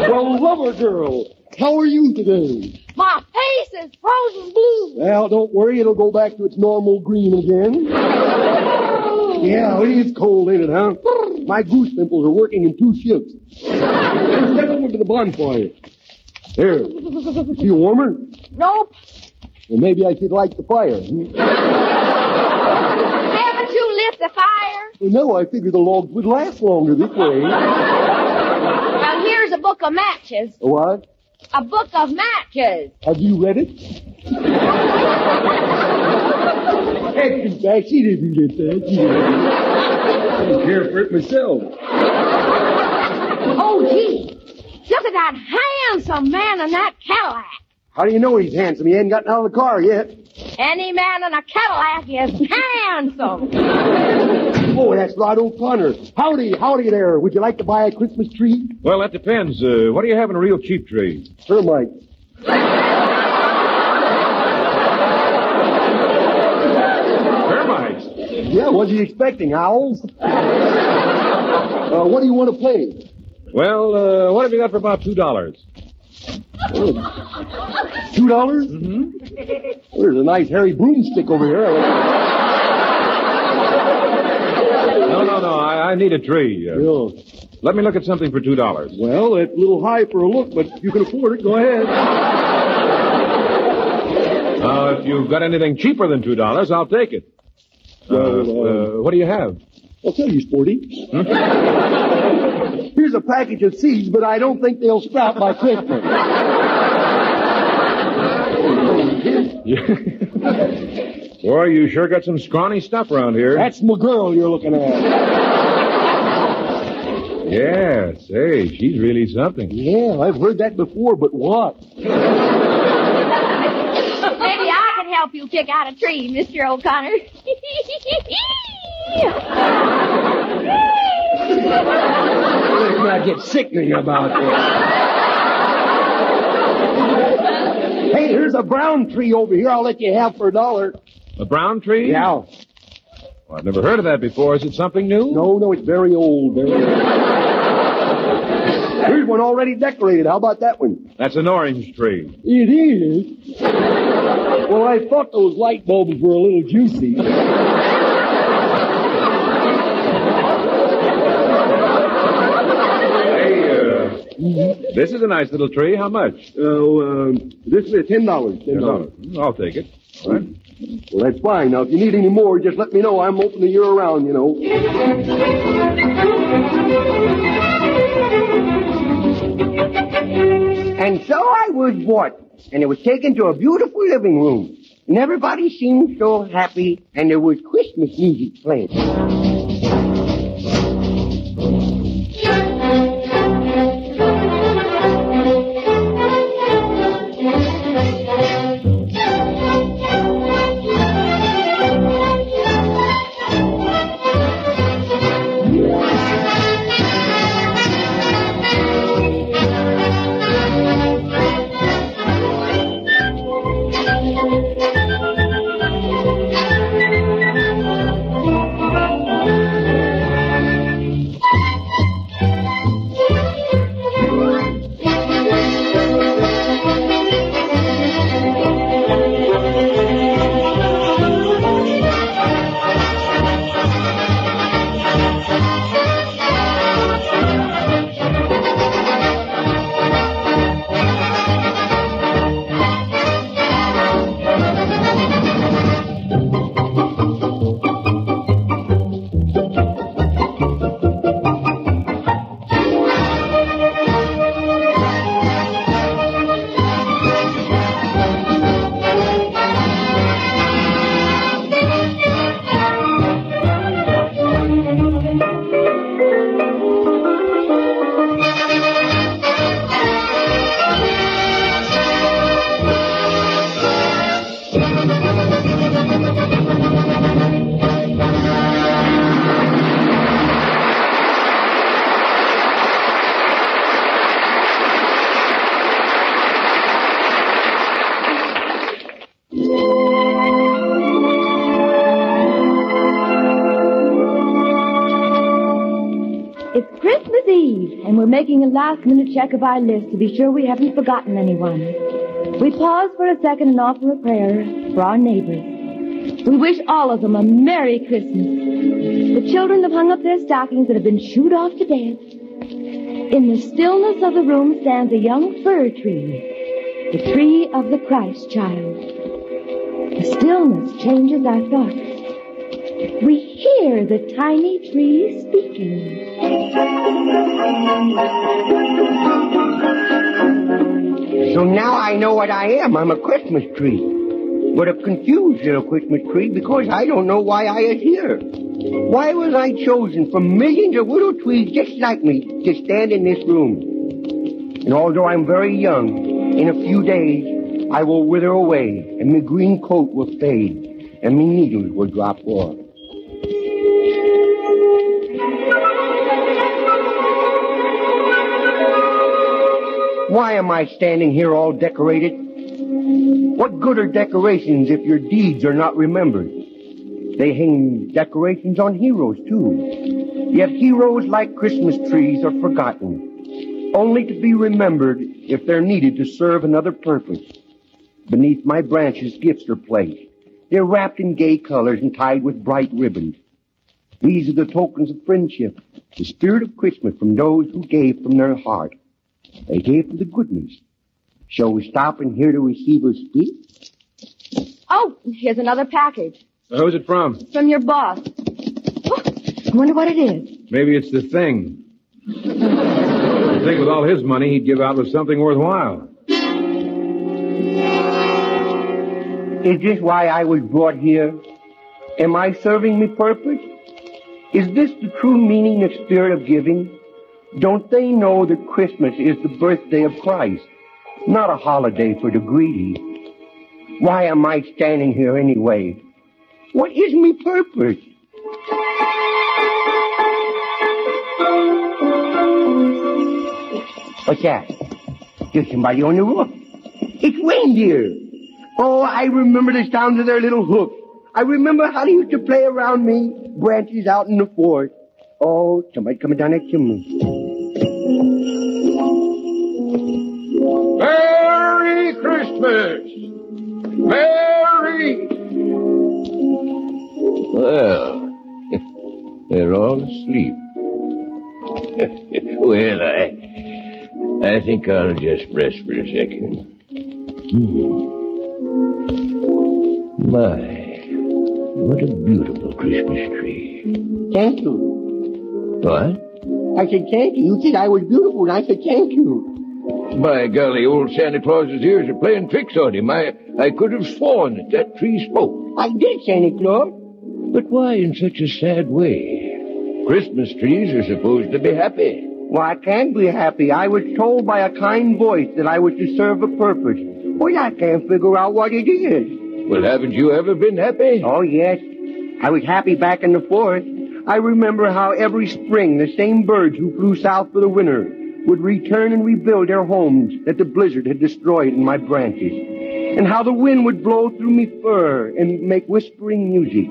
well, 0.09 0.30
lover 0.41 0.73
girl, 0.73 1.25
how 1.57 1.77
are 1.77 1.85
you 1.85 2.13
today? 2.13 2.83
My 2.95 3.21
face 3.33 3.85
is 3.85 3.91
frozen 4.01 4.51
blue. 4.53 4.93
Well, 4.97 5.29
don't 5.29 5.53
worry, 5.53 5.79
it'll 5.79 5.95
go 5.95 6.11
back 6.11 6.35
to 6.37 6.45
its 6.45 6.57
normal 6.57 6.99
green 7.01 7.33
again. 7.33 7.87
Yeah, 9.41 9.81
it 9.81 9.89
is 9.89 10.11
cold, 10.15 10.51
ain't 10.51 10.61
it, 10.61 10.69
huh? 10.69 10.93
My 11.47 11.63
goose 11.63 11.95
pimples 11.95 12.27
are 12.27 12.29
working 12.29 12.63
in 12.63 12.77
two 12.77 12.93
shifts. 13.01 13.33
Step 13.57 14.69
over 14.69 14.87
to 14.89 14.97
the 14.99 15.03
bonfire. 15.05 15.69
There. 16.55 16.83
You 16.83 17.73
warmer? 17.73 18.17
Nope. 18.51 18.93
Well, 19.67 19.79
maybe 19.79 20.05
I 20.05 20.13
should 20.13 20.31
light 20.31 20.55
the 20.55 20.61
fire. 20.61 20.91
Haven't 23.31 23.71
you 23.73 23.95
lit 23.95 24.19
the 24.19 24.29
fire? 24.35 24.91
Well, 24.99 25.09
no, 25.09 25.35
I 25.35 25.45
figured 25.45 25.73
the 25.73 25.79
logs 25.79 26.11
would 26.11 26.25
last 26.25 26.61
longer 26.61 26.93
this 26.93 27.09
way. 27.09 27.41
A 29.71 29.73
book 29.73 29.87
of 29.87 29.93
matches. 29.93 30.53
What? 30.59 31.07
A 31.53 31.63
book 31.63 31.87
of 31.93 32.11
matches. 32.11 32.91
Have 33.03 33.19
you 33.19 33.41
read 33.41 33.55
it? 33.57 33.69
In 37.15 37.61
fact, 37.61 37.87
she 37.87 38.03
didn't 38.03 38.33
get 38.33 38.57
that. 38.57 38.83
She 38.89 38.95
didn't. 38.97 39.15
I 39.15 40.45
didn't 40.45 40.63
care 40.65 40.91
for 40.91 40.99
it 40.99 41.11
myself. 41.13 41.63
Oh, 43.63 43.87
gee. 43.89 44.37
Look 44.89 45.05
at 45.05 45.13
that 45.13 45.35
handsome 45.93 46.29
man 46.29 46.59
in 46.59 46.71
that 46.71 46.93
Cadillac. 47.07 47.45
How 47.93 48.05
do 48.05 48.13
you 48.13 48.19
know 48.19 48.37
he's 48.37 48.53
handsome? 48.53 48.87
He 48.87 48.95
ain't 48.95 49.09
gotten 49.09 49.29
out 49.29 49.45
of 49.45 49.51
the 49.51 49.57
car 49.57 49.81
yet. 49.81 50.09
Any 50.57 50.91
man 50.93 51.23
in 51.23 51.33
a 51.33 51.41
Cadillac 51.41 52.07
is 52.07 52.49
handsome. 52.49 53.51
Oh, 54.73 54.95
that's 54.95 55.13
Rod 55.17 55.37
O'Connor. 55.37 55.93
Howdy, 56.15 56.57
howdy 56.57 56.89
there. 56.89 57.19
Would 57.19 57.33
you 57.35 57.41
like 57.41 57.57
to 57.57 57.63
buy 57.63 57.85
a 57.87 57.91
Christmas 57.91 58.31
tree? 58.33 58.69
Well, 58.81 58.99
that 59.01 59.11
depends. 59.11 59.61
Uh, 59.61 59.89
what 59.91 60.01
do 60.01 60.07
you 60.07 60.15
have 60.15 60.29
in 60.29 60.35
a 60.37 60.39
real 60.39 60.57
cheap 60.59 60.87
tree? 60.87 61.29
Termite. 61.45 61.89
Termites. 67.49 68.05
Yeah, 68.53 68.69
what's 68.69 68.91
you 68.91 69.01
expecting? 69.01 69.53
Owls? 69.53 70.01
uh, 70.19 72.03
what 72.05 72.21
do 72.21 72.25
you 72.25 72.33
want 72.33 72.53
to 72.53 72.57
pay? 72.59 73.11
Well, 73.53 73.95
uh, 73.95 74.33
what 74.33 74.43
have 74.43 74.51
you 74.53 74.59
got 74.59 74.71
for 74.71 74.77
about 74.77 75.03
two 75.03 75.13
dollars? 75.15 75.57
Two 76.69 78.27
dollars? 78.27 78.67
Mm-hmm. 78.67 79.99
There's 79.99 80.15
a 80.15 80.23
nice 80.23 80.47
hairy 80.49 80.73
broomstick 80.73 81.29
over 81.29 81.47
here. 81.47 81.71
No, 85.09 85.23
no, 85.25 85.39
no. 85.41 85.59
I, 85.59 85.91
I 85.91 85.95
need 85.95 86.13
a 86.13 86.19
tree. 86.19 86.69
Uh, 86.69 86.75
Let 87.61 87.75
me 87.75 87.81
look 87.83 87.95
at 87.95 88.03
something 88.03 88.31
for 88.31 88.39
two 88.39 88.55
dollars. 88.55 88.91
Well, 88.97 89.35
it's 89.35 89.51
a 89.53 89.55
little 89.57 89.83
high 89.83 90.05
for 90.05 90.21
a 90.21 90.29
look, 90.29 90.53
but 90.53 90.83
you 90.83 90.91
can 90.91 91.05
afford 91.05 91.39
it. 91.39 91.43
Go 91.43 91.55
ahead. 91.57 91.85
Now, 94.59 94.89
if 94.99 95.05
you've 95.05 95.29
got 95.29 95.41
anything 95.43 95.77
cheaper 95.77 96.07
than 96.07 96.21
two 96.21 96.35
dollars, 96.35 96.69
I'll 96.71 96.85
take 96.87 97.11
it. 97.13 97.27
Uh, 98.09 98.15
uh, 98.15 99.01
what 99.01 99.11
do 99.11 99.17
you 99.17 99.25
have? 99.25 99.57
I'll 100.05 100.13
tell 100.13 100.29
you, 100.29 100.41
Sporty. 100.41 101.09
Here's 102.95 103.13
a 103.13 103.21
package 103.21 103.61
of 103.63 103.75
seeds, 103.75 104.09
but 104.09 104.23
I 104.23 104.39
don't 104.39 104.61
think 104.61 104.79
they'll 104.79 105.01
sprout 105.01 105.37
by 105.37 105.53
Christmas. 105.53 106.01
Boy, 111.41 111.65
you 111.65 111.89
sure 111.89 112.07
got 112.07 112.23
some 112.23 112.37
scrawny 112.37 112.79
stuff 112.81 113.09
around 113.11 113.33
here. 113.35 113.55
That's 113.55 113.81
my 113.81 113.97
girl 113.97 114.33
you're 114.35 114.49
looking 114.49 114.75
at. 114.75 114.89
Yes. 117.51 118.27
Hey, 118.27 118.67
she's 118.69 118.99
really 118.99 119.25
something. 119.27 119.71
Yeah, 119.71 120.19
I've 120.19 120.35
heard 120.39 120.59
that 120.59 120.77
before, 120.77 121.15
but 121.15 121.33
what? 121.33 121.81
Maybe 121.97 122.09
I 124.69 124.93
can 124.97 125.11
help 125.13 125.33
you 125.33 125.47
pick 125.47 125.67
out 125.67 125.91
a 125.91 125.95
tree, 125.95 126.31
Mr. 126.31 126.69
O'Connor. 126.69 127.17
I 133.09 133.25
get 133.25 133.39
sickening 133.39 133.93
about 133.93 134.29
this. 134.39 134.53
hey, 138.13 138.27
here's 138.29 138.53
a 138.53 138.63
brown 138.63 139.09
tree 139.09 139.33
over 139.33 139.53
here. 139.55 139.69
I'll 139.69 139.83
let 139.83 139.99
you 139.99 140.13
have 140.13 140.35
for 140.37 140.47
a 140.47 140.51
dollar. 140.51 140.93
A 141.39 141.45
brown 141.45 141.81
tree? 141.81 142.11
Yeah. 142.11 142.41
Well, 143.47 143.57
I've 143.57 143.65
never 143.65 143.81
heard 143.81 143.97
of 143.99 144.05
that 144.05 144.21
before. 144.21 144.55
Is 144.55 144.63
it 144.63 144.73
something 144.73 145.07
new? 145.07 145.31
No, 145.31 145.57
no, 145.57 145.71
it's 145.73 145.81
very 145.85 146.13
old. 146.15 146.55
Very 146.55 146.71
old. 146.71 146.83
Here's 149.05 149.27
one 149.27 149.41
already 149.41 149.75
decorated. 149.75 150.25
How 150.27 150.37
about 150.37 150.59
that 150.61 150.79
one? 150.79 151.13
That's 151.17 151.35
an 151.35 151.47
orange 151.47 151.95
tree. 151.95 152.39
It 152.43 152.69
is. 152.69 153.59
Well, 153.59 154.87
I 154.87 155.07
thought 155.09 155.31
those 155.31 155.57
light 155.57 155.85
bulbs 155.85 156.19
were 156.21 156.33
a 156.33 156.39
little 156.39 156.63
juicy. 156.63 157.15
Uh, 164.41 164.73
this 164.95 165.11
is 165.11 165.21
a 165.21 165.27
nice 165.27 165.51
little 165.51 165.69
tree. 165.69 165.95
How 165.95 166.09
much? 166.09 166.33
Oh, 166.57 167.01
um, 167.29 167.51
this 167.65 167.85
is 167.85 168.07
ten 168.07 168.25
dollars. 168.25 168.59
Ten 168.65 168.79
dollars. 168.79 169.11
I'll 169.37 169.53
take 169.53 169.75
it. 169.75 169.85
All 170.25 170.33
right. 170.33 170.43
Well, 171.13 171.25
that's 171.31 171.39
fine. 171.41 171.71
Now, 171.71 171.83
if 171.83 171.91
you 171.91 171.97
need 171.97 172.15
any 172.15 172.29
more, 172.29 172.59
just 172.59 172.77
let 172.77 172.91
me 172.91 173.01
know. 173.01 173.19
I'm 173.19 173.39
open 173.39 173.61
the 173.61 173.67
year 173.67 173.83
around, 173.83 174.25
you 174.25 174.33
know. 174.33 174.57
And 181.03 181.25
so 181.27 181.35
I 181.35 181.69
was 181.69 182.03
bought, 182.05 182.39
and 182.71 182.81
it 182.81 182.87
was 182.87 182.99
taken 182.99 183.35
to 183.35 183.45
a 183.45 183.55
beautiful 183.55 184.07
living 184.07 184.39
room. 184.39 184.77
And 185.07 185.17
everybody 185.17 185.69
seemed 185.69 186.17
so 186.17 186.43
happy, 186.43 187.05
and 187.13 187.29
there 187.29 187.39
was 187.39 187.59
Christmas 187.69 188.17
music 188.17 188.63
playing. 188.63 189.50
It's 296.73 296.87
Christmas 297.01 297.43
Eve, 297.49 298.05
and 298.05 298.17
we're 298.17 298.27
making 298.27 298.63
a 298.63 298.67
last 298.67 299.05
minute 299.05 299.33
check 299.33 299.51
of 299.51 299.61
our 299.61 299.81
list 299.81 300.09
to 300.11 300.17
be 300.17 300.33
sure 300.37 300.49
we 300.49 300.65
haven't 300.65 300.95
forgotten 300.95 301.37
anyone. 301.37 301.81
We 302.61 302.71
pause 302.71 303.09
for 303.17 303.29
a 303.29 303.35
second 303.41 303.71
and 303.71 303.79
offer 303.81 304.13
a 304.13 304.15
prayer 304.15 304.63
for 304.93 305.03
our 305.03 305.17
neighbors. 305.17 306.47
We 306.47 306.55
wish 306.55 306.79
all 306.87 307.11
of 307.11 307.19
them 307.19 307.35
a 307.35 307.43
Merry 307.43 307.99
Christmas. 308.07 309.43
The 309.43 309.51
children 309.51 309.83
have 309.83 309.91
hung 309.91 310.13
up 310.13 310.23
their 310.23 310.39
stockings 310.39 310.87
and 310.87 310.95
have 310.95 311.03
been 311.03 311.19
shooed 311.19 311.51
off 311.51 311.73
to 311.77 311.83
bed. 311.83 312.17
In 313.35 313.49
the 313.49 313.59
stillness 313.59 314.23
of 314.23 314.33
the 314.33 314.43
room 314.43 314.79
stands 314.79 315.11
a 315.11 315.17
young 315.17 315.61
fir 315.65 315.89
tree, 315.89 317.09
the 317.11 317.33
tree 317.33 317.69
of 317.73 317.91
the 317.91 317.99
Christ 318.07 318.49
child. 318.49 318.95
The 318.95 320.37
stillness 320.39 321.03
changes 321.03 321.45
our 321.45 321.67
thoughts. 321.69 322.10
We 323.01 323.39
hear 323.39 324.05
the 324.05 324.35
tiny 324.37 324.91
tree 324.91 325.41
speaking. 325.41 326.41
So 331.55 331.63
now 331.63 331.97
I 331.97 332.15
know 332.17 332.33
what 332.35 332.51
I 332.51 332.73
am. 332.83 332.95
I'm 332.95 333.09
a 333.11 333.17
Christmas 333.17 333.63
tree. 333.75 333.99
but 334.75 334.87
a 334.87 334.93
confused 334.93 335.63
little 335.65 335.83
Christmas 335.83 336.21
tree 336.31 336.49
because 336.49 336.87
I 336.89 337.05
don't 337.05 337.27
know 337.27 337.41
why 337.41 337.65
I 337.65 337.79
is 337.79 338.01
here. 338.01 338.39
Why 338.39 339.33
was 339.33 339.53
I 339.53 339.73
chosen 339.83 340.31
from 340.31 340.57
millions 340.57 340.95
of 340.95 341.07
little 341.07 341.33
trees 341.33 341.71
just 341.73 341.91
like 341.99 342.23
me 342.23 342.63
to 342.63 342.85
stand 342.85 343.11
in 343.11 343.23
this 343.25 343.39
room? 343.47 343.81
And 344.85 344.93
although 344.93 345.25
I'm 345.25 345.45
very 345.45 345.75
young, 345.75 346.57
in 346.57 346.69
a 346.69 346.73
few 346.73 347.03
days 347.03 347.89
I 347.91 348.03
will 348.03 348.25
wither 348.27 348.47
away, 348.47 349.17
and 349.19 349.33
my 349.33 349.39
green 349.41 349.81
coat 349.81 350.13
will 350.13 350.31
fade, 350.39 351.19
and 351.21 351.35
my 351.35 351.43
needles 351.43 351.91
will 351.91 352.07
drop 352.07 352.37
off. 352.45 352.77
Why 360.31 360.53
am 360.53 360.71
I 360.71 360.85
standing 360.85 361.33
here 361.33 361.53
all 361.53 361.73
decorated? 361.73 362.31
What 363.57 363.81
good 363.81 363.99
are 363.99 364.07
decorations 364.07 364.89
if 364.89 365.01
your 365.01 365.19
deeds 365.19 365.65
are 365.65 365.73
not 365.73 365.97
remembered? 365.97 366.49
They 367.37 367.53
hang 367.53 368.11
decorations 368.13 368.79
on 368.79 368.95
heroes, 368.95 369.37
too. 369.47 370.49
Yet 370.51 370.69
heroes 370.69 371.25
like 371.25 371.55
Christmas 371.55 371.97
trees 372.09 372.45
are 372.45 372.59
forgotten, 372.61 373.91
only 373.93 374.25
to 374.25 374.39
be 374.39 374.53
remembered 374.53 375.19
if 375.21 375.65
they're 375.65 375.81
needed 375.81 376.15
to 376.17 376.25
serve 376.25 376.63
another 376.63 376.91
purpose. 376.91 377.41
Beneath 378.29 378.65
my 378.65 378.81
branches, 378.81 379.37
gifts 379.37 379.67
are 379.67 379.75
placed. 379.75 380.21
They're 380.69 380.85
wrapped 380.85 381.19
in 381.19 381.35
gay 381.35 381.57
colors 381.57 381.99
and 382.01 382.15
tied 382.15 382.43
with 382.43 382.63
bright 382.63 382.91
ribbons. 382.93 383.35
These 384.21 384.49
are 384.49 384.53
the 384.53 384.71
tokens 384.71 385.09
of 385.09 385.17
friendship, 385.25 385.79
the 386.17 386.23
spirit 386.25 386.63
of 386.63 386.77
Christmas 386.77 387.15
from 387.17 387.35
those 387.35 387.67
who 387.71 387.81
gave 387.85 388.21
from 388.21 388.37
their 388.37 388.55
heart. 388.55 388.95
They 389.67 389.77
gave 389.79 390.07
from 390.07 390.17
the 390.17 390.25
goodness. 390.25 390.71
Shall 391.47 391.73
we 391.73 391.89
stop 391.89 392.21
and 392.21 392.35
hear 392.35 392.51
the 392.51 392.59
receiver 392.59 393.13
speak? 393.13 393.55
Oh, 394.89 395.17
here's 395.25 395.57
another 395.57 395.85
package 395.85 396.45
Who's 396.69 396.93
it 396.95 397.05
from? 397.05 397.39
from 397.51 397.67
your 397.67 397.79
boss. 397.81 398.19
Oh, 399.05 399.21
I 399.25 399.75
wonder 399.75 399.93
what 399.93 400.07
it 400.07 400.17
is. 400.17 400.57
Maybe 400.69 400.95
it's 400.95 401.11
the 401.11 401.21
thing. 401.23 401.83
I 402.27 403.63
think 403.65 403.79
with 403.79 403.89
all 403.89 404.03
his 404.03 404.23
money, 404.23 404.51
he'd 404.53 404.65
give 404.65 404.79
out 404.79 404.95
with 404.97 405.11
something 405.11 405.39
worthwhile. 405.39 406.07
Is 409.63 409.79
this 409.81 409.99
why 409.99 410.27
I 410.27 410.43
was 410.45 410.61
brought 410.61 410.95
here? 410.97 411.33
Am 412.17 412.35
I 412.35 412.53
serving 412.53 412.99
me 412.99 413.07
purpose? 413.07 413.59
Is 414.53 414.67
this 414.75 414.91
the 415.01 415.09
true 415.21 415.37
meaning 415.37 415.83
of 415.83 415.91
spirit 416.05 416.33
of 416.33 416.45
giving? 416.45 416.99
Don't 417.59 417.89
they 417.89 418.09
know 418.09 418.45
that 418.45 418.67
Christmas 418.67 419.13
is 419.17 419.37
the 419.43 419.57
birthday 419.57 420.03
of 420.03 420.11
Christ, 420.21 420.63
not 421.25 421.49
a 421.49 421.55
holiday 421.55 422.19
for 422.19 422.29
the 422.29 422.39
greedy? 422.39 422.95
Why 424.01 424.25
am 424.25 424.45
I 424.45 424.61
standing 424.75 425.13
here 425.13 425.37
anyway? 425.37 426.01
What 426.73 426.91
is 426.91 427.13
me 427.13 427.33
purpose? 427.41 427.97
What's 434.25 434.43
that? 434.43 434.69
There's 435.53 435.71
somebody 435.71 436.03
on 436.03 436.17
the 436.17 436.23
roof. 436.23 436.49
It's 437.01 437.37
reindeer. 437.41 438.13
Oh, 438.79 439.01
I 439.01 439.25
remember 439.25 439.71
the 439.71 439.89
sounds 439.91 440.19
of 440.19 440.25
their 440.25 440.41
little 440.41 440.65
hooks. 440.65 441.00
I 441.33 441.41
remember 441.41 441.89
how 441.89 442.03
they 442.03 442.11
used 442.11 442.31
to 442.31 442.39
play 442.39 442.63
around 442.63 443.05
me, 443.05 443.31
branches 443.57 444.05
out 444.05 444.27
in 444.27 444.37
the 444.37 444.47
forest. 444.47 444.93
Oh, 445.39 445.83
somebody 445.93 446.17
coming 446.17 446.37
down 446.37 446.51
that 446.51 446.67
chimney. 446.69 447.07
Merry 450.99 452.15
Christmas! 452.15 453.01
Merry! 453.97 455.27
Well, 457.53 458.27
they're 459.49 459.73
all 459.73 460.03
asleep. 460.03 460.53
well, 462.59 463.01
I, 463.01 463.37
I 464.43 464.59
think 464.65 464.89
I'll 464.89 465.13
just 465.13 465.45
rest 465.53 465.77
for 465.85 465.93
a 465.93 466.05
second. 466.05 466.67
Hmm. 467.51 468.19
My, 470.29 470.80
what 471.81 472.03
a 472.03 472.07
beautiful 472.07 472.73
Christmas 472.73 473.29
tree. 473.29 474.29
Thank 474.33 474.61
you. 474.61 475.79
What? 475.81 476.31
I 476.79 476.89
said 476.89 477.05
thank 477.11 477.37
you. 477.37 477.43
You 477.45 477.61
said 477.63 477.75
I 477.75 477.87
was 477.87 478.03
beautiful, 478.03 478.43
and 478.43 478.51
I 478.51 478.61
said 478.61 478.79
thank 478.85 479.11
you. 479.13 479.57
By 480.21 480.47
golly, 480.47 480.85
old 480.85 481.11
Santa 481.11 481.41
Claus's 481.41 481.81
ears 481.81 482.09
are 482.09 482.19
playing 482.19 482.49
tricks 482.49 482.77
on 482.77 482.93
him. 482.93 483.09
I, 483.09 483.33
I 483.59 483.71
could 483.71 483.91
have 483.93 484.05
sworn 484.05 484.57
that 484.57 484.69
that 484.71 484.97
tree 484.97 485.27
spoke. 485.29 485.75
I 485.77 485.89
did, 485.89 486.23
Santa 486.23 486.51
Claus. 486.57 486.93
But 487.53 487.65
why 487.69 487.95
in 487.95 488.13
such 488.13 488.39
a 488.39 488.47
sad 488.47 488.87
way? 488.87 490.05
Christmas 490.07 490.53
trees 490.59 490.93
are 490.93 491.03
supposed 491.03 491.51
to 491.51 491.59
be 491.59 491.73
happy. 491.73 492.27
Well, 492.51 492.61
I 492.61 492.75
can't 492.75 493.15
be 493.15 493.25
happy. 493.27 493.71
I 493.71 493.87
was 493.87 494.03
told 494.17 494.45
by 494.45 494.59
a 494.59 494.69
kind 494.77 495.17
voice 495.17 495.49
that 495.57 495.67
I 495.67 495.79
was 495.79 495.93
to 495.97 496.17
serve 496.17 496.43
a 496.43 496.47
purpose. 496.47 496.99
Well, 496.99 497.57
I 497.57 497.71
can't 497.71 498.07
figure 498.07 498.37
out 498.37 498.53
what 498.53 498.71
it 498.71 498.89
is. 498.89 499.40
Well, 499.71 499.83
haven't 499.83 500.11
you 500.11 500.33
ever 500.33 500.53
been 500.53 500.75
happy? 500.75 501.23
Oh, 501.23 501.39
yes. 501.39 501.79
I 502.43 502.49
was 502.49 502.61
happy 502.61 502.95
back 502.95 503.23
in 503.23 503.31
the 503.31 503.39
forest. 503.39 503.87
I 504.27 504.35
remember 504.35 504.91
how 504.91 505.11
every 505.11 505.47
spring 505.47 505.97
the 505.97 506.13
same 506.17 506.43
birds 506.45 506.75
who 506.77 506.93
flew 506.97 507.15
south 507.15 507.53
for 507.53 507.61
the 507.61 507.69
winter 507.69 508.05
would 508.47 508.59
return 508.59 509.13
and 509.13 509.23
rebuild 509.23 509.69
their 509.69 509.85
homes 509.85 510.33
that 510.45 510.57
the 510.57 510.65
blizzard 510.65 511.05
had 511.07 511.21
destroyed 511.21 511.69
in 511.69 511.85
my 511.85 511.95
branches. 511.95 512.51
And 513.17 513.25
how 513.25 513.43
the 513.43 513.53
wind 513.53 513.85
would 513.85 514.03
blow 514.03 514.29
through 514.29 514.51
me 514.51 514.69
fur 514.83 515.29
and 515.37 515.61
make 515.61 515.85
whispering 515.85 516.49
music. 516.49 516.89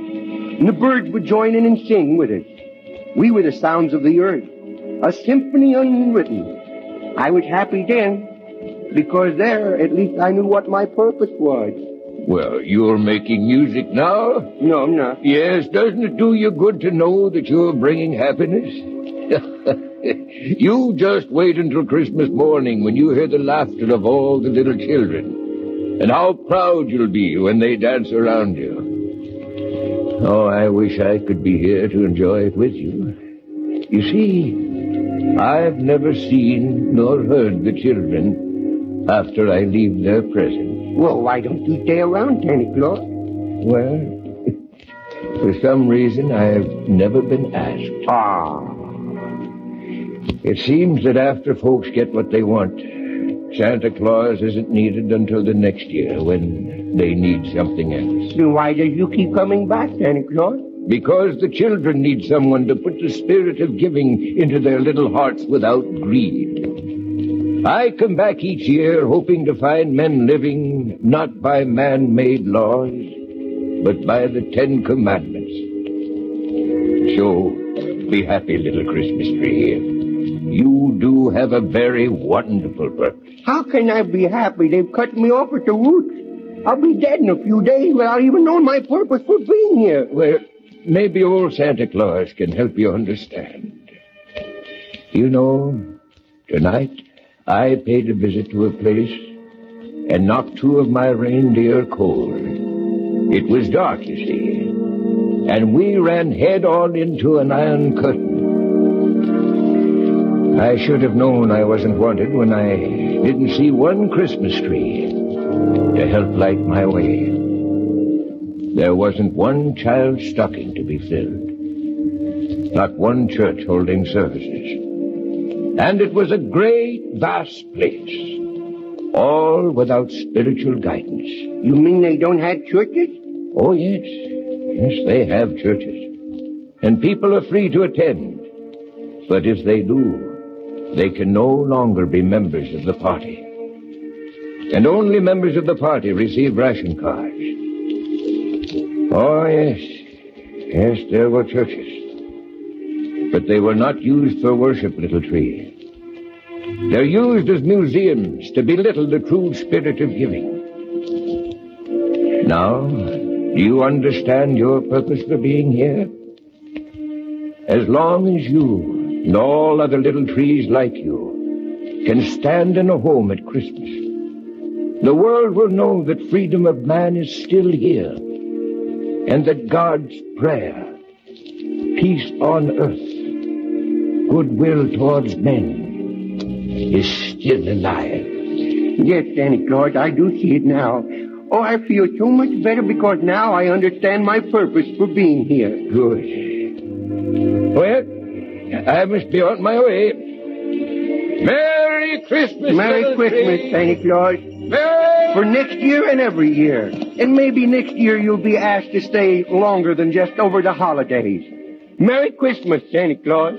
And 0.58 0.66
the 0.66 0.72
birds 0.72 1.10
would 1.10 1.26
join 1.26 1.54
in 1.54 1.66
and 1.66 1.86
sing 1.86 2.16
with 2.16 2.30
us. 2.30 2.46
We 3.14 3.30
were 3.30 3.42
the 3.42 3.52
sounds 3.52 3.92
of 3.92 4.02
the 4.02 4.20
earth, 4.20 4.48
a 5.02 5.12
symphony 5.12 5.74
unwritten. 5.74 7.14
I 7.18 7.30
was 7.30 7.44
happy 7.44 7.84
then, 7.86 8.90
because 8.94 9.36
there 9.36 9.78
at 9.78 9.94
least 9.94 10.18
I 10.18 10.30
knew 10.30 10.46
what 10.46 10.66
my 10.66 10.86
purpose 10.86 11.28
was. 11.32 11.74
Well, 12.26 12.60
you're 12.60 12.98
making 12.98 13.46
music 13.46 13.90
now? 13.90 14.52
No, 14.60 14.84
I'm 14.84 14.96
not. 14.96 15.24
Yes, 15.24 15.66
doesn't 15.68 16.02
it 16.02 16.16
do 16.16 16.34
you 16.34 16.50
good 16.50 16.80
to 16.80 16.90
know 16.90 17.30
that 17.30 17.46
you're 17.46 17.72
bringing 17.72 18.12
happiness? 18.12 18.72
you 20.58 20.94
just 20.96 21.30
wait 21.30 21.58
until 21.58 21.84
Christmas 21.84 22.28
morning 22.30 22.84
when 22.84 22.96
you 22.96 23.10
hear 23.10 23.28
the 23.28 23.38
laughter 23.38 23.94
of 23.94 24.04
all 24.04 24.40
the 24.40 24.48
little 24.48 24.76
children. 24.76 25.98
And 26.00 26.10
how 26.10 26.32
proud 26.32 26.88
you'll 26.88 27.08
be 27.08 27.36
when 27.36 27.58
they 27.58 27.76
dance 27.76 28.10
around 28.12 28.56
you. 28.56 30.20
Oh, 30.22 30.46
I 30.46 30.68
wish 30.68 30.98
I 31.00 31.18
could 31.18 31.42
be 31.42 31.58
here 31.58 31.88
to 31.88 32.04
enjoy 32.04 32.46
it 32.46 32.56
with 32.56 32.72
you. 32.72 33.86
You 33.90 34.02
see, 34.02 35.36
I've 35.38 35.76
never 35.76 36.14
seen 36.14 36.94
nor 36.94 37.22
heard 37.24 37.64
the 37.64 37.72
children 37.72 39.06
after 39.08 39.50
I 39.50 39.60
leave 39.60 40.02
their 40.02 40.22
presence. 40.22 40.79
Well, 40.92 41.20
why 41.22 41.40
don't 41.40 41.64
you 41.64 41.82
stay 41.84 42.00
around, 42.00 42.42
Santa 42.44 42.72
Claus? 42.74 42.98
Well, 43.02 44.20
for 45.40 45.60
some 45.60 45.88
reason 45.88 46.32
I've 46.32 46.88
never 46.88 47.22
been 47.22 47.54
asked. 47.54 48.06
Ah. 48.08 48.60
It 50.42 50.58
seems 50.58 51.04
that 51.04 51.16
after 51.16 51.54
folks 51.54 51.88
get 51.94 52.12
what 52.12 52.30
they 52.30 52.42
want, 52.42 52.80
Santa 53.56 53.90
Claus 53.90 54.40
isn't 54.42 54.70
needed 54.70 55.10
until 55.12 55.44
the 55.44 55.54
next 55.54 55.86
year 55.86 56.22
when 56.22 56.96
they 56.96 57.14
need 57.14 57.52
something 57.54 57.92
else. 57.94 58.34
Then 58.36 58.52
why 58.52 58.72
do 58.72 58.84
you 58.84 59.08
keep 59.08 59.34
coming 59.34 59.68
back, 59.68 59.90
Santa 59.90 60.22
Claus? 60.32 60.60
Because 60.88 61.38
the 61.40 61.48
children 61.48 62.00
need 62.00 62.24
someone 62.26 62.66
to 62.68 62.76
put 62.76 63.00
the 63.00 63.10
spirit 63.10 63.60
of 63.60 63.76
giving 63.76 64.36
into 64.38 64.60
their 64.60 64.80
little 64.80 65.12
hearts 65.12 65.44
without 65.44 65.82
greed. 66.00 66.69
I 67.64 67.90
come 67.90 68.16
back 68.16 68.42
each 68.42 68.66
year 68.68 69.06
hoping 69.06 69.44
to 69.44 69.54
find 69.54 69.94
men 69.94 70.26
living 70.26 70.98
not 71.02 71.42
by 71.42 71.64
man-made 71.64 72.46
laws, 72.46 72.92
but 73.84 74.06
by 74.06 74.26
the 74.28 74.50
Ten 74.54 74.82
Commandments. 74.82 75.52
So, 77.16 77.50
be 78.10 78.24
happy, 78.24 78.56
little 78.56 78.90
Christmas 78.90 79.28
tree. 79.28 79.74
You 79.74 80.96
do 81.00 81.28
have 81.30 81.52
a 81.52 81.60
very 81.60 82.08
wonderful 82.08 82.90
purpose. 82.90 83.40
How 83.44 83.62
can 83.62 83.90
I 83.90 84.02
be 84.02 84.24
happy? 84.24 84.68
They've 84.68 84.92
cut 84.92 85.14
me 85.14 85.30
off 85.30 85.52
at 85.52 85.66
the 85.66 85.72
roots. 85.72 86.64
I'll 86.66 86.80
be 86.80 86.94
dead 86.94 87.20
in 87.20 87.30
a 87.30 87.42
few 87.42 87.62
days 87.62 87.94
without 87.94 88.22
even 88.22 88.44
knowing 88.44 88.64
my 88.64 88.80
purpose 88.80 89.22
for 89.26 89.38
being 89.38 89.78
here. 89.78 90.08
Well, 90.10 90.38
maybe 90.86 91.22
old 91.24 91.54
Santa 91.54 91.86
Claus 91.86 92.32
can 92.32 92.52
help 92.52 92.78
you 92.78 92.92
understand. 92.92 93.90
You 95.12 95.28
know, 95.28 95.98
tonight 96.48 97.09
I 97.50 97.74
paid 97.84 98.08
a 98.08 98.14
visit 98.14 98.50
to 98.52 98.66
a 98.66 98.70
place 98.70 99.10
and 99.10 100.24
knocked 100.24 100.58
two 100.58 100.78
of 100.78 100.88
my 100.88 101.08
reindeer 101.08 101.84
cold. 101.84 102.40
It 102.40 103.48
was 103.48 103.68
dark, 103.68 104.06
you 104.06 104.16
see, 104.16 104.68
and 105.50 105.74
we 105.74 105.96
ran 105.96 106.30
head 106.30 106.64
on 106.64 106.94
into 106.94 107.38
an 107.38 107.50
iron 107.50 107.96
curtain. 108.00 108.30
I 110.60 110.76
should 110.76 111.02
have 111.02 111.16
known 111.16 111.50
I 111.50 111.64
wasn't 111.64 111.98
wanted 111.98 112.32
when 112.32 112.52
I 112.52 112.76
didn't 112.76 113.56
see 113.56 113.72
one 113.72 114.10
Christmas 114.10 114.54
tree 114.60 115.10
to 115.10 116.06
help 116.08 116.32
light 116.36 116.60
my 116.60 116.86
way. 116.86 117.30
there 118.76 118.94
wasn't 118.94 119.34
one 119.34 119.74
child's 119.74 120.30
stocking 120.30 120.72
to 120.76 120.84
be 120.84 120.98
filled. 120.98 121.50
Not 122.76 122.92
one 122.96 123.28
church 123.28 123.64
holding 123.66 124.06
services. 124.06 124.89
And 125.78 126.00
it 126.00 126.12
was 126.12 126.30
a 126.32 126.38
great, 126.38 127.02
vast 127.14 127.64
place. 127.74 128.38
All 129.14 129.70
without 129.70 130.10
spiritual 130.10 130.78
guidance. 130.80 131.28
You 131.64 131.74
mean 131.74 132.02
they 132.02 132.16
don't 132.16 132.40
have 132.40 132.64
churches? 132.66 133.08
Oh, 133.56 133.72
yes. 133.72 134.04
Yes, 134.04 135.06
they 135.06 135.26
have 135.26 135.56
churches. 135.56 136.16
And 136.82 137.00
people 137.00 137.34
are 137.34 137.42
free 137.48 137.68
to 137.70 137.82
attend. 137.82 138.40
But 139.28 139.46
if 139.46 139.64
they 139.64 139.82
do, 139.82 140.92
they 140.96 141.10
can 141.10 141.32
no 141.32 141.48
longer 141.48 142.06
be 142.06 142.22
members 142.22 142.74
of 142.74 142.84
the 142.84 142.94
party. 142.94 143.38
And 144.72 144.86
only 144.86 145.20
members 145.20 145.56
of 145.56 145.66
the 145.66 145.74
party 145.76 146.12
receive 146.12 146.56
ration 146.56 146.98
cards. 146.98 147.34
Oh, 149.12 149.44
yes. 149.46 149.80
Yes, 150.72 150.98
there 151.10 151.30
were 151.30 151.44
churches. 151.44 151.99
But 153.32 153.46
they 153.46 153.60
were 153.60 153.74
not 153.74 154.02
used 154.02 154.40
for 154.40 154.54
worship, 154.54 154.96
little 154.98 155.20
tree. 155.20 155.76
They're 156.90 157.04
used 157.04 157.48
as 157.48 157.62
museums 157.62 158.50
to 158.52 158.62
belittle 158.62 159.08
the 159.08 159.18
true 159.20 159.54
spirit 159.54 160.00
of 160.00 160.10
giving. 160.10 160.60
Now, 162.46 162.86
do 162.88 163.62
you 163.62 163.82
understand 163.82 164.56
your 164.56 164.80
purpose 164.80 165.22
for 165.28 165.36
being 165.36 165.72
here? 165.72 166.08
As 167.68 167.86
long 167.86 168.36
as 168.36 168.46
you 168.46 169.22
and 169.24 169.36
all 169.36 169.80
other 169.80 169.98
little 169.98 170.26
trees 170.26 170.68
like 170.68 170.94
you 170.94 172.04
can 172.06 172.22
stand 172.30 172.76
in 172.76 172.90
a 172.90 172.98
home 172.98 173.30
at 173.30 173.46
Christmas, 173.46 173.90
the 175.02 175.14
world 175.14 175.54
will 175.54 175.68
know 175.68 176.02
that 176.04 176.30
freedom 176.30 176.66
of 176.66 176.78
man 176.78 177.16
is 177.16 177.42
still 177.44 177.70
here 177.70 178.12
and 178.12 179.44
that 179.44 179.68
God's 179.68 180.14
prayer, 180.36 180.96
peace 181.26 182.32
on 182.40 182.78
earth, 182.78 183.09
goodwill 184.30 184.88
towards 184.92 185.36
men, 185.36 186.38
is 186.94 187.06
still 187.32 187.68
alive. 187.68 188.26
Yes, 189.02 189.24
Santa 189.34 189.66
Claus, 189.66 189.96
I 189.96 190.10
do 190.10 190.30
see 190.40 190.54
it 190.56 190.64
now. 190.64 191.04
Oh, 191.52 191.60
I 191.60 191.78
feel 191.86 192.06
so 192.16 192.26
much 192.26 192.62
better 192.62 192.82
because 192.82 193.18
now 193.22 193.52
I 193.54 193.66
understand 193.66 194.24
my 194.24 194.38
purpose 194.38 194.86
for 194.96 195.08
being 195.08 195.46
here. 195.46 195.90
Good. 195.90 196.24
Well, 197.74 198.02
I 198.88 199.04
must 199.06 199.30
be 199.30 199.42
on 199.42 199.60
my 199.62 199.80
way. 199.80 200.12
Merry 201.42 202.22
Christmas, 202.28 202.74
Merry 202.74 203.16
Christmas. 203.16 203.70
Santa 203.72 203.96
Claus. 204.02 204.36
For 205.34 205.44
next 205.44 205.74
year 205.74 206.08
and 206.08 206.20
every 206.20 206.54
year. 206.54 206.86
And 206.86 207.34
maybe 207.34 207.66
next 207.66 207.94
year 207.94 208.16
you'll 208.18 208.36
be 208.36 208.56
asked 208.56 208.92
to 208.92 209.00
stay 209.00 209.44
longer 209.48 209.94
than 209.94 210.12
just 210.12 210.38
over 210.38 210.62
the 210.62 210.72
holidays. 210.72 211.42
Merry 211.98 212.30
Christmas, 212.32 212.82
Santa 212.92 213.16
Claus. 213.16 213.58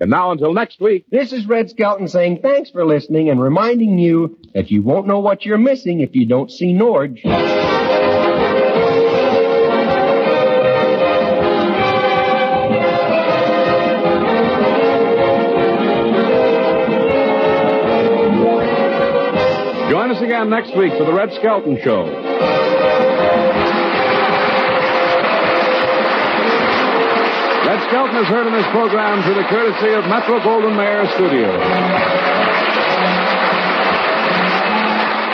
And 0.00 0.10
now 0.10 0.32
until 0.32 0.52
next 0.52 0.80
week. 0.80 1.06
This 1.10 1.32
is 1.32 1.46
Red 1.46 1.70
Skelton 1.70 2.08
saying 2.08 2.40
thanks 2.42 2.70
for 2.70 2.84
listening 2.84 3.30
and 3.30 3.40
reminding 3.40 3.98
you 3.98 4.38
that 4.52 4.70
you 4.70 4.82
won't 4.82 5.06
know 5.06 5.20
what 5.20 5.44
you're 5.44 5.58
missing 5.58 6.00
if 6.00 6.14
you 6.14 6.26
don't 6.26 6.50
see 6.50 6.72
Norge. 6.72 7.22
Join 19.90 20.10
us 20.10 20.20
again 20.20 20.50
next 20.50 20.76
week 20.76 20.92
for 20.98 21.04
the 21.04 21.12
Red 21.14 21.32
Skelton 21.34 21.78
Show. 21.82 22.83
Skelton 27.88 28.16
is 28.16 28.26
heard 28.26 28.46
in 28.46 28.52
this 28.52 28.66
program 28.72 29.22
through 29.22 29.34
the 29.34 29.48
courtesy 29.48 29.92
of 29.92 30.04
Metro 30.06 30.40
Goldwyn 30.40 30.76
Mayer 30.76 31.06
Studios. 31.14 31.60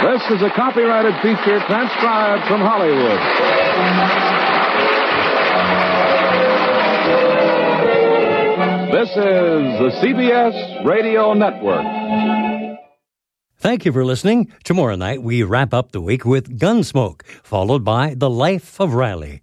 This 0.02 0.22
is 0.36 0.42
a 0.42 0.50
copyrighted 0.50 1.14
feature 1.22 1.60
transcribed 1.66 2.48
from 2.48 2.60
Hollywood. 2.60 3.20
This 8.92 9.10
is 9.10 9.14
the 9.16 9.90
CBS 10.02 10.84
Radio 10.84 11.32
Network. 11.34 11.86
Thank 13.58 13.84
you 13.84 13.92
for 13.92 14.04
listening. 14.04 14.52
Tomorrow 14.64 14.96
night, 14.96 15.22
we 15.22 15.42
wrap 15.42 15.72
up 15.72 15.92
the 15.92 16.00
week 16.00 16.24
with 16.24 16.58
Gunsmoke, 16.58 17.24
followed 17.42 17.84
by 17.84 18.14
The 18.14 18.30
Life 18.30 18.80
of 18.80 18.94
Riley. 18.94 19.42